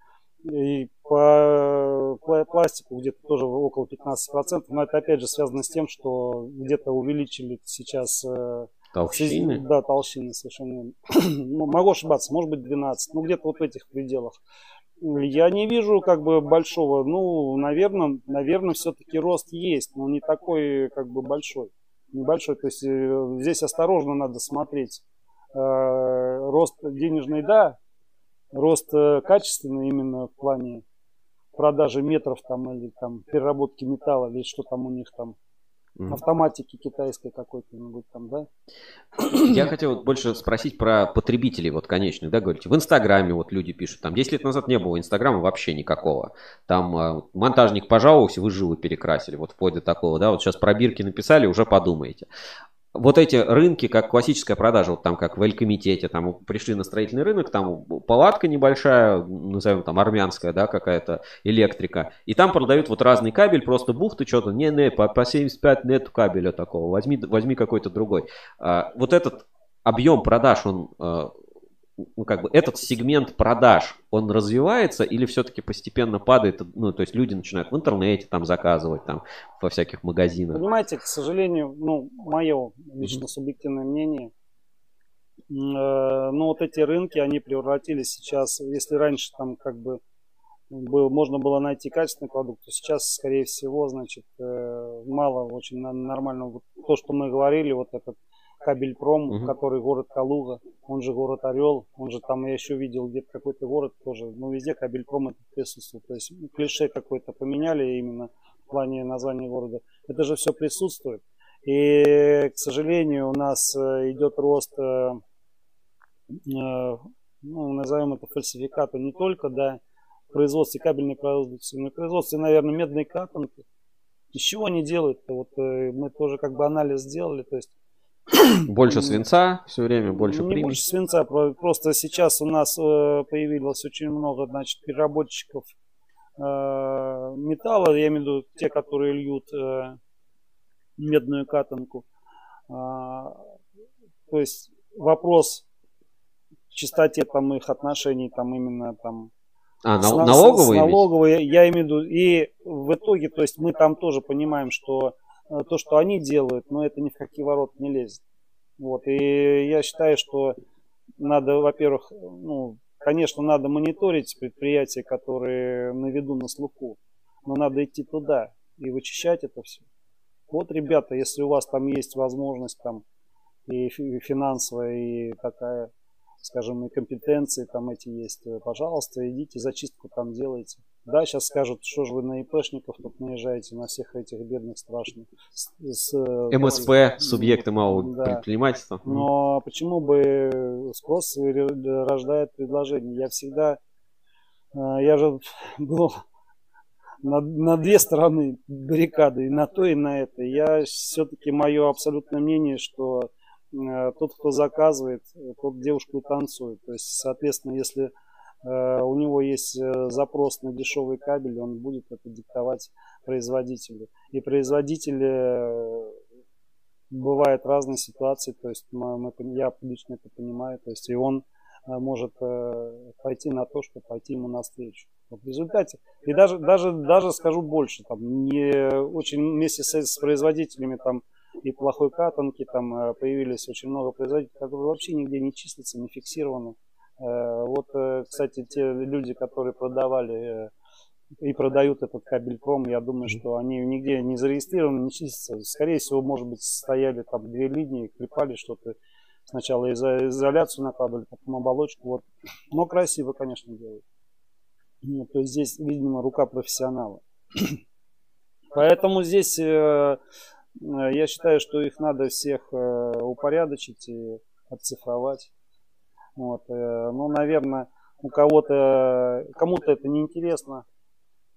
[0.52, 5.88] и по пла- пластику где-то тоже около 15%, но это опять же связано с тем,
[5.88, 9.60] что где-то увеличили сейчас э, Толщины?
[9.60, 10.92] да, толщины совершенно.
[11.38, 14.34] ну, могу ошибаться, может быть 12, ну где-то вот в этих пределах.
[15.08, 20.90] Я не вижу как бы большого, ну, наверное, наверное, все-таки рост есть, но не такой
[20.90, 21.70] как бы большой.
[22.12, 25.04] Небольшой, то есть э, здесь осторожно надо смотреть.
[25.54, 27.78] Э, рост денежный, да,
[28.52, 30.82] рост э, качественный именно в плане
[31.52, 35.36] продажи метров там или там переработки металла или что там у них там.
[35.98, 38.46] Автоматики китайской какой-то-нибудь там, да?
[39.32, 42.70] Я хотел вот больше спросить про потребителей, вот конечных, да, говорите.
[42.70, 46.34] В Инстаграме вот люди пишут, там 10 лет назад не было Инстаграма вообще никакого.
[46.66, 51.02] Там э, монтажник пожаловался, вы жилы перекрасили, вот вплоть до такого, да, вот сейчас пробирки
[51.04, 52.28] написали, уже подумаете.
[52.98, 57.24] Вот эти рынки, как классическая продажа, вот там как в Эль-Комитете, там пришли на строительный
[57.24, 63.32] рынок, там палатка небольшая, назовем там армянская, да, какая-то электрика, и там продают вот разный
[63.32, 67.90] кабель, просто бух, ты что-то, не-не, по, по 75 нету кабеля такого, возьми, возьми какой-то
[67.90, 68.30] другой.
[68.60, 69.46] А, вот этот
[69.84, 71.32] объем продаж, он, а,
[71.98, 77.16] ну, как бы, этот сегмент продаж, он развивается или все-таки постепенно падает, ну, то есть
[77.16, 79.24] люди начинают в интернете там заказывать, там,
[79.62, 80.58] во всяких магазинах.
[80.58, 84.32] Понимаете, к сожалению, ну, мое лично субъективное мнение, э,
[85.50, 90.00] ну, вот эти рынки, они превратились сейчас, если раньше там как бы
[90.70, 96.62] был, можно было найти качественный продукт, то сейчас, скорее всего, значит, э, мало очень нормального.
[96.88, 98.16] То, что мы говорили, вот этот
[98.66, 99.46] Кабельпром, Мгм.
[99.46, 103.68] который город Калуга, он же город Орел, он же там я еще видел где-то какой-то
[103.68, 106.06] город тоже, ну везде Кабельпром это присутствует.
[106.08, 108.30] То есть клише какое-то поменяли именно
[108.66, 109.80] в плане названия города.
[110.08, 111.22] Это же все присутствует.
[111.68, 115.12] И, к сожалению, у нас э, идет рост, э,
[116.32, 116.98] э,
[117.44, 119.80] ну, назовем это фальсификатом, не только, да,
[120.32, 123.64] производстве кабельной продукции, но и производстве, наверное, медной катанки.
[124.32, 125.34] Из чего они делают-то?
[125.34, 127.70] Вот э, мы тоже как бы анализ сделали, то есть
[128.68, 130.64] Больше свинца все время, больше ну, не примесь.
[130.66, 132.82] больше свинца, про- просто сейчас у нас э,
[133.30, 135.64] появилось очень много, значит, переработчиков
[136.38, 139.98] э, металла, я имею в виду те, которые льют э,
[140.98, 142.04] медную катанку.
[142.68, 143.32] А,
[144.32, 145.66] то есть вопрос
[146.70, 149.30] чистоте там их отношений, там именно там
[149.84, 150.80] А, с на- на- налоговые с ведь?
[150.80, 155.14] налоговые, я имею в виду, и в итоге, то есть мы там тоже понимаем, что
[155.48, 158.22] то, что они делают, но это ни в какие ворота не лезет.
[158.78, 160.56] Вот, и я считаю, что
[161.18, 166.98] надо, во-первых, ну, конечно, надо мониторить предприятия, которые на виду, на слуху,
[167.46, 169.84] но надо идти туда и вычищать это все.
[170.52, 173.04] Вот, ребята, если у вас там есть возможность там
[173.68, 175.92] и фи- финансовая, и такая,
[176.46, 180.78] скажем, и компетенции там эти есть, э, пожалуйста, идите зачистку там делайте.
[181.04, 185.26] Да, сейчас скажут, что же вы на ИПшников тут наезжаете, на всех этих бедных страшных.
[185.52, 188.24] С- с, э, МСП, субъекты малого Да.
[188.26, 189.02] предпринимательства.
[189.06, 193.16] но почему бы спрос рождает предложение?
[193.16, 193.80] Я всегда,
[194.76, 195.40] э, я же
[195.80, 196.14] был
[197.24, 200.44] на, на две стороны баррикады, и на то, и на это.
[200.44, 203.32] Я все-таки мое абсолютное мнение, что
[204.20, 206.80] тот, кто заказывает, э, тот девушку танцует.
[206.86, 208.12] То есть, соответственно, если
[208.64, 212.92] э, у него есть э, запрос на дешевый кабель, он будет это диктовать
[213.26, 214.08] производителю.
[214.32, 216.12] И производители э,
[217.10, 221.44] бывают разные ситуации, то есть я лично это понимаю, то есть и он
[221.88, 225.08] э, может э, пойти на то, что пойти ему навстречу.
[225.30, 230.20] Вот в результате, и даже, даже, даже скажу больше, там, не очень вместе с, с
[230.20, 231.24] производителями там
[231.64, 236.08] и плохой катанки там э, появились очень много производителей, которые вообще нигде не числятся, не
[236.08, 236.76] фиксированы.
[237.20, 240.70] Э, Вот, э, кстати, те люди, которые продавали
[241.40, 245.60] и продают этот кабельпром, я думаю, что они нигде не зарегистрированы, не числятся.
[245.62, 248.94] Скорее всего, может быть, стояли там две линии, клепали что-то.
[249.46, 252.10] Сначала изо- изоляцию накладывали, потом оболочку.
[252.10, 252.22] Вот.
[252.72, 254.04] Но красиво, конечно, делают.
[255.02, 257.22] Ну, то есть здесь, видимо, рука профессионала.
[258.76, 260.18] Поэтому здесь э,
[260.82, 264.40] я считаю, что их надо всех э, упорядочить и
[264.70, 265.52] отцифровать.
[266.36, 267.88] Вот, э, ну, наверное,
[268.22, 270.86] у кого-то, кому-то это неинтересно.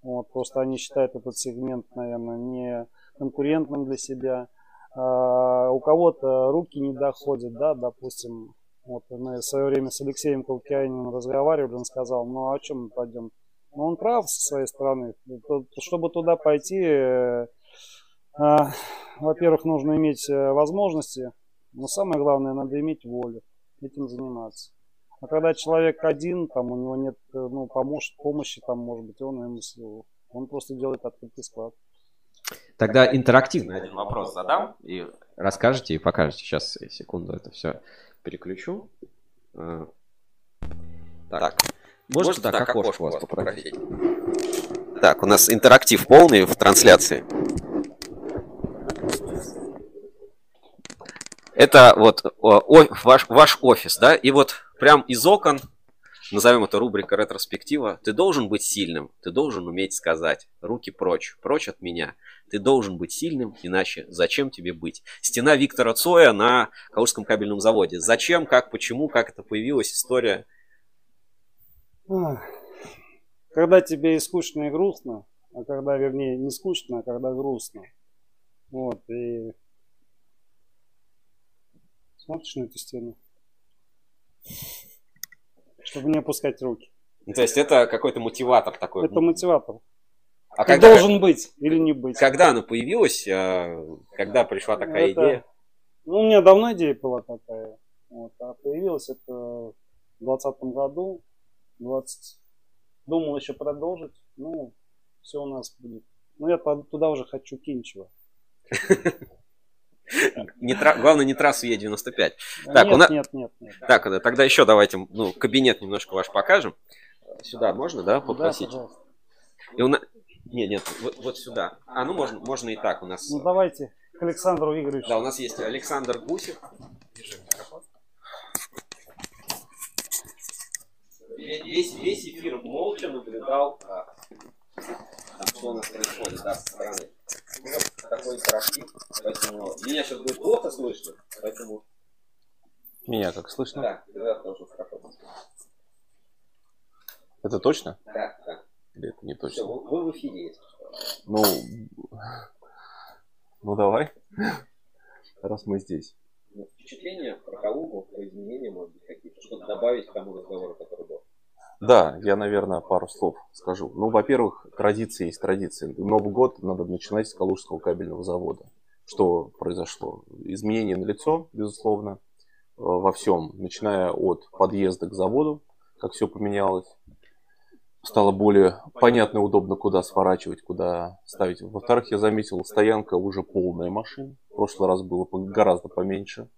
[0.02, 2.86] Вот, просто они считают этот сегмент, наверное, не
[3.18, 4.48] конкурентным для себя.
[4.94, 8.54] А у кого-то руки не доходят, да, допустим.
[8.84, 12.88] Вот мы в свое время с Алексеем Калкианиным разговаривали, он сказал, ну о чем мы
[12.88, 13.30] пойдем?
[13.74, 15.14] Ну он прав со своей стороны.
[15.46, 17.46] То- Чтобы туда пойти, э, а,
[19.20, 21.32] во-первых, нужно иметь э, возможности,
[21.72, 23.42] но самое главное, надо иметь волю
[23.80, 24.70] этим заниматься.
[25.20, 29.20] А когда человек один, там у него нет э, ну, помощ, помощи, там, может быть,
[29.20, 29.76] он, с-
[30.30, 31.74] он просто делает открытый склад.
[32.76, 35.04] Тогда интерактивно один вопрос задам и
[35.36, 36.44] расскажете и покажете.
[36.44, 37.80] Сейчас, секунду, это все
[38.22, 38.88] переключу.
[39.54, 39.88] А.
[41.28, 41.56] Так,
[42.08, 43.74] можно так окошко у вас попросить?
[45.00, 47.24] Так, у нас интерактив полный в трансляции.
[51.58, 52.62] Это вот о,
[53.02, 55.58] ваш, ваш офис, да, и вот прям из окон,
[56.30, 61.68] назовем это рубрика ретроспектива, ты должен быть сильным, ты должен уметь сказать, руки прочь, прочь
[61.68, 62.14] от меня.
[62.48, 65.02] Ты должен быть сильным, иначе зачем тебе быть?
[65.20, 67.98] Стена Виктора Цоя на Калужском кабельном заводе.
[67.98, 70.46] Зачем, как, почему, как это появилась история?
[73.52, 77.82] Когда тебе и скучно, и грустно, а когда, вернее, не скучно, а когда грустно.
[78.70, 79.54] Вот, и
[82.28, 83.16] смотришь на эту стену,
[85.82, 86.92] чтобы не опускать руки.
[87.24, 89.06] Ну, То есть это какой-то мотиватор такой.
[89.06, 89.76] Это мотиватор.
[90.50, 92.18] а Ты когда, должен быть или не быть.
[92.18, 93.82] когда она появилась, э,
[94.12, 95.44] когда пришла такая Это- идея?
[96.04, 97.78] Ну, у меня давно идея была такая.
[98.10, 99.74] Вот, а появилась это в
[100.20, 101.22] двадцатом году.
[101.78, 102.40] 20...
[103.06, 104.20] Думал еще продолжить.
[104.36, 104.74] Ну,
[105.22, 106.04] все у нас будет.
[106.38, 108.10] Ну, я туда уже хочу Кинчева.
[110.60, 110.94] Не тра...
[110.96, 112.32] Главное, не трассу Е95.
[112.66, 113.10] Так, нет, у нас...
[113.10, 113.74] нет, нет, нет.
[113.86, 116.74] Так, тогда еще давайте ну, кабинет немножко ваш покажем.
[117.42, 118.70] Сюда можно, да, ну попросить?
[118.70, 118.88] Да.
[119.76, 120.00] И у нас...
[120.46, 121.78] Нет, нет, вот, вот сюда.
[121.86, 123.28] А ну можно, можно и так у нас.
[123.28, 125.08] Ну давайте к Александру Игоревичу.
[125.08, 126.58] Да, у нас есть Александр Гусев.
[131.36, 134.06] Весь, весь эфир молча наблюдал, а,
[135.38, 137.10] а что у нас происходит да, со стороны.
[138.08, 141.84] Такой интерактив, поэтому меня сейчас будет плохо слышно, поэтому...
[143.06, 143.82] Меня как слышно?
[143.82, 145.00] Да, тогда тоже хорошо.
[147.42, 147.98] Это точно?
[148.04, 148.62] Да, да.
[148.94, 149.64] Или это не Все, точно?
[149.64, 150.60] вы, вы в эфире есть.
[151.26, 151.42] Ну,
[153.62, 154.12] ну давай,
[155.42, 156.16] раз мы здесь.
[156.50, 161.06] Ну, Впечатления про Калугу, про изменения, может быть, какие-то, что-то добавить к тому разговору, который
[161.06, 161.22] был.
[161.80, 163.92] Да, я, наверное, пару слов скажу.
[163.94, 165.94] Ну, во-первых, традиции есть традиции.
[165.96, 168.64] Новый год надо начинать с Калужского кабельного завода.
[169.06, 170.24] Что произошло?
[170.40, 172.18] Изменения на лицо, безусловно, э,
[172.76, 175.62] во всем, начиная от подъезда к заводу,
[176.00, 176.86] как все поменялось.
[178.02, 181.62] Стало более понятно и удобно, куда сворачивать, куда ставить.
[181.62, 184.36] Во-вторых, я заметил, стоянка уже полная машин.
[184.50, 186.48] В прошлый раз было гораздо поменьше.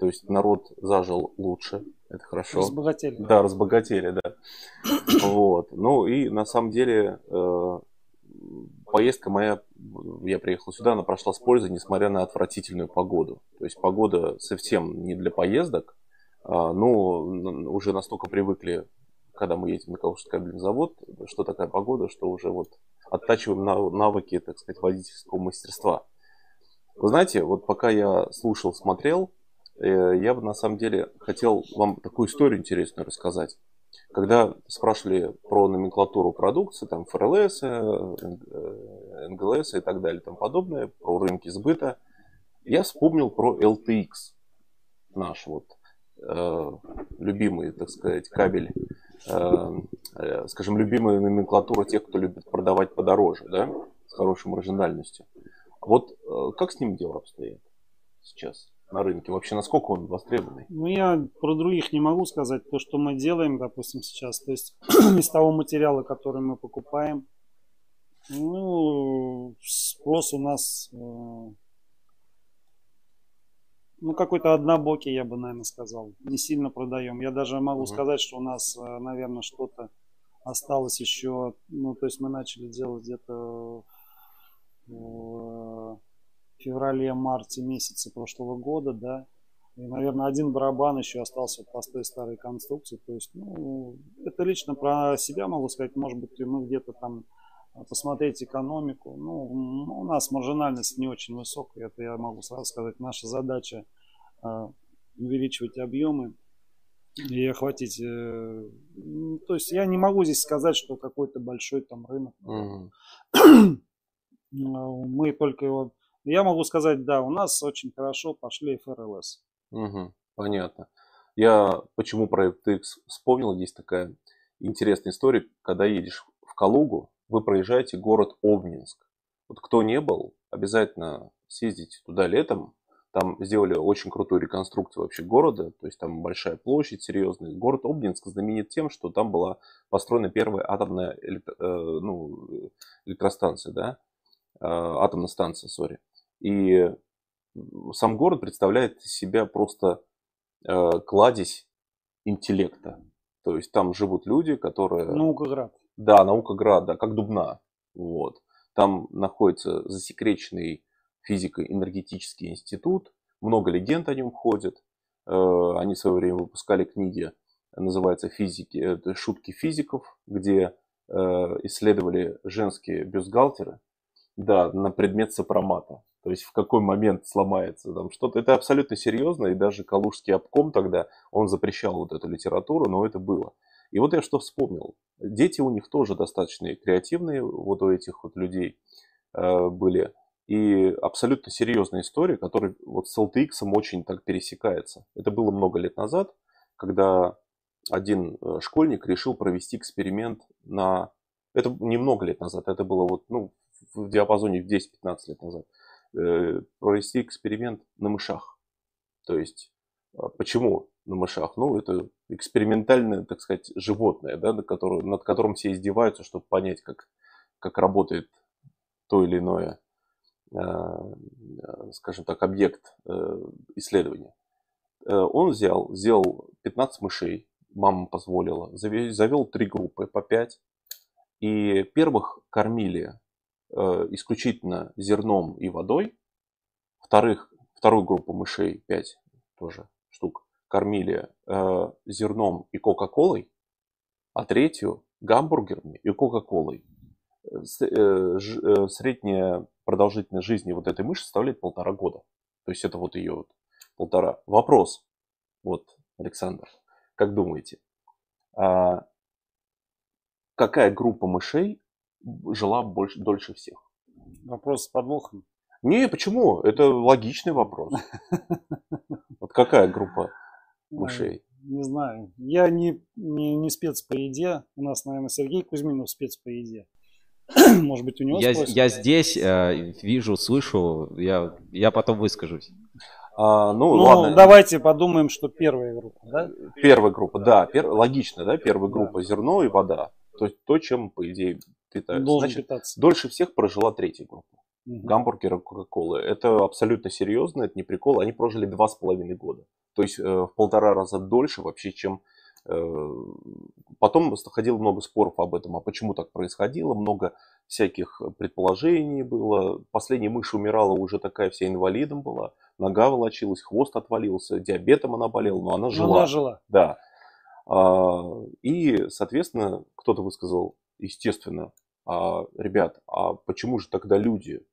[0.00, 1.84] То есть народ зажил лучше.
[2.08, 2.60] Это хорошо.
[2.60, 3.16] Разбогатели.
[3.18, 4.34] Да, разбогатели, да.
[5.22, 5.70] Вот.
[5.72, 7.78] Ну и на самом деле э,
[8.86, 9.60] поездка моя,
[10.22, 13.42] я приехал сюда, она прошла с пользой, несмотря на отвратительную погоду.
[13.58, 15.94] То есть погода совсем не для поездок.
[16.42, 18.86] А, ну, уже настолько привыкли,
[19.34, 20.94] когда мы едем на Калужский завод,
[21.26, 22.68] что такая погода, что уже вот
[23.10, 26.06] оттачиваем нав- навыки, так сказать, водительского мастерства.
[26.96, 29.39] Вы знаете, вот пока я слушал, смотрел, э,
[29.80, 33.56] я бы на самом деле хотел вам такую историю интересную рассказать.
[34.12, 40.88] Когда спрашивали про номенклатуру продукции, там ФРЛС, э, э, НГЛС и так далее тому подобное,
[40.88, 41.96] про рынки сбыта,
[42.64, 44.08] я вспомнил про LTX,
[45.14, 45.64] наш вот
[46.22, 46.70] э,
[47.18, 48.72] любимый, так сказать, кабель,
[49.28, 49.70] э,
[50.16, 53.72] э, скажем, любимая номенклатура тех, кто любит продавать подороже, да,
[54.08, 55.24] с хорошей маржинальностью.
[55.80, 57.60] Вот э, как с ним дела обстоят
[58.22, 59.32] сейчас на рынке?
[59.32, 60.66] Вообще, насколько он востребованный?
[60.68, 62.68] Ну, я про других не могу сказать.
[62.70, 64.76] То, что мы делаем, допустим, сейчас, то есть
[65.18, 67.26] из того материала, который мы покупаем,
[68.28, 71.54] ну, спрос у нас, э, ну,
[74.14, 76.12] какой-то однобокий, я бы, наверное, сказал.
[76.20, 77.20] Не сильно продаем.
[77.20, 77.86] Я даже могу Мгм.
[77.86, 79.90] сказать, что у нас, э, наверное, что-то
[80.44, 83.84] осталось еще, ну, то есть мы начали делать где-то
[84.86, 86.00] в
[86.60, 89.26] феврале-марте месяце прошлого года, да,
[89.76, 93.00] и, наверное, один барабан еще остался по той старой конструкции.
[93.06, 95.96] То есть, ну, это лично про себя могу сказать.
[95.96, 97.24] Может быть, мы где-то там
[97.72, 99.16] а, посмотреть экономику.
[99.16, 101.86] Ну, у нас маржинальность не очень высокая.
[101.86, 102.98] Это я могу сразу сказать.
[103.00, 103.84] Наша задача
[104.42, 104.70] а,
[105.16, 106.34] увеличивать объемы
[107.16, 108.00] и охватить.
[108.00, 108.68] э,
[109.46, 112.34] То есть я не могу здесь сказать, что какой-то большой там рынок.
[112.40, 112.90] Ну,
[114.52, 115.92] Мы только его...
[116.30, 119.42] Я могу сказать, да, у нас очень хорошо пошли ФРЛС.
[119.72, 120.86] Мгм, понятно.
[121.34, 124.14] Я почему про FTX вспомнил, есть такая
[124.60, 129.04] интересная история, когда едешь в Калугу, вы проезжаете город Обнинск.
[129.48, 132.74] Вот кто не был, обязательно съездите туда летом.
[133.10, 137.56] Там сделали очень крутую реконструкцию вообще города, то есть там большая площадь, серьезный.
[137.56, 139.58] Город Обнинск знаменит тем, что там была
[139.88, 142.70] построена первая атомная электро- э, ну,
[143.04, 143.98] электростанция, да,
[144.60, 145.98] Э, атомная станция, сори.
[146.40, 146.90] И
[147.92, 150.02] сам город представляет из себя просто
[150.66, 151.68] э, кладезь
[152.24, 153.02] интеллекта.
[153.44, 155.06] То есть там живут люди, которые...
[155.06, 155.74] Наукоград.
[155.96, 157.60] Да, Наукоград, да, как Дубна.
[157.94, 158.42] Вот.
[158.74, 160.84] Там находится засекреченный
[161.22, 163.12] физико-энергетический институт.
[163.40, 164.82] Много легенд о нем ходит.
[165.26, 165.32] Э,
[165.76, 167.32] Они в свое время выпускали книги,
[167.76, 170.74] называется «Физики», «Шутки физиков», где
[171.08, 171.14] э,
[171.62, 173.80] исследовали женские бюстгальтеры,
[174.36, 176.02] да, на предмет сопромата.
[176.22, 178.38] То есть в какой момент сломается там что-то.
[178.38, 183.18] Это абсолютно серьезно, и даже Калужский обком тогда, он запрещал вот эту литературу, но это
[183.18, 183.52] было.
[183.90, 184.94] И вот я что вспомнил.
[185.18, 188.78] Дети у них тоже достаточно креативные, вот у этих вот людей
[189.34, 190.12] э, были.
[190.46, 195.04] И абсолютно серьезная история, которая вот с LTX очень так пересекается.
[195.14, 196.34] Это было много лет назад,
[196.76, 197.36] когда
[197.90, 201.10] один э, школьник решил провести эксперимент на...
[201.54, 203.52] Это не много лет назад, это было вот, ну,
[203.94, 205.64] в диапазоне в 10-15 лет назад.
[206.16, 208.58] Э, провести эксперимент на мышах.
[209.26, 209.72] То есть,
[210.16, 211.56] а, почему на мышах?
[211.56, 216.82] Ну, это экспериментальное, так сказать, животное, да, над, которым, над которым все издеваются, чтобы понять,
[216.82, 217.08] как,
[217.60, 218.28] как работает
[219.06, 219.78] то или иное,
[220.52, 223.38] э, э, скажем так, объект э,
[223.76, 224.34] исследования.
[225.06, 230.60] Э, Он взял, сделал 15 мышей, мама позволила, заве- завел три группы по 5,
[231.38, 233.12] и первых кормили
[233.72, 236.18] исключительно зерном и водой,
[236.98, 239.16] вторых, вторую группу мышей, 5
[239.58, 243.50] тоже штук, кормили э, зерном и кока-колой,
[244.34, 246.84] а третью гамбургерами и кока-колой.
[247.44, 252.20] Э, э, э, Средняя продолжительность жизни вот этой мыши составляет полтора года.
[252.64, 253.48] То есть это вот ее вот
[253.96, 254.40] полтора.
[254.46, 255.04] Вопрос.
[255.62, 256.68] Вот, Александр,
[257.16, 257.78] как думаете,
[258.54, 259.06] а
[260.54, 261.82] какая группа мышей
[262.52, 263.78] жила больше, дольше всех?
[264.44, 265.44] Вопрос с подвохом.
[265.82, 266.60] Не, почему?
[266.60, 267.92] Это логичный вопрос.
[269.40, 270.30] Вот какая группа
[270.90, 271.42] мышей?
[271.62, 272.32] Не знаю.
[272.38, 274.62] Я не, не, не спец по еде.
[274.76, 276.86] У нас, наверное, Сергей Кузьминов спец по еде.
[277.82, 278.76] Может быть, у него Я, спросят?
[278.76, 282.70] я здесь э, вижу, слышу, я, я потом выскажусь.
[283.36, 284.36] А, ну, Ну, ладно.
[284.36, 286.50] давайте подумаем, что первая группа, да?
[286.76, 288.92] Первая группа, да, пер- логично, да, первая Да.
[288.92, 290.10] группа зерно и вода.
[290.38, 291.58] То есть то, чем, по идее,
[291.90, 292.24] питаются.
[292.26, 293.00] Должен Значит, питаться.
[293.00, 294.46] дольше всех прожила третья группа.
[294.86, 295.06] Мгм.
[295.06, 296.20] Гамбургеры, кока-колы.
[296.20, 298.20] Это абсолютно серьезно, это не прикол.
[298.20, 299.64] Они прожили два с половиной года.
[299.94, 302.22] То есть э, в полтора раза дольше вообще, чем...
[302.66, 303.14] э,
[303.98, 306.94] Потом ходило много споров об этом, а почему так происходило.
[306.94, 307.34] Много
[307.66, 309.84] всяких предположений было.
[309.90, 312.54] Последняя мышь умирала уже такая вся инвалидом была.
[312.78, 316.16] Нога волочилась, хвост отвалился, диабетом она болела, но она жила.
[316.18, 316.60] она жила.
[316.68, 316.98] Да.
[317.66, 318.22] А,
[318.62, 321.72] И, соответственно, кто-то высказал, естественно,
[322.06, 324.64] а, ребят, а почему же тогда люди?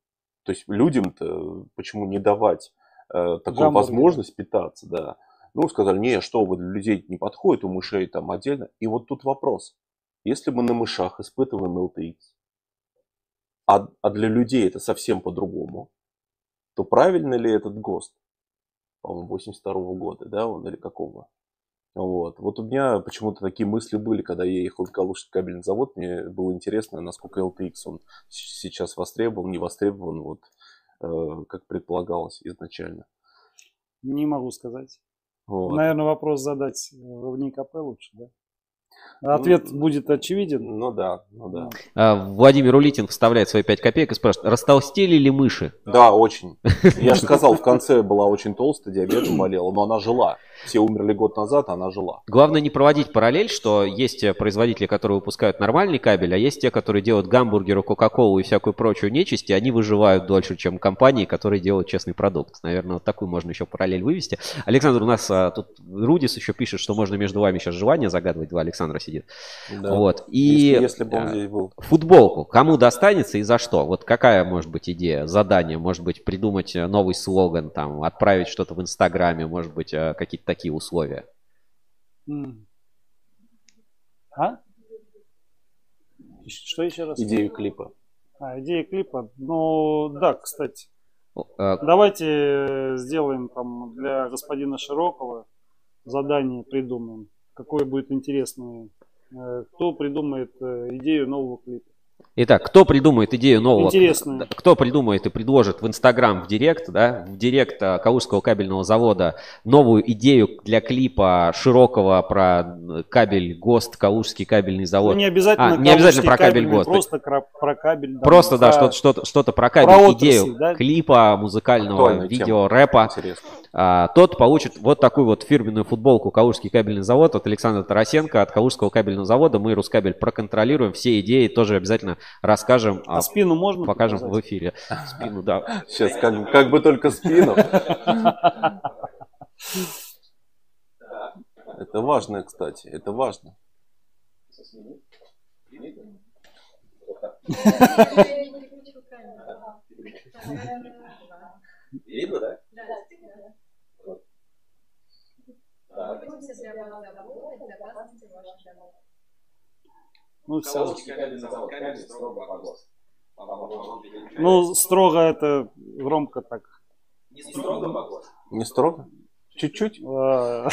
[0.43, 2.71] То есть людям-то почему не давать
[3.09, 3.71] э, такую Гамбургеры.
[3.73, 5.17] возможность питаться, да?
[5.53, 8.69] Ну, сказали, не, что вы, для людей не подходит, у мышей там отдельно.
[8.79, 9.75] И вот тут вопрос.
[10.23, 12.15] Если мы на мышах испытываем LTX,
[13.65, 15.89] а, а для людей это совсем по-другому,
[16.75, 18.13] то правильно ли этот ГОСТ?
[19.01, 21.27] По-моему, 82 года, да, он или какого?
[21.97, 22.37] Вот.
[22.39, 25.95] вот у меня почему-то такие мысли были, когда я ехал в Калужский кабельный завод.
[25.95, 30.41] Мне было интересно, насколько LTX он сейчас востребован, не востребован, вот,
[31.01, 33.07] э, как предполагалось изначально.
[34.03, 34.99] Не могу сказать.
[35.47, 35.75] Вот.
[35.75, 38.25] Наверное, вопрос задать э, в НИКП лучше, да?
[39.21, 40.77] Ответ Ну, будет очевиден.
[40.77, 41.69] Ну да, ну да.
[41.95, 45.73] А, Владимир Улитин вставляет свои 5 копеек и спрашивает, растолстели ли мыши?
[45.85, 46.57] Да, очень.
[46.97, 50.37] Я же сказал, в конце была очень толстая, диабетом болела, но она жила.
[50.65, 52.21] Все умерли год назад, а она жила.
[52.27, 57.03] Главное не проводить параллель, что есть производители, которые выпускают нормальный кабель, а есть те, которые
[57.03, 61.87] делают гамбургеры, кока-колу и всякую прочую нечисть, и они выживают дольше, чем компании, которые делают
[61.87, 62.55] честный продукт.
[62.63, 64.39] Наверное, вот такую можно еще параллель вывести.
[64.65, 68.49] Александр, у нас а, тут Рудис еще пишет, что можно между вами сейчас желание загадывать.
[68.49, 69.25] Два Александра сидит.
[69.69, 69.93] Да.
[69.93, 70.25] Вот.
[70.29, 71.73] И Если, если бы он а, здесь был.
[71.77, 73.85] футболку кому достанется и за что?
[73.85, 75.77] Вот какая может быть идея, задание?
[75.77, 80.45] Может быть, придумать э, новый слоган, там, отправить что-то в Инстаграме, может быть, э, какие-то
[80.45, 81.25] такие условия.
[84.35, 84.59] А?
[86.47, 87.19] Что еще раз?
[87.19, 87.91] Идею клипа.
[88.39, 89.29] А, идея клипа.
[89.37, 90.87] Ну, да, кстати.
[91.35, 95.45] Э, Давайте э, сделаем там для господина Широкого
[96.05, 97.29] задание придумаем.
[97.57, 98.89] Какое будет интересное.
[99.35, 101.89] Э, Кто придумает э, идею нового клипа?
[102.39, 103.87] Итак, кто придумает идею нового?
[103.87, 104.39] Интересную.
[104.41, 108.83] Да, Кто придумает и предложит в Инстаграм, в Директ, да, в Директ а, Калужского кабельного
[108.83, 115.13] завода новую идею для клипа широкого про э, кабель ГОСТ, Калужский кабельный завод.
[115.15, 116.85] Ну, не обязательно, А, не обязательно про кабель ГОСТ.
[116.89, 117.17] Просто
[117.59, 118.13] про кабель.
[118.17, 120.75] да, Просто, да, про- что-то, что-то, что-то про кабель, про отрасль, идею да?
[120.75, 122.69] клипа, музыкального, Актуальная видео, тема.
[122.69, 123.09] рэпа.
[123.11, 123.49] Интересно.
[123.73, 128.51] А, тот получит вот такую вот фирменную футболку Калужский кабельный завод от Александра Тарасенко от
[128.51, 129.57] Калужского кабельного завода.
[129.57, 132.06] Мы Рускабель проконтролируем, все идеи тоже обязательно
[132.41, 134.45] расскажем, А а, спину можно покажем в показать?
[134.45, 134.73] эфире.
[135.07, 135.83] Спину, да.
[135.87, 137.55] Сейчас, как, как бы только спину.
[141.77, 143.55] Это важно, кстати, это важно.
[152.05, 152.59] Видно, да?
[160.47, 160.95] Ну, все.
[164.37, 166.63] Ну, строго это громко так.
[168.51, 169.07] Не строго?
[169.49, 170.01] Чуть-чуть?
[170.05, 170.69] А.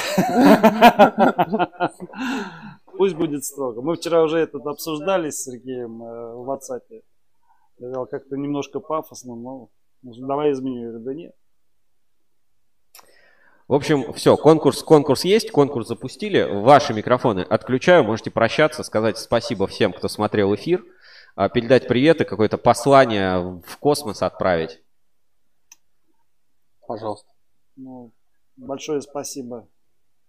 [2.96, 3.82] Пусть будет строго.
[3.82, 6.82] Мы вчера уже это обсуждали с Сергеем э, в WhatsApp.
[6.90, 9.68] Я говорил, как-то немножко пафосно, но
[10.02, 10.82] давай изменим.
[10.82, 11.34] Я говорю, да нет.
[13.66, 16.42] В общем, все, конкурс, конкурс есть, конкурс запустили.
[16.42, 20.84] Ваши микрофоны отключаю, можете прощаться, сказать спасибо всем, кто смотрел эфир,
[21.34, 24.82] а, передать привет и какое-то послание в космос отправить.
[26.86, 27.30] Пожалуйста.
[27.76, 28.12] Ну,
[28.56, 29.66] большое спасибо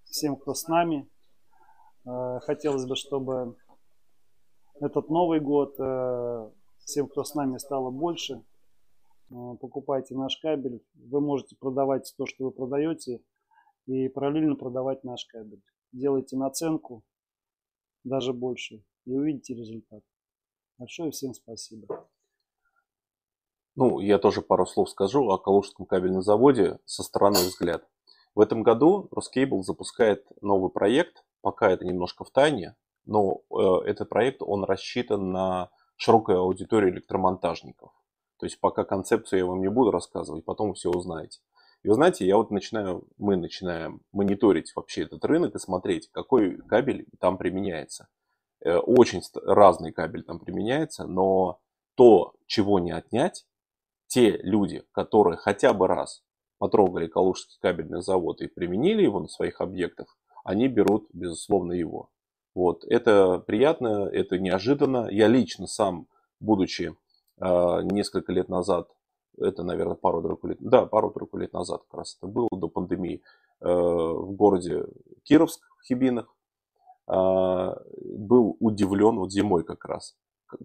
[0.05, 1.09] всем, кто с нами.
[2.05, 3.57] Э, Хотелось бы, чтобы
[4.79, 6.49] этот Новый год э,
[6.85, 8.41] всем, кто с нами, стало больше.
[9.31, 10.83] Э, Покупайте наш кабель.
[10.93, 13.21] Вы можете продавать то, что вы продаете,
[13.85, 15.61] и параллельно продавать наш кабель.
[15.91, 17.03] Делайте наценку.
[18.03, 20.03] даже больше, и увидите результат.
[20.77, 22.07] Большое всем спасибо.
[23.75, 27.89] Ну, я тоже пару слов скажу о Калужском кабельном заводе со стороны взгляд.
[28.35, 32.75] В этом году Роскейбл запускает новый проект, пока это немножко в тайне,
[33.05, 37.91] но э, этот проект, он рассчитан на широкую аудиторию электромонтажников.
[38.37, 41.39] То есть пока концепцию я вам не буду рассказывать, потом все узнаете.
[41.83, 46.57] И вы знаете, я вот начинаю, мы начинаем мониторить вообще этот рынок и смотреть, какой
[46.57, 48.07] кабель там применяется.
[48.61, 51.59] Э, очень разный кабель там применяется, но
[51.95, 53.45] то, чего не отнять,
[54.07, 56.23] те люди, которые хотя бы раз
[56.57, 62.09] потрогали Калужский кабельный завод и применили его на своих объектах, они берут, безусловно, его.
[62.55, 62.85] Вот.
[62.85, 65.07] Это приятно, это неожиданно.
[65.11, 66.07] Я лично сам,
[66.39, 66.95] будучи
[67.39, 68.89] несколько лет назад
[69.37, 73.21] это, наверное, пару-тройку лет, да, пару-тройку лет назад как раз это было, до пандемии,
[73.61, 74.85] э, в городе
[75.23, 76.33] Кировск, в Хибинах,
[77.07, 80.15] а, был удивлен, вот зимой как раз,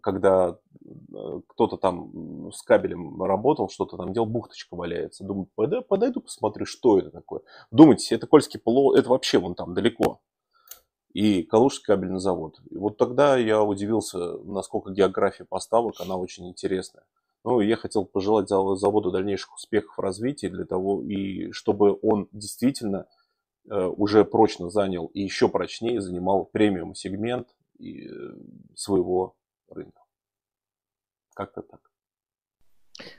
[0.02, 5.24] когда э, кто-то там с кабелем работал, что-то там делал, бухточка валяется.
[5.24, 7.42] Думаю, подойду посмотрю, что это такое.
[7.70, 10.20] Думаете, это Кольский полуостров, это вообще вон там далеко.
[11.12, 12.60] И Калужский кабельный завод.
[12.70, 17.04] И вот тогда я удивился, насколько география поставок, она очень интересная.
[17.42, 23.06] Ну, я хотел пожелать заводу дальнейших успехов в развитии для того, и чтобы он действительно
[23.68, 27.48] э, уже прочно занял и еще прочнее занимал премиум сегмент
[27.80, 27.84] э,
[28.74, 29.36] своего
[29.68, 30.02] рынка.
[31.34, 31.80] Как-то так.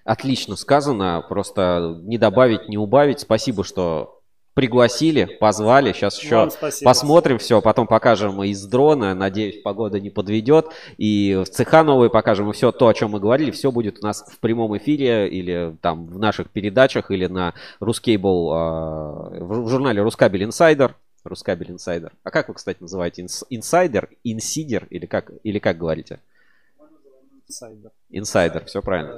[0.04, 3.22] Отлично сказано, просто не добавить, не убавить.
[3.22, 4.20] Спасибо, что
[4.53, 5.94] пригласили, позвали.
[5.94, 6.49] Сейчас еще
[6.84, 9.14] посмотрим все, потом покажем из дрона.
[9.14, 10.68] Надеюсь, погода не подведет.
[10.98, 12.49] И в цеха новые покажем.
[12.49, 15.76] И все то, о чем мы говорили, все будет у нас в прямом эфире или
[15.82, 20.95] там в наших передачах, или на RusCable, э, в журнале RusCable Insider.
[21.24, 22.12] RusCable Insider.
[22.23, 23.26] А как вы, кстати, называете?
[23.49, 24.10] Инсайдер?
[24.23, 24.88] Инсидер?
[24.90, 26.19] Или как, или как говорите?
[27.48, 27.91] Инсайдер.
[28.10, 29.18] Инсайдер, все правильно.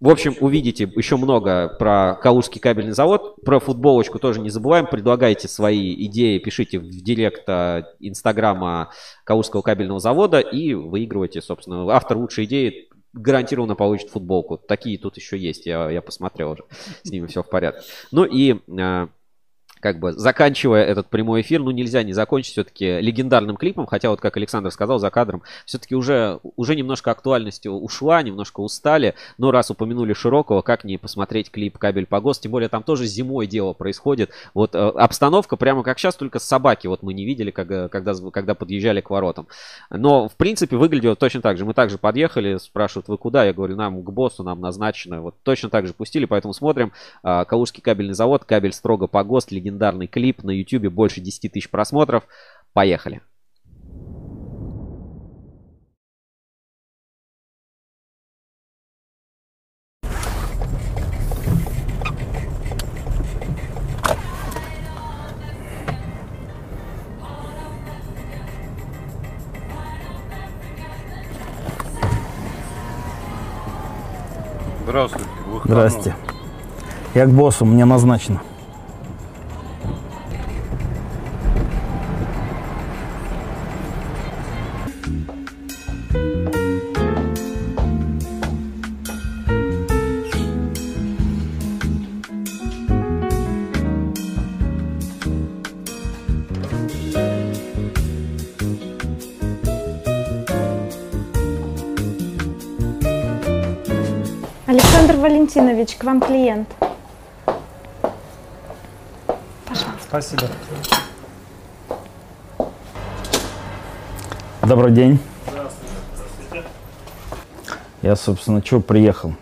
[0.00, 3.34] В общем, увидите еще много про Калужский кабельный завод.
[3.44, 4.86] Про футболочку тоже не забываем.
[4.86, 8.90] Предлагайте свои идеи, пишите в директ а, инстаграма
[9.24, 11.90] Калужского кабельного завода и выигрывайте, собственно.
[11.90, 14.56] Автор лучшей идеи гарантированно получит футболку.
[14.56, 16.64] Такие тут еще есть, я, я посмотрел уже.
[17.02, 17.82] С ними все в порядке.
[18.12, 19.08] Ну и а,
[19.80, 24.20] как бы заканчивая этот прямой эфир, ну нельзя не закончить все-таки легендарным клипом, хотя вот
[24.20, 29.70] как Александр сказал за кадром, все-таки уже, уже немножко актуальность ушла, немножко устали, но раз
[29.70, 33.72] упомянули Широкого, как не посмотреть клип «Кабель по ГОСТ», тем более там тоже зимой дело
[33.72, 38.14] происходит, вот э, обстановка прямо как сейчас, только собаки вот мы не видели, когда, когда,
[38.32, 39.48] когда подъезжали к воротам,
[39.90, 43.76] но в принципе выглядело точно так же, мы также подъехали, спрашивают, вы куда, я говорю,
[43.76, 46.92] нам к боссу, нам назначено, вот точно так же пустили, поэтому смотрим,
[47.22, 51.52] э, Калужский кабельный завод, кабель строго по ГОСТ, легендарный легендарный клип на YouTube, больше 10
[51.52, 52.24] тысяч просмотров.
[52.72, 53.20] Поехали!
[74.84, 75.28] Здравствуйте.
[75.64, 76.16] Здрасте.
[77.14, 78.40] Я к боссу, мне назначено.
[105.58, 106.68] Валентинович, к вам клиент.
[109.66, 109.98] Пожалуйста.
[110.06, 110.42] Спасибо.
[114.62, 115.18] Добрый день.
[115.48, 116.64] Здравствуйте.
[118.02, 119.34] Я, собственно, что приехал?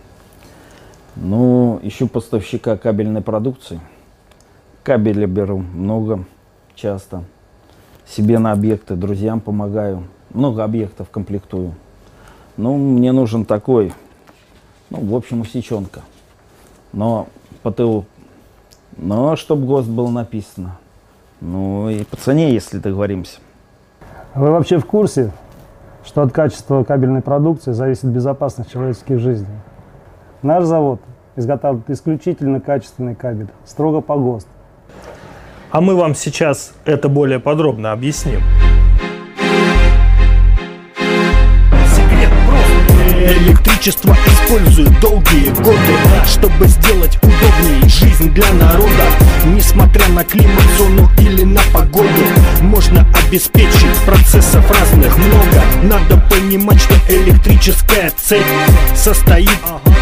[1.16, 3.78] Ну, ищу поставщика кабельной продукции.
[4.84, 6.24] Кабеля беру много,
[6.74, 7.24] часто.
[8.06, 10.05] Себе на объекты, друзьям помогаю.
[10.30, 11.74] Много объектов комплектую.
[12.56, 13.93] Ну, мне нужен такой
[14.91, 16.01] ну, в общем, усеченка.
[16.93, 17.29] Но
[17.63, 18.05] по ТУ.
[18.97, 20.79] Но чтобы ГОСТ было написано.
[21.41, 23.41] Ну и по цене, если договоримся.
[24.35, 25.33] Вы вообще в курсе,
[26.05, 29.59] что от качества кабельной продукции зависит безопасность человеческих жизней?
[30.43, 31.01] Наш завод
[31.37, 34.49] изготавливает исключительно качественный кабель, строго по ГОСТ.
[35.71, 38.41] А мы вам сейчас это более подробно объясним.
[43.27, 45.77] Электричество используют долгие годы
[46.28, 49.05] Чтобы сделать удобнее жизнь для народа.
[49.47, 52.09] Не несмотря на климат, зону или на погоду
[52.61, 55.62] Можно обеспечить процессов разных много.
[55.82, 58.47] Надо понимать, что электрическая цепь
[58.94, 59.51] состоит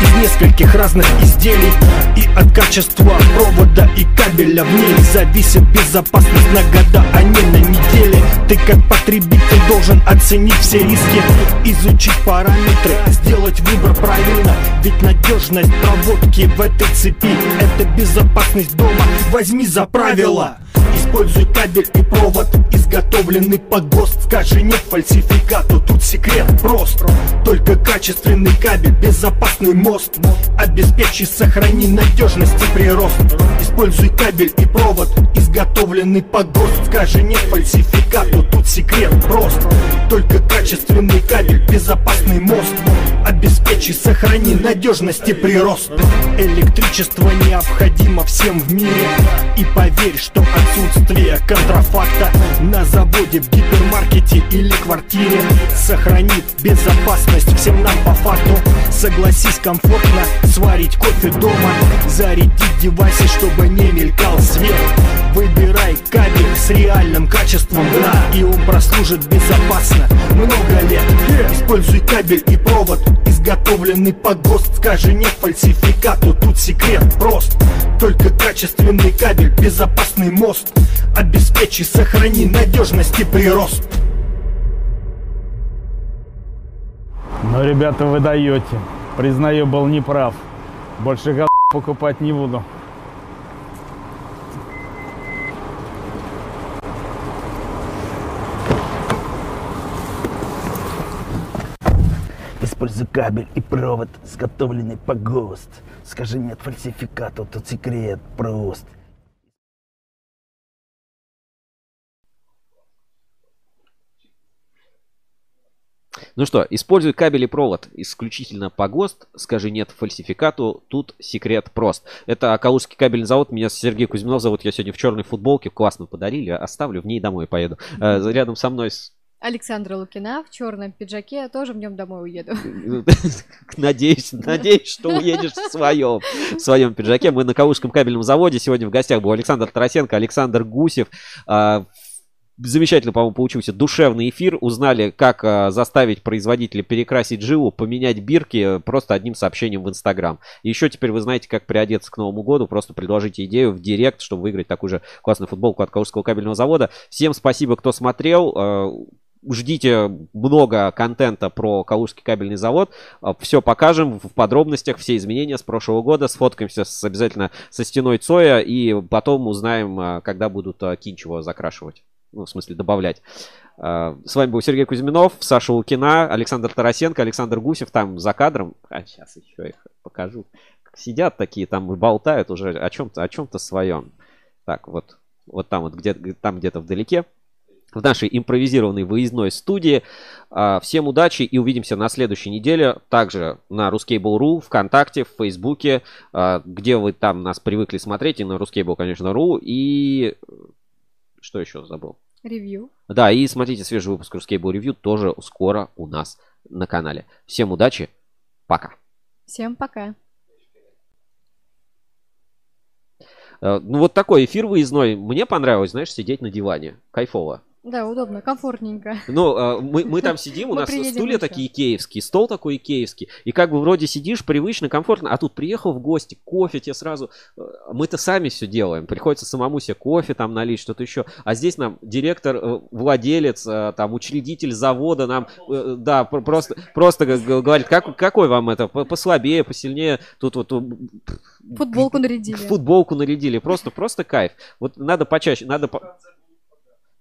[0.02, 1.72] из нескольких разных изделий.
[2.16, 7.56] И от качества провода и кабеля в ней Зависит безопасность на года, а не на
[7.56, 8.22] недели.
[8.48, 11.22] Ты как потребитель должен оценить все риски
[11.64, 14.54] Изучить параметры, сделать выбор правильно.
[14.82, 20.58] Ведь надежность проводки в этой цепи Это безопасность дома, возьми за правило
[21.14, 27.04] Используй кабель и провод, изготовленный по ГОСТ Скажи нет фальсификату, тут секрет прост.
[27.44, 30.14] Только качественный кабель, безопасный мост.
[30.58, 33.14] Обеспечи, сохрани надежность и прирост.
[33.60, 36.86] Используй кабель и провод, изготовленный по ГОСТ.
[36.88, 39.60] Скажи нет фальсификату, тут секрет прост.
[40.10, 42.74] Только качественный кабель, безопасный мост.
[43.24, 45.92] Обеспечи, сохрани надежность и прирост.
[46.38, 48.90] Электричество необходимо всем в мире.
[49.56, 51.03] И поверь, что отсутствие
[51.46, 55.42] контрафакта На заводе, в гипермаркете или квартире.
[55.74, 58.58] Сохранит безопасность всем нам по факту.
[58.90, 61.70] Согласись комфортно сварить кофе дома.
[62.08, 64.74] Зарядить девайсы, чтобы не мелькал свет.
[65.34, 71.02] Выбирай кабель с реальным качеством Да, и он прослужит безопасно много лет.
[71.52, 74.76] Используй кабель и провод, изготовленный по ГОСТ.
[74.76, 77.56] Скажи нет фальсификату, тут секрет прост.
[77.98, 80.72] Только качественный кабель, безопасный мост
[81.16, 83.88] Обеспечи, сохрани надежность и прирост
[87.54, 88.80] Но, ребята, вы даете.
[89.16, 90.34] Признаю, был неправ.
[90.98, 92.64] Больше гад покупать не буду.
[102.60, 105.70] Используй кабель и провод, изготовленный по ГОСТ.
[106.04, 108.84] Скажи нет фальсификату, тут секрет прост.
[116.36, 119.26] Ну что, используй кабель и провод исключительно по ГОСТ.
[119.36, 122.04] Скажи нет фальсификату, тут секрет прост.
[122.26, 123.50] Это Калужский кабельный завод.
[123.50, 124.64] Меня Сергей Кузьминов зовут.
[124.64, 125.70] Я сегодня в черной футболке.
[125.70, 126.50] Классно подарили.
[126.50, 127.78] Оставлю, в ней домой поеду.
[128.00, 129.12] Э, Рядом со мной с
[129.44, 132.56] Александра Лукина в черном пиджаке, тоже в нем домой уеду.
[133.76, 136.20] Надеюсь, надеюсь, что уедешь в своем,
[136.56, 137.30] в своем пиджаке.
[137.30, 138.58] Мы на Калужском кабельном заводе.
[138.58, 141.08] Сегодня в гостях был Александр Тарасенко, Александр Гусев.
[142.56, 144.58] Замечательно, по-моему, получился душевный эфир.
[144.60, 150.38] Узнали, как а, заставить производителя перекрасить жилу, поменять бирки просто одним сообщением в Инстаграм.
[150.62, 152.68] Еще теперь вы знаете, как приодеться к Новому году.
[152.68, 156.90] Просто предложите идею в директ, чтобы выиграть такую же классную футболку от Калужского кабельного завода.
[157.10, 158.54] Всем спасибо, кто смотрел.
[158.56, 158.88] А,
[159.50, 162.90] Ждите много контента про Калужский кабельный завод.
[163.40, 166.28] Все покажем в подробностях, все изменения с прошлого года.
[166.28, 172.04] Сфоткаемся с, обязательно со стеной Цоя и потом узнаем, когда будут а, Кинчево закрашивать.
[172.34, 173.22] Ну, в смысле, добавлять.
[173.78, 178.74] А, С вами был Сергей Кузьминов, Саша Лукина, Александр Тарасенко, Александр Гусев там за кадром.
[178.88, 180.44] А сейчас еще их покажу.
[180.96, 184.12] Сидят такие там болтают уже о чем-то, о чем-то своем.
[184.64, 187.24] Так, вот, вот там вот где там где-то вдалеке
[187.92, 190.02] в нашей импровизированной выездной студии.
[190.50, 192.96] А, Всем удачи и увидимся на следующей неделе.
[193.08, 196.02] Также на Ruskable.ru, ВКонтакте, в Фейсбуке,
[196.32, 198.40] а, где вы там нас привыкли смотреть.
[198.40, 199.58] И на Ruskable, конечно, .ru.
[199.60, 200.36] И
[201.40, 202.16] что еще забыл?
[202.44, 202.90] Ревью.
[203.08, 206.38] Да, и смотрите свежий выпуск Ruskable Review тоже скоро у нас
[206.68, 207.26] на канале.
[207.46, 208.08] Всем удачи,
[208.66, 208.94] пока.
[209.46, 210.14] Всем пока.
[213.60, 215.16] Э, Ну вот такой эфир выездной.
[215.16, 216.96] Мне понравилось, знаешь, сидеть на диване.
[217.10, 217.62] Кайфово.
[217.84, 219.18] Да, удобно, комфортненько.
[219.28, 221.38] Ну, э, мы, мы там сидим, у нас стулья еще.
[221.38, 223.28] такие икеевские, стол такой икеевский.
[223.44, 227.28] И как бы вроде сидишь привычно, комфортно, а тут приехал в гости, кофе тебе сразу...
[227.58, 227.62] э,
[227.92, 229.06] Мы-то сами все делаем.
[229.06, 231.26] Приходится самому себе кофе там налить, что-то еще.
[231.44, 236.76] А здесь нам директор, э, владелец, э, там, учредитель завода нам, э, да, пр- просто,
[236.94, 240.20] просто говорит, как, какой вам это, По- послабее, посильнее.
[240.40, 240.72] Тут вот...
[240.72, 240.80] э,
[241.76, 242.56] Футболку нарядили.
[242.56, 243.58] Футболку нарядили.
[243.58, 244.52] Просто, просто кайф.
[244.80, 245.90] Вот надо почаще, надо...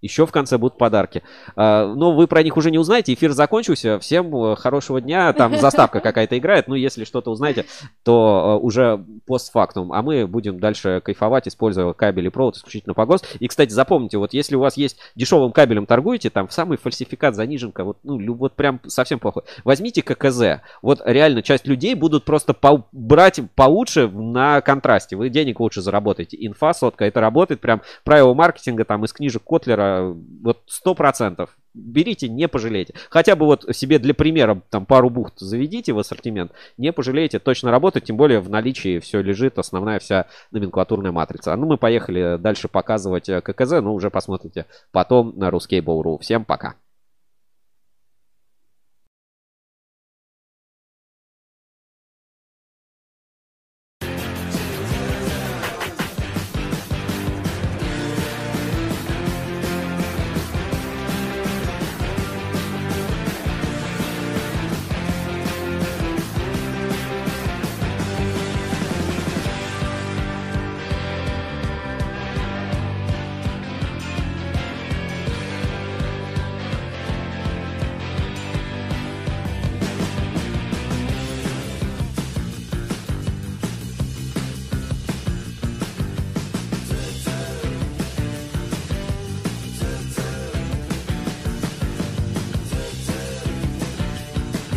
[0.04, 1.24] Еще в конце будут подарки.
[1.56, 3.14] А, Но вы про них уже не узнаете.
[3.14, 4.00] Эфир закончился.
[4.00, 5.32] Всем э, хорошего дня.
[5.32, 6.68] Там заставка какая-то играет.
[6.68, 7.66] Ну, если что-то узнаете,
[8.04, 9.94] то э, уже постфактум.
[9.94, 13.38] А мы будем дальше кайфовать, используя кабель и провод исключительно по ГОСТ.
[13.40, 17.86] И, кстати, запомните, вот если у вас есть дешевым кабелем торгуете, там самый фальсификат, заниженка,
[17.86, 19.44] вот, ну, вот прям совсем плохой.
[19.64, 20.62] Возьмите ККЗ.
[20.82, 25.16] Вот реально часть людей будут просто по- брать получше на контрасте.
[25.16, 26.36] Вы денег лучше заработаете.
[26.46, 27.62] Инфа, сотка, это работает.
[27.62, 31.56] Прям правила маркетинга там из книжек Котлера вот сто процентов.
[31.74, 32.94] берите, не пожалеете.
[33.10, 37.72] Хотя бы вот себе для примера там пару бухт заведите в ассортимент, не пожалеете, точно
[37.72, 41.54] работает, тем более в наличии все лежит, основная вся номенклатурная матрица.
[41.54, 46.20] А ну мы поехали дальше показывать э, ККЗ, ну уже посмотрите потом на Ruskable.ru.
[46.20, 46.76] Всем пока.